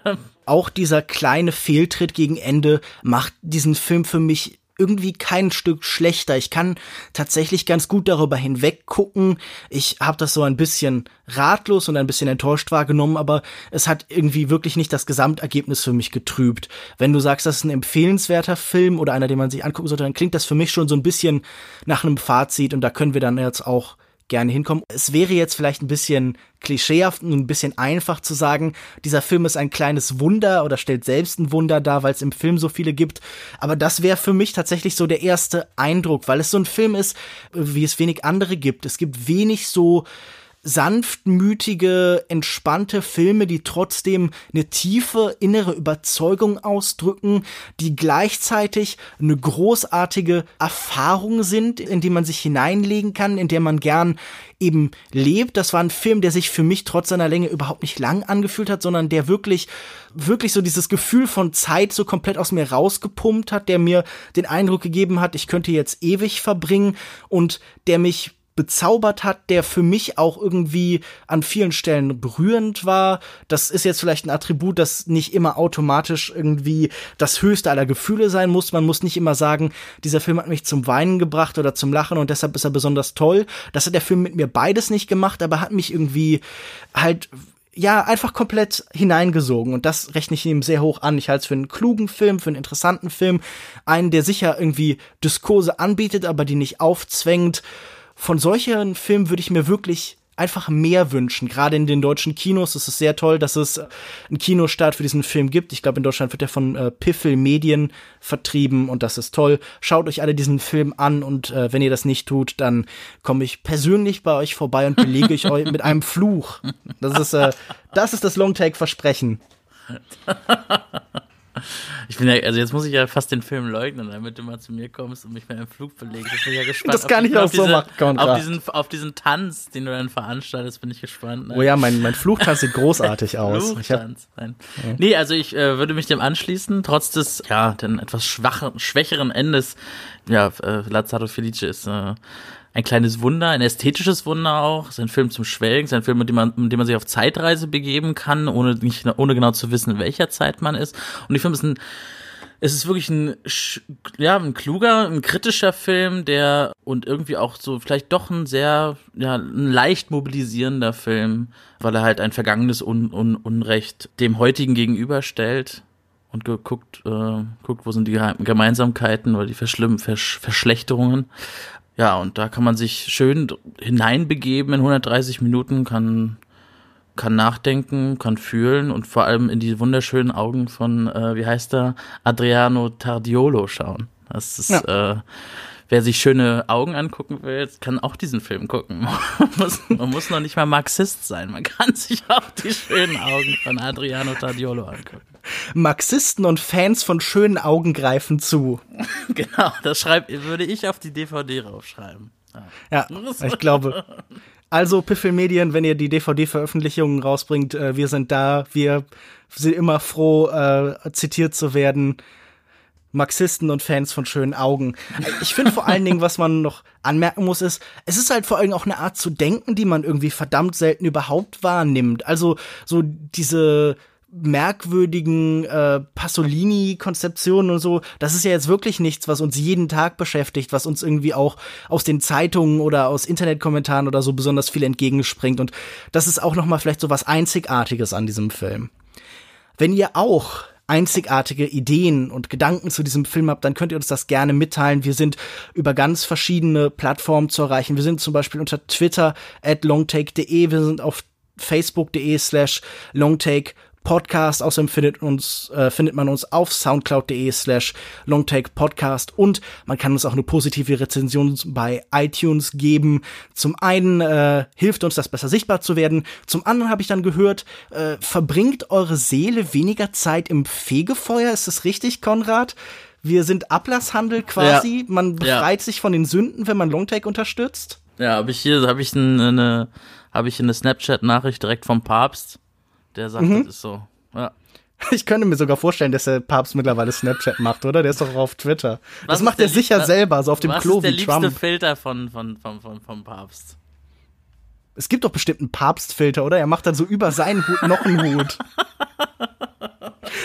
auch 0.45 0.69
dieser 0.69 1.01
kleine 1.01 1.53
Fehltritt 1.53 2.13
gegen 2.13 2.37
Ende 2.37 2.83
macht 3.03 3.33
diesen 3.41 3.75
Film 3.75 4.05
für 4.05 4.21
mich 4.21 4.59
irgendwie 4.79 5.13
kein 5.13 5.51
Stück 5.51 5.85
schlechter. 5.85 6.37
Ich 6.37 6.51
kann 6.51 6.77
tatsächlich 7.13 7.67
ganz 7.67 7.89
gut 7.89 8.09
darüber 8.09 8.37
hinweg 8.37 8.87
gucken. 8.87 9.39
Ich 9.71 9.97
habe 10.01 10.17
das 10.17 10.35
so 10.35 10.43
ein 10.43 10.57
bisschen 10.57 11.05
ratlos 11.27 11.89
und 11.89 11.97
ein 11.97 12.07
bisschen 12.07 12.29
enttäuscht 12.29 12.71
wahrgenommen, 12.71 13.17
aber 13.17 13.43
es 13.71 13.87
hat 13.87 14.07
irgendwie 14.09 14.51
wirklich 14.51 14.77
nicht 14.77 14.93
das 14.93 15.07
Gesamtergebnis 15.07 15.85
für 15.85 15.93
mich 15.93 16.11
getrübt. 16.11 16.69
Wenn 16.99 17.13
du 17.13 17.21
sagst, 17.21 17.47
das 17.47 17.59
ist 17.59 17.65
ein 17.65 17.71
empfehlenswerter 17.71 18.57
Film 18.57 18.99
oder 18.99 19.13
einer, 19.13 19.29
den 19.29 19.39
man 19.39 19.51
sich 19.51 19.65
angucken 19.65 19.89
sollte, 19.89 20.05
dann 20.05 20.15
klingt 20.15 20.35
das 20.35 20.45
für 20.45 20.55
mich 20.55 20.71
schon 20.71 20.89
so 20.89 20.97
ein 20.97 21.03
bisschen 21.03 21.43
nach 21.87 22.05
einem 22.05 22.17
Fazit 22.17 22.75
und 22.75 22.81
da 22.81 22.91
können 22.91 23.15
wir 23.15 23.21
dann 23.21 23.39
jetzt 23.39 23.67
auch 23.67 23.97
gerne 24.33 24.51
hinkommen. 24.51 24.83
Es 24.89 25.13
wäre 25.13 25.35
jetzt 25.35 25.55
vielleicht 25.55 25.83
ein 25.83 25.89
bisschen 25.89 26.39
klischeehaft 26.61 27.23
und 27.23 27.33
ein 27.33 27.47
bisschen 27.47 27.77
einfach 27.77 28.19
zu 28.19 28.33
sagen, 28.33 28.73
dieser 29.05 29.21
Film 29.21 29.45
ist 29.45 29.59
ein 29.59 29.69
kleines 29.69 30.21
Wunder 30.21 30.65
oder 30.65 30.79
stellt 30.79 31.05
selbst 31.05 31.39
ein 31.39 31.53
Wunder 31.53 31.83
dar, 31.83 32.03
weil 32.03 32.13
es 32.13 32.23
im 32.23 32.33
Film 32.33 32.57
so 32.57 32.71
viele 32.71 32.95
gibt. 32.95 33.21
Aber 33.59 33.77
das 33.77 34.03
wäre 34.03 34.17
für 34.17 34.33
mich 34.33 34.55
tatsächlich 34.55 34.97
so 34.97 35.07
der 35.07 35.21
erste 35.21 35.69
Eindruck, 35.77 36.29
weil 36.29 36.41
es 36.41 36.51
so 36.51 36.57
ein 36.57 36.65
Film 36.65 36.95
ist, 36.95 37.15
wie 37.53 37.85
es 37.85 37.99
wenig 37.99 38.25
andere 38.25 38.57
gibt. 38.57 38.87
Es 38.87 38.97
gibt 38.97 39.29
wenig 39.29 39.69
so 39.69 40.05
sanftmütige, 40.65 42.25
entspannte 42.29 43.03
Filme, 43.03 43.49
die 43.49 43.65
trotzdem 43.65 44.31
eine 44.55 44.67
tiefe 44.67 45.37
innere 45.41 45.73
Überzeugung 45.73 46.59
ausdrücken, 46.59 47.43
die 47.81 47.97
gleichzeitig 47.97 48.97
eine 49.19 49.37
großartige 49.37 50.45
Erfahrung 50.61 51.43
sind, 51.43 51.81
in 51.81 52.01
die 52.01 52.11
man 52.11 52.25
sich 52.25 52.39
hineinlegen 52.39 53.13
kann, 53.13 53.39
in 53.39 53.49
der 53.49 53.59
man 53.59 53.81
gern 53.81 54.21
eben 54.61 54.93
lebt. 55.11 55.57
Das 55.57 55.73
war 55.73 55.81
ein 55.81 55.91
Film, 55.91 56.21
der 56.21 56.31
sich 56.31 56.49
für 56.49 56.63
mich 56.63 56.85
trotz 56.85 57.09
seiner 57.09 57.29
Länge 57.29 57.49
überhaupt 57.49 57.83
nicht 57.83 57.99
lang 57.99 58.23
angefühlt 58.23 58.71
hat, 58.71 58.83
sondern 58.83 59.09
der 59.09 59.27
wirklich, 59.27 59.67
wirklich 60.15 60.53
so 60.53 60.61
dieses 60.61 60.89
Gefühl 60.89 61.27
von 61.27 61.53
Zeit 61.53 61.93
so 61.93 62.05
komplett 62.05 62.39
aus 62.39 62.53
mir 62.53 62.71
rausgepumpt 62.71 63.51
hat, 63.51 63.69
der 63.69 63.81
mir 63.81 64.05
den 64.37 64.47
Eindruck 64.47 64.83
gegeben 64.83 65.21
hat, 65.21 65.35
ich 65.35 65.49
könnte 65.49 65.73
jetzt 65.73 66.05
ewig 66.05 66.41
verbringen 66.41 66.97
und 67.29 67.59
der 67.89 67.99
mich 67.99 68.31
bezaubert 68.63 69.25
hat, 69.25 69.51
der 69.51 69.65
für 69.65 69.83
mich 69.83 70.19
auch 70.19 70.41
irgendwie 70.41 71.01
an 71.27 71.43
vielen 71.43 71.73
Stellen 71.73 72.21
berührend 72.21 72.85
war. 72.85 73.19
Das 73.49 73.73
ist 73.73 73.85
jetzt 73.85 73.99
vielleicht 73.99 74.25
ein 74.25 74.31
Attribut, 74.31 74.79
das 74.79 75.09
nicht 75.09 75.35
immer 75.35 75.59
automatisch 75.59 76.33
irgendwie 76.33 76.91
das 77.19 77.43
höchste 77.43 77.73
aller 77.73 77.87
Gefühle 77.87 78.31
sein 78.31 78.51
muss. 78.51 78.71
Man 78.71 78.87
muss 78.87 79.03
nicht 79.03 79.17
immer 79.17 79.35
sagen, 79.35 79.73
dieser 80.05 80.21
Film 80.21 80.39
hat 80.39 80.47
mich 80.47 80.65
zum 80.65 80.87
Weinen 80.87 81.19
gebracht 81.19 81.59
oder 81.59 81.75
zum 81.75 81.93
Lachen 81.93 82.19
und 82.19 82.31
deshalb 82.31 82.55
ist 82.55 82.63
er 82.63 82.71
besonders 82.71 83.15
toll. 83.15 83.47
Das 83.73 83.87
hat 83.87 83.95
der 83.95 84.01
Film 84.01 84.23
mit 84.23 84.37
mir 84.37 84.47
beides 84.47 84.91
nicht 84.91 85.09
gemacht, 85.09 85.43
aber 85.43 85.61
hat 85.61 85.73
mich 85.73 85.93
irgendwie 85.93 86.41
halt 86.95 87.31
ja, 87.75 88.05
einfach 88.05 88.33
komplett 88.33 88.85
hineingesogen. 88.93 89.75
Und 89.75 89.87
das 89.87 90.15
rechne 90.15 90.35
ich 90.35 90.47
ihm 90.47 90.63
sehr 90.63 90.83
hoch 90.83 91.03
an. 91.03 91.19
Ich 91.19 91.29
halte 91.29 91.41
es 91.41 91.47
für 91.47 91.55
einen 91.55 91.67
klugen 91.67 92.07
Film, 92.07 92.39
für 92.39 92.51
einen 92.51 92.57
interessanten 92.57 93.11
Film. 93.11 93.41
Einen, 93.87 94.13
der 94.13 94.23
sicher 94.23 94.57
irgendwie 94.57 94.99
Diskurse 95.25 95.81
anbietet, 95.81 96.27
aber 96.27 96.45
die 96.45 96.55
nicht 96.55 96.81
aufzwängt 96.81 97.63
von 98.15 98.39
solchen 98.39 98.95
Filmen 98.95 99.31
würde 99.31 99.41
ich 99.41 99.51
mir 99.51 99.67
wirklich 99.67 100.19
einfach 100.37 100.69
mehr 100.69 101.13
wünschen. 101.13 101.49
Gerade 101.49 101.77
in 101.77 101.87
den 101.87 102.01
deutschen 102.01 102.35
Kinos 102.35 102.75
ist 102.75 102.89
es 102.89 102.99
sehr 102.99 103.17
toll, 103.17 103.39
dass 103.39 103.57
es 103.57 103.79
einen 103.79 104.39
Kinostart 104.39 104.95
für 104.95 105.03
diesen 105.03 105.23
Film 105.23 105.51
gibt. 105.51 105.73
Ich 105.73 105.83
glaube, 105.83 105.99
in 105.99 106.03
Deutschland 106.03 106.33
wird 106.33 106.43
er 106.43 106.49
von 106.49 106.75
äh, 106.75 106.91
Piffel 106.91 107.37
Medien 107.37 107.93
vertrieben 108.19 108.89
und 108.89 109.03
das 109.03 109.19
ist 109.19 109.35
toll. 109.35 109.61
Schaut 109.81 110.09
euch 110.09 110.23
alle 110.23 110.35
diesen 110.35 110.59
Film 110.59 110.95
an 110.97 111.23
und 111.23 111.51
äh, 111.51 111.73
wenn 111.73 111.83
ihr 111.83 111.91
das 111.91 112.05
nicht 112.05 112.27
tut, 112.27 112.55
dann 112.57 112.87
komme 113.23 113.45
ich 113.45 113.63
persönlich 113.63 114.23
bei 114.23 114.35
euch 114.35 114.55
vorbei 114.55 114.87
und 114.87 114.97
belege 114.97 115.35
ich 115.35 115.51
euch 115.51 115.71
mit 115.71 115.83
einem 115.83 116.03
Fluch. 116.03 116.61
Das 117.01 117.19
ist, 117.19 117.35
äh, 117.35 117.51
das 117.95 118.15
ist 118.15 118.25
das 118.25 118.37
Longtake-Versprechen. 118.37 119.41
Ich 122.09 122.17
bin 122.17 122.29
ja, 122.29 122.35
also 122.43 122.59
jetzt 122.59 122.73
muss 122.73 122.85
ich 122.85 122.93
ja 122.93 123.07
fast 123.07 123.33
den 123.33 123.43
Film 123.43 123.69
leugnen, 123.69 124.11
damit 124.11 124.39
du 124.39 124.43
mal 124.43 124.59
zu 124.59 124.73
mir 124.73 124.89
kommst 124.89 125.25
und 125.25 125.33
mich 125.33 125.49
mit 125.49 125.59
einem 125.59 125.67
Flug 125.67 125.97
belegst. 125.97 126.33
Ich 126.35 126.45
bin 126.45 126.55
ja 126.55 126.65
gespannt. 126.67 126.95
Das 126.95 127.07
kann 127.07 127.25
ich 127.25 127.37
auch 127.37 127.49
so 127.49 127.67
machen, 127.67 127.91
Konrad. 127.99 128.29
Auf 128.29 128.39
diesen, 128.39 128.69
auf 128.69 128.89
diesen 128.89 129.15
Tanz, 129.15 129.71
den 129.71 129.85
du 129.85 129.91
dann 129.91 130.09
veranstaltest, 130.09 130.81
bin 130.81 130.91
ich 130.91 131.01
gespannt. 131.01 131.49
Ne? 131.49 131.55
Oh 131.57 131.63
ja, 131.63 131.77
mein, 131.77 132.03
mein 132.03 132.15
Fluchtanz 132.15 132.61
sieht 132.61 132.73
großartig 132.73 133.39
aus. 133.39 133.73
Fluchtanz. 133.73 134.29
Hab, 134.37 134.43
Nein. 134.43 134.55
Ja. 134.83 134.95
Nee, 134.99 135.17
also 135.17 135.35
ich 135.35 135.55
äh, 135.55 135.79
würde 135.79 135.95
mich 135.95 136.07
dem 136.07 136.21
anschließen, 136.21 136.83
trotz 136.83 137.11
des, 137.11 137.43
ja, 137.49 137.73
den 137.73 137.99
etwas 137.99 138.25
schwachen, 138.25 138.79
schwächeren 138.79 139.31
Endes. 139.31 139.77
Ja, 140.29 140.53
äh, 140.63 140.83
Lazaro 140.89 141.27
Felice 141.27 141.67
ist 141.67 141.87
äh, 141.87 142.15
ein 142.75 142.85
kleines 142.85 143.21
Wunder, 143.21 143.51
ein 143.51 143.61
ästhetisches 143.61 144.25
Wunder 144.25 144.63
auch. 144.63 144.93
Sein 144.93 145.09
Film 145.09 145.31
zum 145.31 145.45
Schwelgen, 145.45 145.87
sein 145.87 146.03
Film, 146.03 146.19
mit 146.19 146.29
dem 146.29 146.37
man, 146.37 146.53
mit 146.57 146.73
dem 146.73 146.79
man 146.79 146.87
sich 146.87 146.97
auf 146.97 147.07
Zeitreise 147.07 147.67
begeben 147.67 148.15
kann, 148.15 148.49
ohne, 148.49 148.75
nicht, 148.77 149.07
ohne 149.17 149.35
genau 149.35 149.51
zu 149.53 149.71
wissen, 149.71 149.93
in 149.93 149.99
welcher 149.99 150.31
Zeit 150.31 150.63
man 150.63 150.75
ist. 150.75 150.97
Und 151.29 151.35
ich 151.35 151.43
finde, 151.43 151.57
es 151.57 151.63
ist 151.63 151.71
ein, 151.71 151.79
es 152.65 152.73
ist 152.73 152.87
wirklich 152.87 153.11
ein, 153.11 153.35
ja, 154.19 154.37
ein 154.37 154.55
kluger, 154.55 155.09
ein 155.09 155.21
kritischer 155.21 155.73
Film, 155.73 156.25
der 156.25 156.73
und 156.85 157.07
irgendwie 157.07 157.37
auch 157.37 157.57
so 157.57 157.81
vielleicht 157.81 158.13
doch 158.13 158.31
ein 158.31 158.47
sehr, 158.47 158.97
ja, 159.15 159.35
ein 159.35 159.73
leicht 159.73 160.13
mobilisierender 160.13 160.93
Film, 160.93 161.49
weil 161.81 161.95
er 161.97 162.03
halt 162.03 162.21
ein 162.21 162.31
vergangenes 162.31 162.81
Un 162.81 163.13
Un 163.13 163.35
Unrecht 163.35 164.11
dem 164.21 164.39
heutigen 164.39 164.75
gegenüberstellt 164.75 165.83
und 166.33 166.45
geguckt, 166.45 167.03
äh, 167.05 167.45
guckt, 167.63 167.85
wo 167.85 167.93
sind 167.93 168.09
die 168.09 168.19
Gemeinsamkeiten 168.39 169.35
oder 169.35 169.47
die 169.47 169.55
Verschlimm 169.55 169.99
Versch 169.99 170.39
Verschlechterungen. 170.39 171.27
Ja, 171.97 172.17
und 172.17 172.39
da 172.39 172.49
kann 172.49 172.65
man 172.65 172.77
sich 172.77 173.07
schön 173.09 173.49
hineinbegeben 173.79 174.73
in 174.73 174.81
130 174.81 175.43
Minuten, 175.43 175.85
kann, 175.85 176.39
kann 177.17 177.37
nachdenken, 177.37 178.19
kann 178.19 178.39
fühlen 178.39 178.91
und 178.91 179.07
vor 179.07 179.25
allem 179.25 179.51
in 179.51 179.61
die 179.61 179.79
wunderschönen 179.79 180.31
Augen 180.31 180.69
von, 180.69 181.09
äh, 181.09 181.35
wie 181.35 181.47
heißt 181.47 181.75
er, 181.75 181.95
Adriano 182.25 182.89
Tardiolo 182.89 183.67
schauen. 183.67 184.09
Das 184.31 184.59
ist, 184.59 184.71
ja. 184.71 185.13
äh, 185.13 185.17
wer 185.93 186.01
sich 186.01 186.17
schöne 186.17 186.65
Augen 186.69 186.95
angucken 186.95 187.43
will, 187.43 187.69
kann 187.81 187.99
auch 187.99 188.17
diesen 188.17 188.41
Film 188.41 188.67
gucken. 188.67 189.01
Man 189.39 189.51
muss, 189.59 189.81
man 189.91 190.09
muss 190.09 190.31
noch 190.31 190.41
nicht 190.41 190.57
mal 190.57 190.65
Marxist 190.65 191.29
sein. 191.29 191.51
Man 191.51 191.63
kann 191.65 191.95
sich 191.95 192.23
auch 192.29 192.49
die 192.63 192.73
schönen 192.73 193.19
Augen 193.19 193.59
von 193.63 193.79
Adriano 193.79 194.33
Tardiolo 194.33 194.87
angucken. 194.87 195.21
Marxisten 195.75 196.47
und 196.47 196.61
Fans 196.61 197.03
von 197.05 197.21
schönen 197.21 197.59
Augen 197.59 197.93
greifen 197.93 198.39
zu. 198.39 198.81
genau, 199.35 199.71
das 199.83 200.01
schreib, 200.01 200.31
würde 200.31 200.65
ich 200.65 200.89
auf 200.89 200.99
die 200.99 201.11
DVD 201.11 201.61
raufschreiben. 201.61 202.31
Ja, 202.91 203.07
ja 203.11 203.47
ich 203.47 203.59
glaube. 203.59 204.05
Also, 204.71 205.03
Piffel 205.03 205.33
Medien, 205.33 205.75
wenn 205.75 205.85
ihr 205.85 205.95
die 205.95 206.09
DVD-Veröffentlichungen 206.09 207.23
rausbringt, 207.23 207.75
äh, 207.75 207.97
wir 207.97 208.09
sind 208.09 208.33
da. 208.33 208.65
Wir 208.73 209.05
sind 209.51 209.75
immer 209.75 210.01
froh, 210.01 210.49
äh, 210.49 211.13
zitiert 211.13 211.55
zu 211.55 211.75
werden. 211.75 212.17
Marxisten 213.13 213.71
und 213.71 213.83
Fans 213.83 214.13
von 214.13 214.27
schönen 214.27 214.55
Augen. 214.55 214.97
Ich 215.41 215.55
finde 215.55 215.71
vor 215.71 215.87
allen 215.87 216.05
Dingen, 216.05 216.21
was 216.21 216.39
man 216.39 216.63
noch 216.63 216.83
anmerken 217.03 217.45
muss, 217.45 217.63
ist, 217.63 217.83
es 218.07 218.17
ist 218.17 218.31
halt 218.31 218.47
vor 218.47 218.59
allem 218.59 218.73
auch 218.73 218.87
eine 218.87 218.99
Art 218.99 219.17
zu 219.17 219.31
denken, 219.31 219.75
die 219.75 219.85
man 219.85 220.03
irgendwie 220.03 220.31
verdammt 220.31 220.75
selten 220.75 221.05
überhaupt 221.05 221.63
wahrnimmt. 221.63 222.27
Also 222.27 222.57
so 222.87 223.03
diese 223.03 223.97
merkwürdigen 224.33 225.65
äh, 225.65 226.01
Pasolini-Konzeptionen 226.15 227.71
und 227.71 227.79
so, 227.81 228.01
das 228.19 228.35
ist 228.35 228.45
ja 228.45 228.51
jetzt 228.51 228.67
wirklich 228.67 228.99
nichts, 228.99 229.29
was 229.29 229.43
uns 229.43 229.59
jeden 229.59 229.91
Tag 229.91 230.17
beschäftigt, 230.17 230.73
was 230.73 230.87
uns 230.87 231.03
irgendwie 231.03 231.35
auch 231.35 231.57
aus 231.91 232.03
den 232.03 232.21
Zeitungen 232.21 232.81
oder 232.81 233.09
aus 233.09 233.27
Internetkommentaren 233.27 234.09
oder 234.09 234.23
so 234.23 234.33
besonders 234.33 234.71
viel 234.71 234.85
entgegenspringt. 234.85 235.61
Und 235.61 235.71
das 236.13 236.27
ist 236.27 236.43
auch 236.43 236.55
noch 236.55 236.65
mal 236.65 236.79
vielleicht 236.79 237.01
so 237.01 237.11
was 237.11 237.27
Einzigartiges 237.27 238.15
an 238.15 238.27
diesem 238.27 238.49
Film. 238.49 238.89
Wenn 239.77 239.93
ihr 239.93 240.11
auch 240.15 240.65
einzigartige 240.87 241.67
Ideen 241.67 242.31
und 242.31 242.51
Gedanken 242.51 242.91
zu 242.91 243.03
diesem 243.03 243.25
Film 243.25 243.51
habt, 243.51 243.65
dann 243.65 243.75
könnt 243.75 243.93
ihr 243.93 243.97
uns 243.97 244.07
das 244.07 244.27
gerne 244.27 244.53
mitteilen. 244.53 245.05
Wir 245.05 245.15
sind 245.15 245.37
über 245.75 245.95
ganz 245.95 246.25
verschiedene 246.25 246.91
Plattformen 246.91 247.49
zu 247.49 247.63
erreichen. 247.63 247.97
Wir 247.97 248.03
sind 248.03 248.21
zum 248.21 248.33
Beispiel 248.33 248.61
unter 248.61 248.87
Twitter 248.87 249.35
at 249.63 249.85
longtake.de, 249.85 250.71
wir 250.71 250.85
sind 250.85 251.01
auf 251.01 251.25
facebook.de 251.57 252.39
slash 252.39 252.81
longtake 253.13 253.75
Podcast. 254.03 254.63
Außerdem 254.63 254.89
findet 254.89 255.23
uns, 255.23 255.71
äh, 255.71 255.91
findet 255.91 256.15
man 256.15 256.29
uns 256.29 256.51
auf 256.53 256.73
soundcloud.de 256.73 257.51
slash 257.53 257.95
longtakepodcast 258.27 259.39
und 259.39 259.61
man 259.87 259.99
kann 259.99 260.13
uns 260.13 260.25
auch 260.25 260.33
eine 260.33 260.43
positive 260.43 261.01
Rezension 261.01 261.59
bei 261.67 262.03
iTunes 262.15 262.73
geben. 262.73 263.23
Zum 263.55 263.77
einen 263.81 264.21
äh, 264.21 264.67
hilft 264.75 265.05
uns 265.05 265.15
das 265.15 265.29
besser 265.29 265.49
sichtbar 265.49 265.81
zu 265.81 265.97
werden. 265.97 266.25
Zum 266.47 266.67
anderen 266.67 266.91
habe 266.91 267.03
ich 267.03 267.09
dann 267.09 267.23
gehört, 267.23 267.65
äh, 267.91 268.17
verbringt 268.21 268.91
eure 268.91 269.17
Seele 269.17 269.75
weniger 269.75 270.13
Zeit 270.13 270.49
im 270.49 270.65
Fegefeuer. 270.65 271.53
Ist 271.53 271.69
das 271.69 271.85
richtig, 271.85 272.21
Konrad? 272.21 272.75
Wir 273.23 273.45
sind 273.45 273.71
Ablasshandel 273.71 274.43
quasi. 274.43 274.99
Ja. 275.01 275.05
Man 275.09 275.37
befreit 275.37 275.81
ja. 275.81 275.85
sich 275.85 276.01
von 276.01 276.13
den 276.13 276.25
Sünden, 276.25 276.67
wenn 276.67 276.77
man 276.77 276.91
Longtake 276.91 277.29
unterstützt. 277.29 278.01
Ja, 278.19 278.35
habe 278.35 278.51
ich 278.51 278.61
hier, 278.61 278.83
habe 278.83 279.01
ich 279.01 279.15
eine, 279.15 279.89
habe 280.33 280.49
ich 280.49 280.61
eine 280.61 280.75
Snapchat-Nachricht 280.75 281.63
direkt 281.63 281.87
vom 281.87 282.03
Papst 282.03 282.59
der 283.17 283.31
sagt, 283.31 283.45
mhm. 283.45 283.65
das 283.65 283.75
ist 283.75 283.81
so. 283.81 284.03
Ja. 284.35 284.53
Ich 285.11 285.27
könnte 285.27 285.47
mir 285.49 285.57
sogar 285.57 285.77
vorstellen, 285.77 286.13
dass 286.13 286.25
der 286.25 286.39
Papst 286.39 286.77
mittlerweile 286.77 287.11
Snapchat 287.11 287.59
macht, 287.59 287.85
oder? 287.85 288.03
Der 288.03 288.11
ist 288.11 288.21
doch 288.21 288.29
auch 288.37 288.43
auf 288.43 288.55
Twitter. 288.55 289.01
Was 289.27 289.39
das 289.39 289.43
macht 289.43 289.59
er 289.59 289.69
sicher 289.69 289.99
was, 289.99 290.07
selber, 290.07 290.41
so 290.45 290.53
auf 290.53 290.61
dem 290.61 290.71
Klo 290.71 291.03
wie 291.03 291.17
Trump. 291.17 291.19
Was 291.19 291.19
ist 291.19 291.27
der 291.27 291.41
liebste 291.41 291.59
Filter 291.59 291.97
von, 291.97 292.29
von, 292.31 292.57
von, 292.57 292.81
von, 292.81 293.01
vom 293.01 293.25
Papst? 293.25 293.77
Es 294.95 295.09
gibt 295.09 295.25
doch 295.25 295.31
bestimmt 295.31 295.61
einen 295.61 295.73
Papstfilter, 295.73 296.45
oder? 296.45 296.59
Er 296.59 296.67
macht 296.67 296.87
dann 296.87 296.95
so 296.95 297.05
über 297.05 297.33
seinen 297.33 297.67
Hut 297.67 297.83
noch 297.83 298.03
einen 298.03 298.37
Hut. 298.37 298.59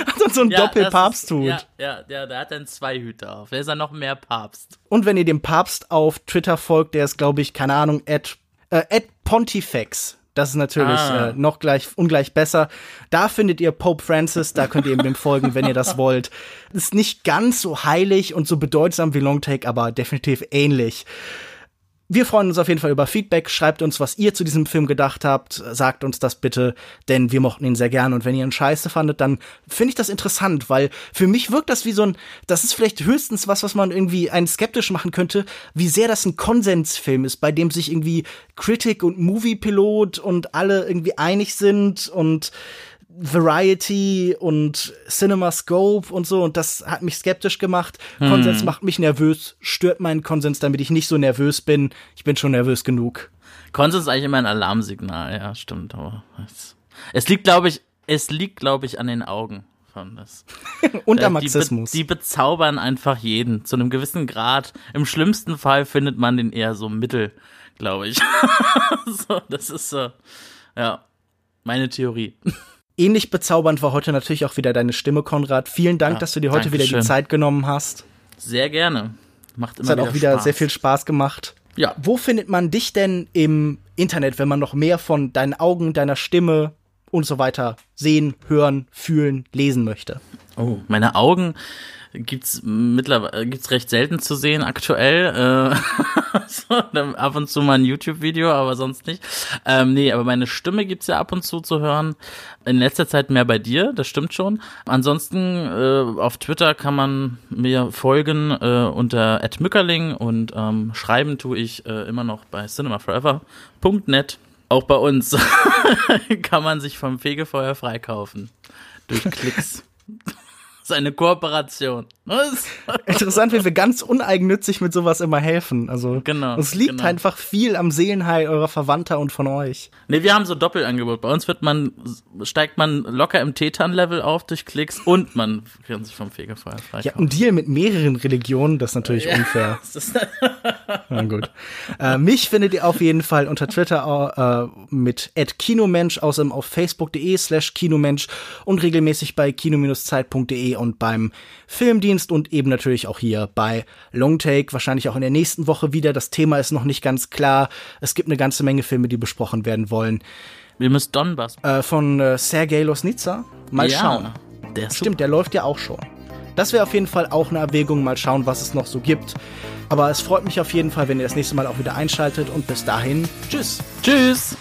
Hat 0.06 0.22
uns 0.22 0.36
so 0.36 0.42
ein 0.42 0.50
Ja, 0.50 0.62
Doppelpapsthut. 0.62 1.46
Ja, 1.46 1.62
ja, 1.78 2.04
ja, 2.08 2.26
der 2.26 2.40
hat 2.40 2.52
dann 2.52 2.66
zwei 2.68 3.00
Hüte 3.00 3.32
auf. 3.32 3.50
Der 3.50 3.60
ist 3.60 3.68
ja 3.68 3.76
noch 3.76 3.92
mehr 3.92 4.16
Papst. 4.16 4.80
Und 4.90 5.06
wenn 5.06 5.18
ihr 5.18 5.26
dem 5.26 5.42
Papst 5.42 5.92
auf 5.92 6.20
Twitter 6.20 6.58
folgt, 6.58 6.96
der 6.96 7.06
ist, 7.06 7.18
glaube 7.18 7.42
ich, 7.42 7.54
keine 7.54 7.74
Ahnung, 7.74 8.02
at, 8.08 8.38
äh, 8.70 8.84
at 8.90 9.04
Pontifex. 9.24 10.18
Das 10.38 10.50
ist 10.50 10.56
natürlich 10.56 11.00
Ah. 11.00 11.30
äh, 11.30 11.34
noch 11.36 11.60
gleich 11.60 11.88
ungleich 11.96 12.34
besser. 12.34 12.68
Da 13.10 13.28
findet 13.28 13.60
ihr 13.62 13.72
Pope 13.72 14.04
Francis, 14.04 14.54
da 14.54 14.68
könnt 14.68 14.86
ihr 14.86 14.94
ihm 14.94 15.04
dem 15.04 15.16
folgen, 15.16 15.56
wenn 15.56 15.66
ihr 15.66 15.74
das 15.74 15.98
wollt. 15.98 16.30
Ist 16.74 16.94
nicht 16.94 17.24
ganz 17.24 17.62
so 17.62 17.84
heilig 17.84 18.34
und 18.34 18.48
so 18.48 18.58
bedeutsam 18.58 19.14
wie 19.14 19.20
Longtake, 19.20 19.68
aber 19.68 19.92
definitiv 19.92 20.44
ähnlich. 20.52 21.06
Wir 22.10 22.26
freuen 22.26 22.48
uns 22.48 22.58
auf 22.58 22.70
jeden 22.70 22.80
Fall 22.80 22.92
über 22.92 23.06
Feedback. 23.06 23.50
Schreibt 23.50 23.82
uns, 23.82 24.00
was 24.00 24.18
ihr 24.18 24.34
zu 24.34 24.46
diesem 24.46 24.66
Film 24.66 24.86
gedacht 24.86 25.26
habt. 25.26 25.62
Sagt 25.72 26.06
uns 26.06 26.20
das 26.20 26.36
bitte, 26.36 26.74
denn 27.10 27.34
wir 27.34 27.42
mochten 27.42 27.66
ihn 27.66 27.76
sehr 27.76 27.90
gern. 27.90 28.14
Und 28.14 28.24
wenn 28.24 28.34
ihr 28.34 28.46
ihn 28.46 28.52
scheiße 28.54 28.90
fandet, 28.90 29.20
dann 29.20 29.40
finde 29.68 29.90
ich 29.90 29.96
das 29.96 30.08
interessant, 30.08 30.70
weil 30.70 30.90
für 31.14 31.28
mich 31.28 31.52
wirkt 31.52 31.70
das 31.70 31.84
wie 31.84 31.92
so 31.92 32.04
ein, 32.04 32.18
das 32.48 32.64
ist 32.64 32.74
vielleicht 32.74 33.04
höchstens 33.04 33.50
was, 33.50 33.62
was 33.62 33.76
man 33.76 33.92
irgendwie 33.92 34.32
einen 34.32 34.48
skeptisch 34.48 34.90
machen 34.90 35.12
könnte, 35.12 35.46
wie 35.74 35.90
sehr 35.90 36.08
das 36.08 36.26
ein 36.26 36.38
Konsensfilm 36.38 37.26
ist, 37.26 37.38
bei 37.38 37.52
dem 37.52 37.72
sich 37.72 37.92
irgendwie 37.92 38.24
Critic 38.56 39.04
und 39.04 39.20
Moviepilot 39.20 40.18
und 40.18 40.56
alle 40.56 40.88
irgendwie 40.88 41.18
einig 41.18 41.56
sind 41.56 42.08
und 42.08 42.54
Variety 43.20 44.36
und 44.40 44.94
CinemaScope 45.10 46.14
und 46.14 46.28
so 46.28 46.44
und 46.44 46.56
das 46.56 46.84
hat 46.86 47.02
mich 47.02 47.18
skeptisch 47.18 47.58
gemacht. 47.58 47.98
Konsens 48.20 48.64
macht 48.64 48.84
mich 48.84 49.00
nervös, 49.00 49.58
stört 49.60 50.00
meinen 50.00 50.22
Konsens, 50.22 50.60
damit 50.60 50.82
ich 50.82 50.92
nicht 50.92 51.08
so 51.08 51.18
nervös 51.18 51.62
bin. 51.62 51.90
Ich 52.16 52.24
bin 52.24 52.36
schon 52.36 52.52
nervös 52.52 52.84
genug. 52.84 53.32
Konsens 53.72 54.04
ist 54.04 54.08
eigentlich 54.08 54.26
immer 54.26 54.38
ein 54.38 54.46
Alarmsignal, 54.46 55.34
ja, 55.34 55.56
stimmt. 55.56 55.96
Aber 55.96 56.24
es, 56.46 56.76
es 57.14 57.28
liegt, 57.28 57.44
glaube 57.44 57.70
ich, 57.70 57.82
es 58.06 58.30
liegt, 58.30 58.60
glaube 58.60 58.86
ich, 58.86 59.00
an 59.00 59.08
den 59.08 59.24
Augen 59.24 59.66
von 59.98 60.16
das. 60.16 60.46
Und 61.06 61.20
Äh, 61.20 61.30
Marxismus. 61.30 61.92
Die, 61.92 62.04
be 62.04 62.16
die 62.16 62.20
bezaubern 62.20 62.78
einfach 62.78 63.18
jeden 63.18 63.66
zu 63.66 63.76
einem 63.76 63.90
gewissen 63.90 64.28
Grad. 64.28 64.74
Im 64.94 65.06
schlimmsten 65.06 65.58
Fall 65.58 65.86
findet 65.86 66.18
man 66.18 66.38
den 66.38 66.52
eher 66.52 66.76
so 66.76 66.88
mittel, 66.88 67.32
glaube 67.78 68.08
ich. 68.08 68.20
so, 69.08 69.42
das 69.50 69.70
ist 69.70 69.90
so, 69.90 70.12
ja, 70.76 71.04
meine 71.64 71.90
Theorie. 71.90 72.38
Ähnlich 72.98 73.30
bezaubernd 73.30 73.82
war 73.84 73.92
heute 73.92 74.12
natürlich 74.12 74.44
auch 74.46 74.58
wieder 74.58 74.74
deine 74.74 74.92
Stimme, 74.92 75.22
Konrad. 75.22 75.70
Vielen 75.70 76.00
Dank, 76.00 76.16
Ja, 76.16 76.20
dass 76.20 76.32
du 76.32 76.40
dir 76.40 76.52
heute 76.52 76.72
wieder 76.72 76.84
die 76.84 76.90
Dankeschön. 76.92 77.08
Zeit 77.08 77.30
genommen 77.30 77.68
hast. 77.68 78.06
Sehr 78.38 78.72
gerne. 78.72 79.12
Macht 79.56 79.78
immer 79.80 79.86
Es 79.86 79.92
hat 79.92 80.00
auch 80.00 80.14
wieder 80.16 80.32
Spaß. 80.34 80.44
sehr 80.44 80.54
viel 80.56 80.70
Spaß 80.72 81.06
gemacht. 81.06 81.54
Ja. 81.76 81.94
Wo 82.02 82.18
findet 82.18 82.50
man 82.50 82.72
dich 82.72 82.94
denn 82.94 83.28
im 83.34 83.78
Internet, 83.96 84.40
wenn 84.40 84.48
man 84.48 84.60
noch 84.60 84.74
mehr 84.74 84.98
von 84.98 85.32
deinen 85.32 85.54
Augen, 85.54 85.94
deiner 85.94 86.16
Stimme 86.16 86.74
und 87.12 87.26
so 87.28 87.38
weiter 87.38 87.76
sehen, 87.94 88.34
hören, 88.48 88.88
fühlen, 88.92 89.46
lesen 89.54 89.84
möchte? 89.84 90.20
Oh, 90.56 90.78
meine 90.88 91.14
Augen 91.14 91.54
gibt's 92.20 92.62
mittlerweile 92.64 93.46
gibt's 93.48 93.72
recht 93.72 93.90
selten 93.90 94.20
zu 94.20 94.36
sehen 94.36 94.64
aktuell. 94.64 95.74
Äh, 95.74 96.40
so, 96.48 96.76
ab 96.76 97.36
und 97.36 97.50
zu 97.50 97.62
mal 97.62 97.74
ein 97.74 97.86
YouTube-Video, 97.86 98.52
aber 98.52 98.76
sonst 98.76 99.08
nicht. 99.08 99.24
Ähm, 99.66 99.94
nee, 99.94 100.12
aber 100.12 100.24
meine 100.24 100.48
Stimme 100.48 100.86
gibt's 100.86 101.08
ja 101.08 101.20
ab 101.20 101.32
und 101.32 101.44
zu 101.44 101.60
zu 101.60 101.80
hören. 101.80 102.16
In 102.66 102.78
letzter 102.78 103.08
Zeit 103.08 103.30
mehr 103.30 103.46
bei 103.46 103.60
dir, 103.60 103.94
das 103.94 104.08
stimmt 104.08 104.34
schon. 104.34 104.62
Ansonsten 104.86 105.38
äh, 105.38 106.20
auf 106.20 106.38
Twitter 106.38 106.74
kann 106.74 106.96
man 106.96 107.38
mir 107.50 107.92
folgen 107.92 108.52
äh, 108.52 108.90
unter 108.94 109.42
@mückerling 109.60 110.14
und 110.16 110.54
ähm, 110.56 110.92
schreiben 110.94 111.38
tue 111.38 111.58
ich 111.58 111.86
äh, 111.86 112.08
immer 112.08 112.24
noch 112.24 112.46
bei 112.46 112.66
cinemaforever.net. 112.66 114.38
Auch 114.70 114.84
bei 114.84 114.96
uns 114.96 115.36
kann 116.42 116.64
man 116.64 116.82
sich 116.82 116.98
vom 116.98 117.20
Fegefeuer 117.20 117.76
freikaufen 117.76 118.50
durch 119.08 119.24
Klicks. 119.24 119.84
Das 120.88 120.96
ist 120.96 121.00
eine 121.00 121.12
Kooperation. 121.12 122.06
Was? 122.24 122.66
Interessant, 123.06 123.52
wie 123.52 123.62
wir 123.66 123.72
ganz 123.72 124.02
uneigennützig 124.02 124.80
mit 124.80 124.94
sowas 124.94 125.20
immer 125.20 125.40
helfen. 125.40 125.90
Also 125.90 126.22
Genau, 126.24 126.58
es 126.58 126.76
liegt 126.76 126.92
genau. 126.92 127.04
einfach 127.04 127.36
viel 127.38 127.76
am 127.76 127.92
Seelenheil 127.92 128.48
eurer 128.48 128.70
Verwandter 128.70 129.20
und 129.20 129.34
von 129.34 129.48
euch. 129.48 129.92
Nee, 130.08 130.24
wir 130.24 130.34
haben 130.34 130.46
so 130.46 130.56
Doppelangebot. 130.56 131.20
Bei 131.20 131.30
uns 131.32 131.50
wird 131.50 131.62
man, 131.62 131.92
steigt 132.44 132.78
man 132.78 133.04
locker 133.04 133.42
im 133.42 133.54
Tetan-Level 133.54 134.22
auf 134.22 134.46
durch 134.46 134.66
Klicks 134.66 135.00
und 135.02 135.36
man 135.36 135.64
kann 135.86 136.06
sich 136.06 136.16
vom 136.16 136.32
Fegefeuer 136.32 136.76
Ja, 136.76 136.82
freikaufen. 137.02 137.26
ein 137.26 137.30
Deal 137.30 137.52
mit 137.52 137.68
mehreren 137.68 138.16
Religionen, 138.16 138.80
das 138.80 138.92
ist 138.92 138.96
natürlich 138.96 139.28
unfair. 139.28 139.80
Das 139.94 139.96
ist, 139.98 140.18
Na 141.10 141.24
gut. 141.24 141.50
Äh, 142.00 142.18
mich 142.18 142.50
findet 142.50 142.74
ihr 142.74 142.86
auf 142.88 143.02
jeden 143.02 143.24
Fall 143.24 143.48
unter 143.50 143.68
Twitter 143.68 144.70
äh, 144.72 144.86
mit 144.96 145.32
@kinomensch, 145.60 146.20
außerdem 146.20 146.54
auf 146.54 146.66
facebook.de 146.66 147.36
slash 147.38 147.74
kinomensch 147.74 148.28
und 148.64 148.82
regelmäßig 148.84 149.36
bei 149.36 149.52
kino-zeit.de 149.52 150.77
und 150.78 151.00
beim 151.00 151.32
Filmdienst 151.68 152.32
und 152.32 152.54
eben 152.54 152.70
natürlich 152.70 153.08
auch 153.08 153.20
hier 153.20 153.50
bei 153.54 153.86
Longtake, 154.12 154.74
wahrscheinlich 154.74 155.10
auch 155.10 155.16
in 155.16 155.22
der 155.22 155.30
nächsten 155.30 155.68
Woche 155.68 155.94
wieder. 155.94 156.14
Das 156.14 156.30
Thema 156.30 156.60
ist 156.60 156.72
noch 156.72 156.84
nicht 156.84 157.02
ganz 157.02 157.30
klar. 157.30 157.70
Es 158.02 158.16
gibt 158.16 158.28
eine 158.28 158.38
ganze 158.38 158.64
Menge 158.64 158.84
Filme, 158.84 159.08
die 159.08 159.18
besprochen 159.18 159.66
werden 159.66 159.90
wollen. 159.90 160.24
wir 160.78 160.90
müssen 160.90 161.12
Donbass. 161.12 161.56
Äh, 161.64 161.82
von 161.82 162.20
äh, 162.20 162.38
Sergei 162.38 162.84
Losnitsa. 162.84 163.44
Mal 163.72 163.90
ja, 163.90 164.00
schauen. 164.00 164.34
Der 164.76 164.90
Stimmt, 164.92 165.20
der 165.20 165.28
läuft 165.28 165.54
ja 165.54 165.64
auch 165.64 165.78
schon. 165.78 166.00
Das 166.56 166.74
wäre 166.74 166.84
auf 166.84 166.94
jeden 166.94 167.08
Fall 167.08 167.28
auch 167.28 167.50
eine 167.50 167.60
Erwägung, 167.60 168.04
mal 168.04 168.18
schauen, 168.18 168.46
was 168.46 168.62
es 168.62 168.74
noch 168.74 168.88
so 168.88 169.00
gibt. 169.00 169.36
Aber 169.90 170.10
es 170.10 170.22
freut 170.22 170.44
mich 170.44 170.60
auf 170.60 170.74
jeden 170.74 170.92
Fall, 170.92 171.08
wenn 171.08 171.20
ihr 171.20 171.24
das 171.24 171.36
nächste 171.36 171.56
Mal 171.56 171.68
auch 171.68 171.80
wieder 171.80 171.96
einschaltet 171.96 172.50
und 172.50 172.68
bis 172.68 172.84
dahin, 172.84 173.30
tschüss. 173.50 173.78
Super. 173.78 173.88
Tschüss. 174.02 174.58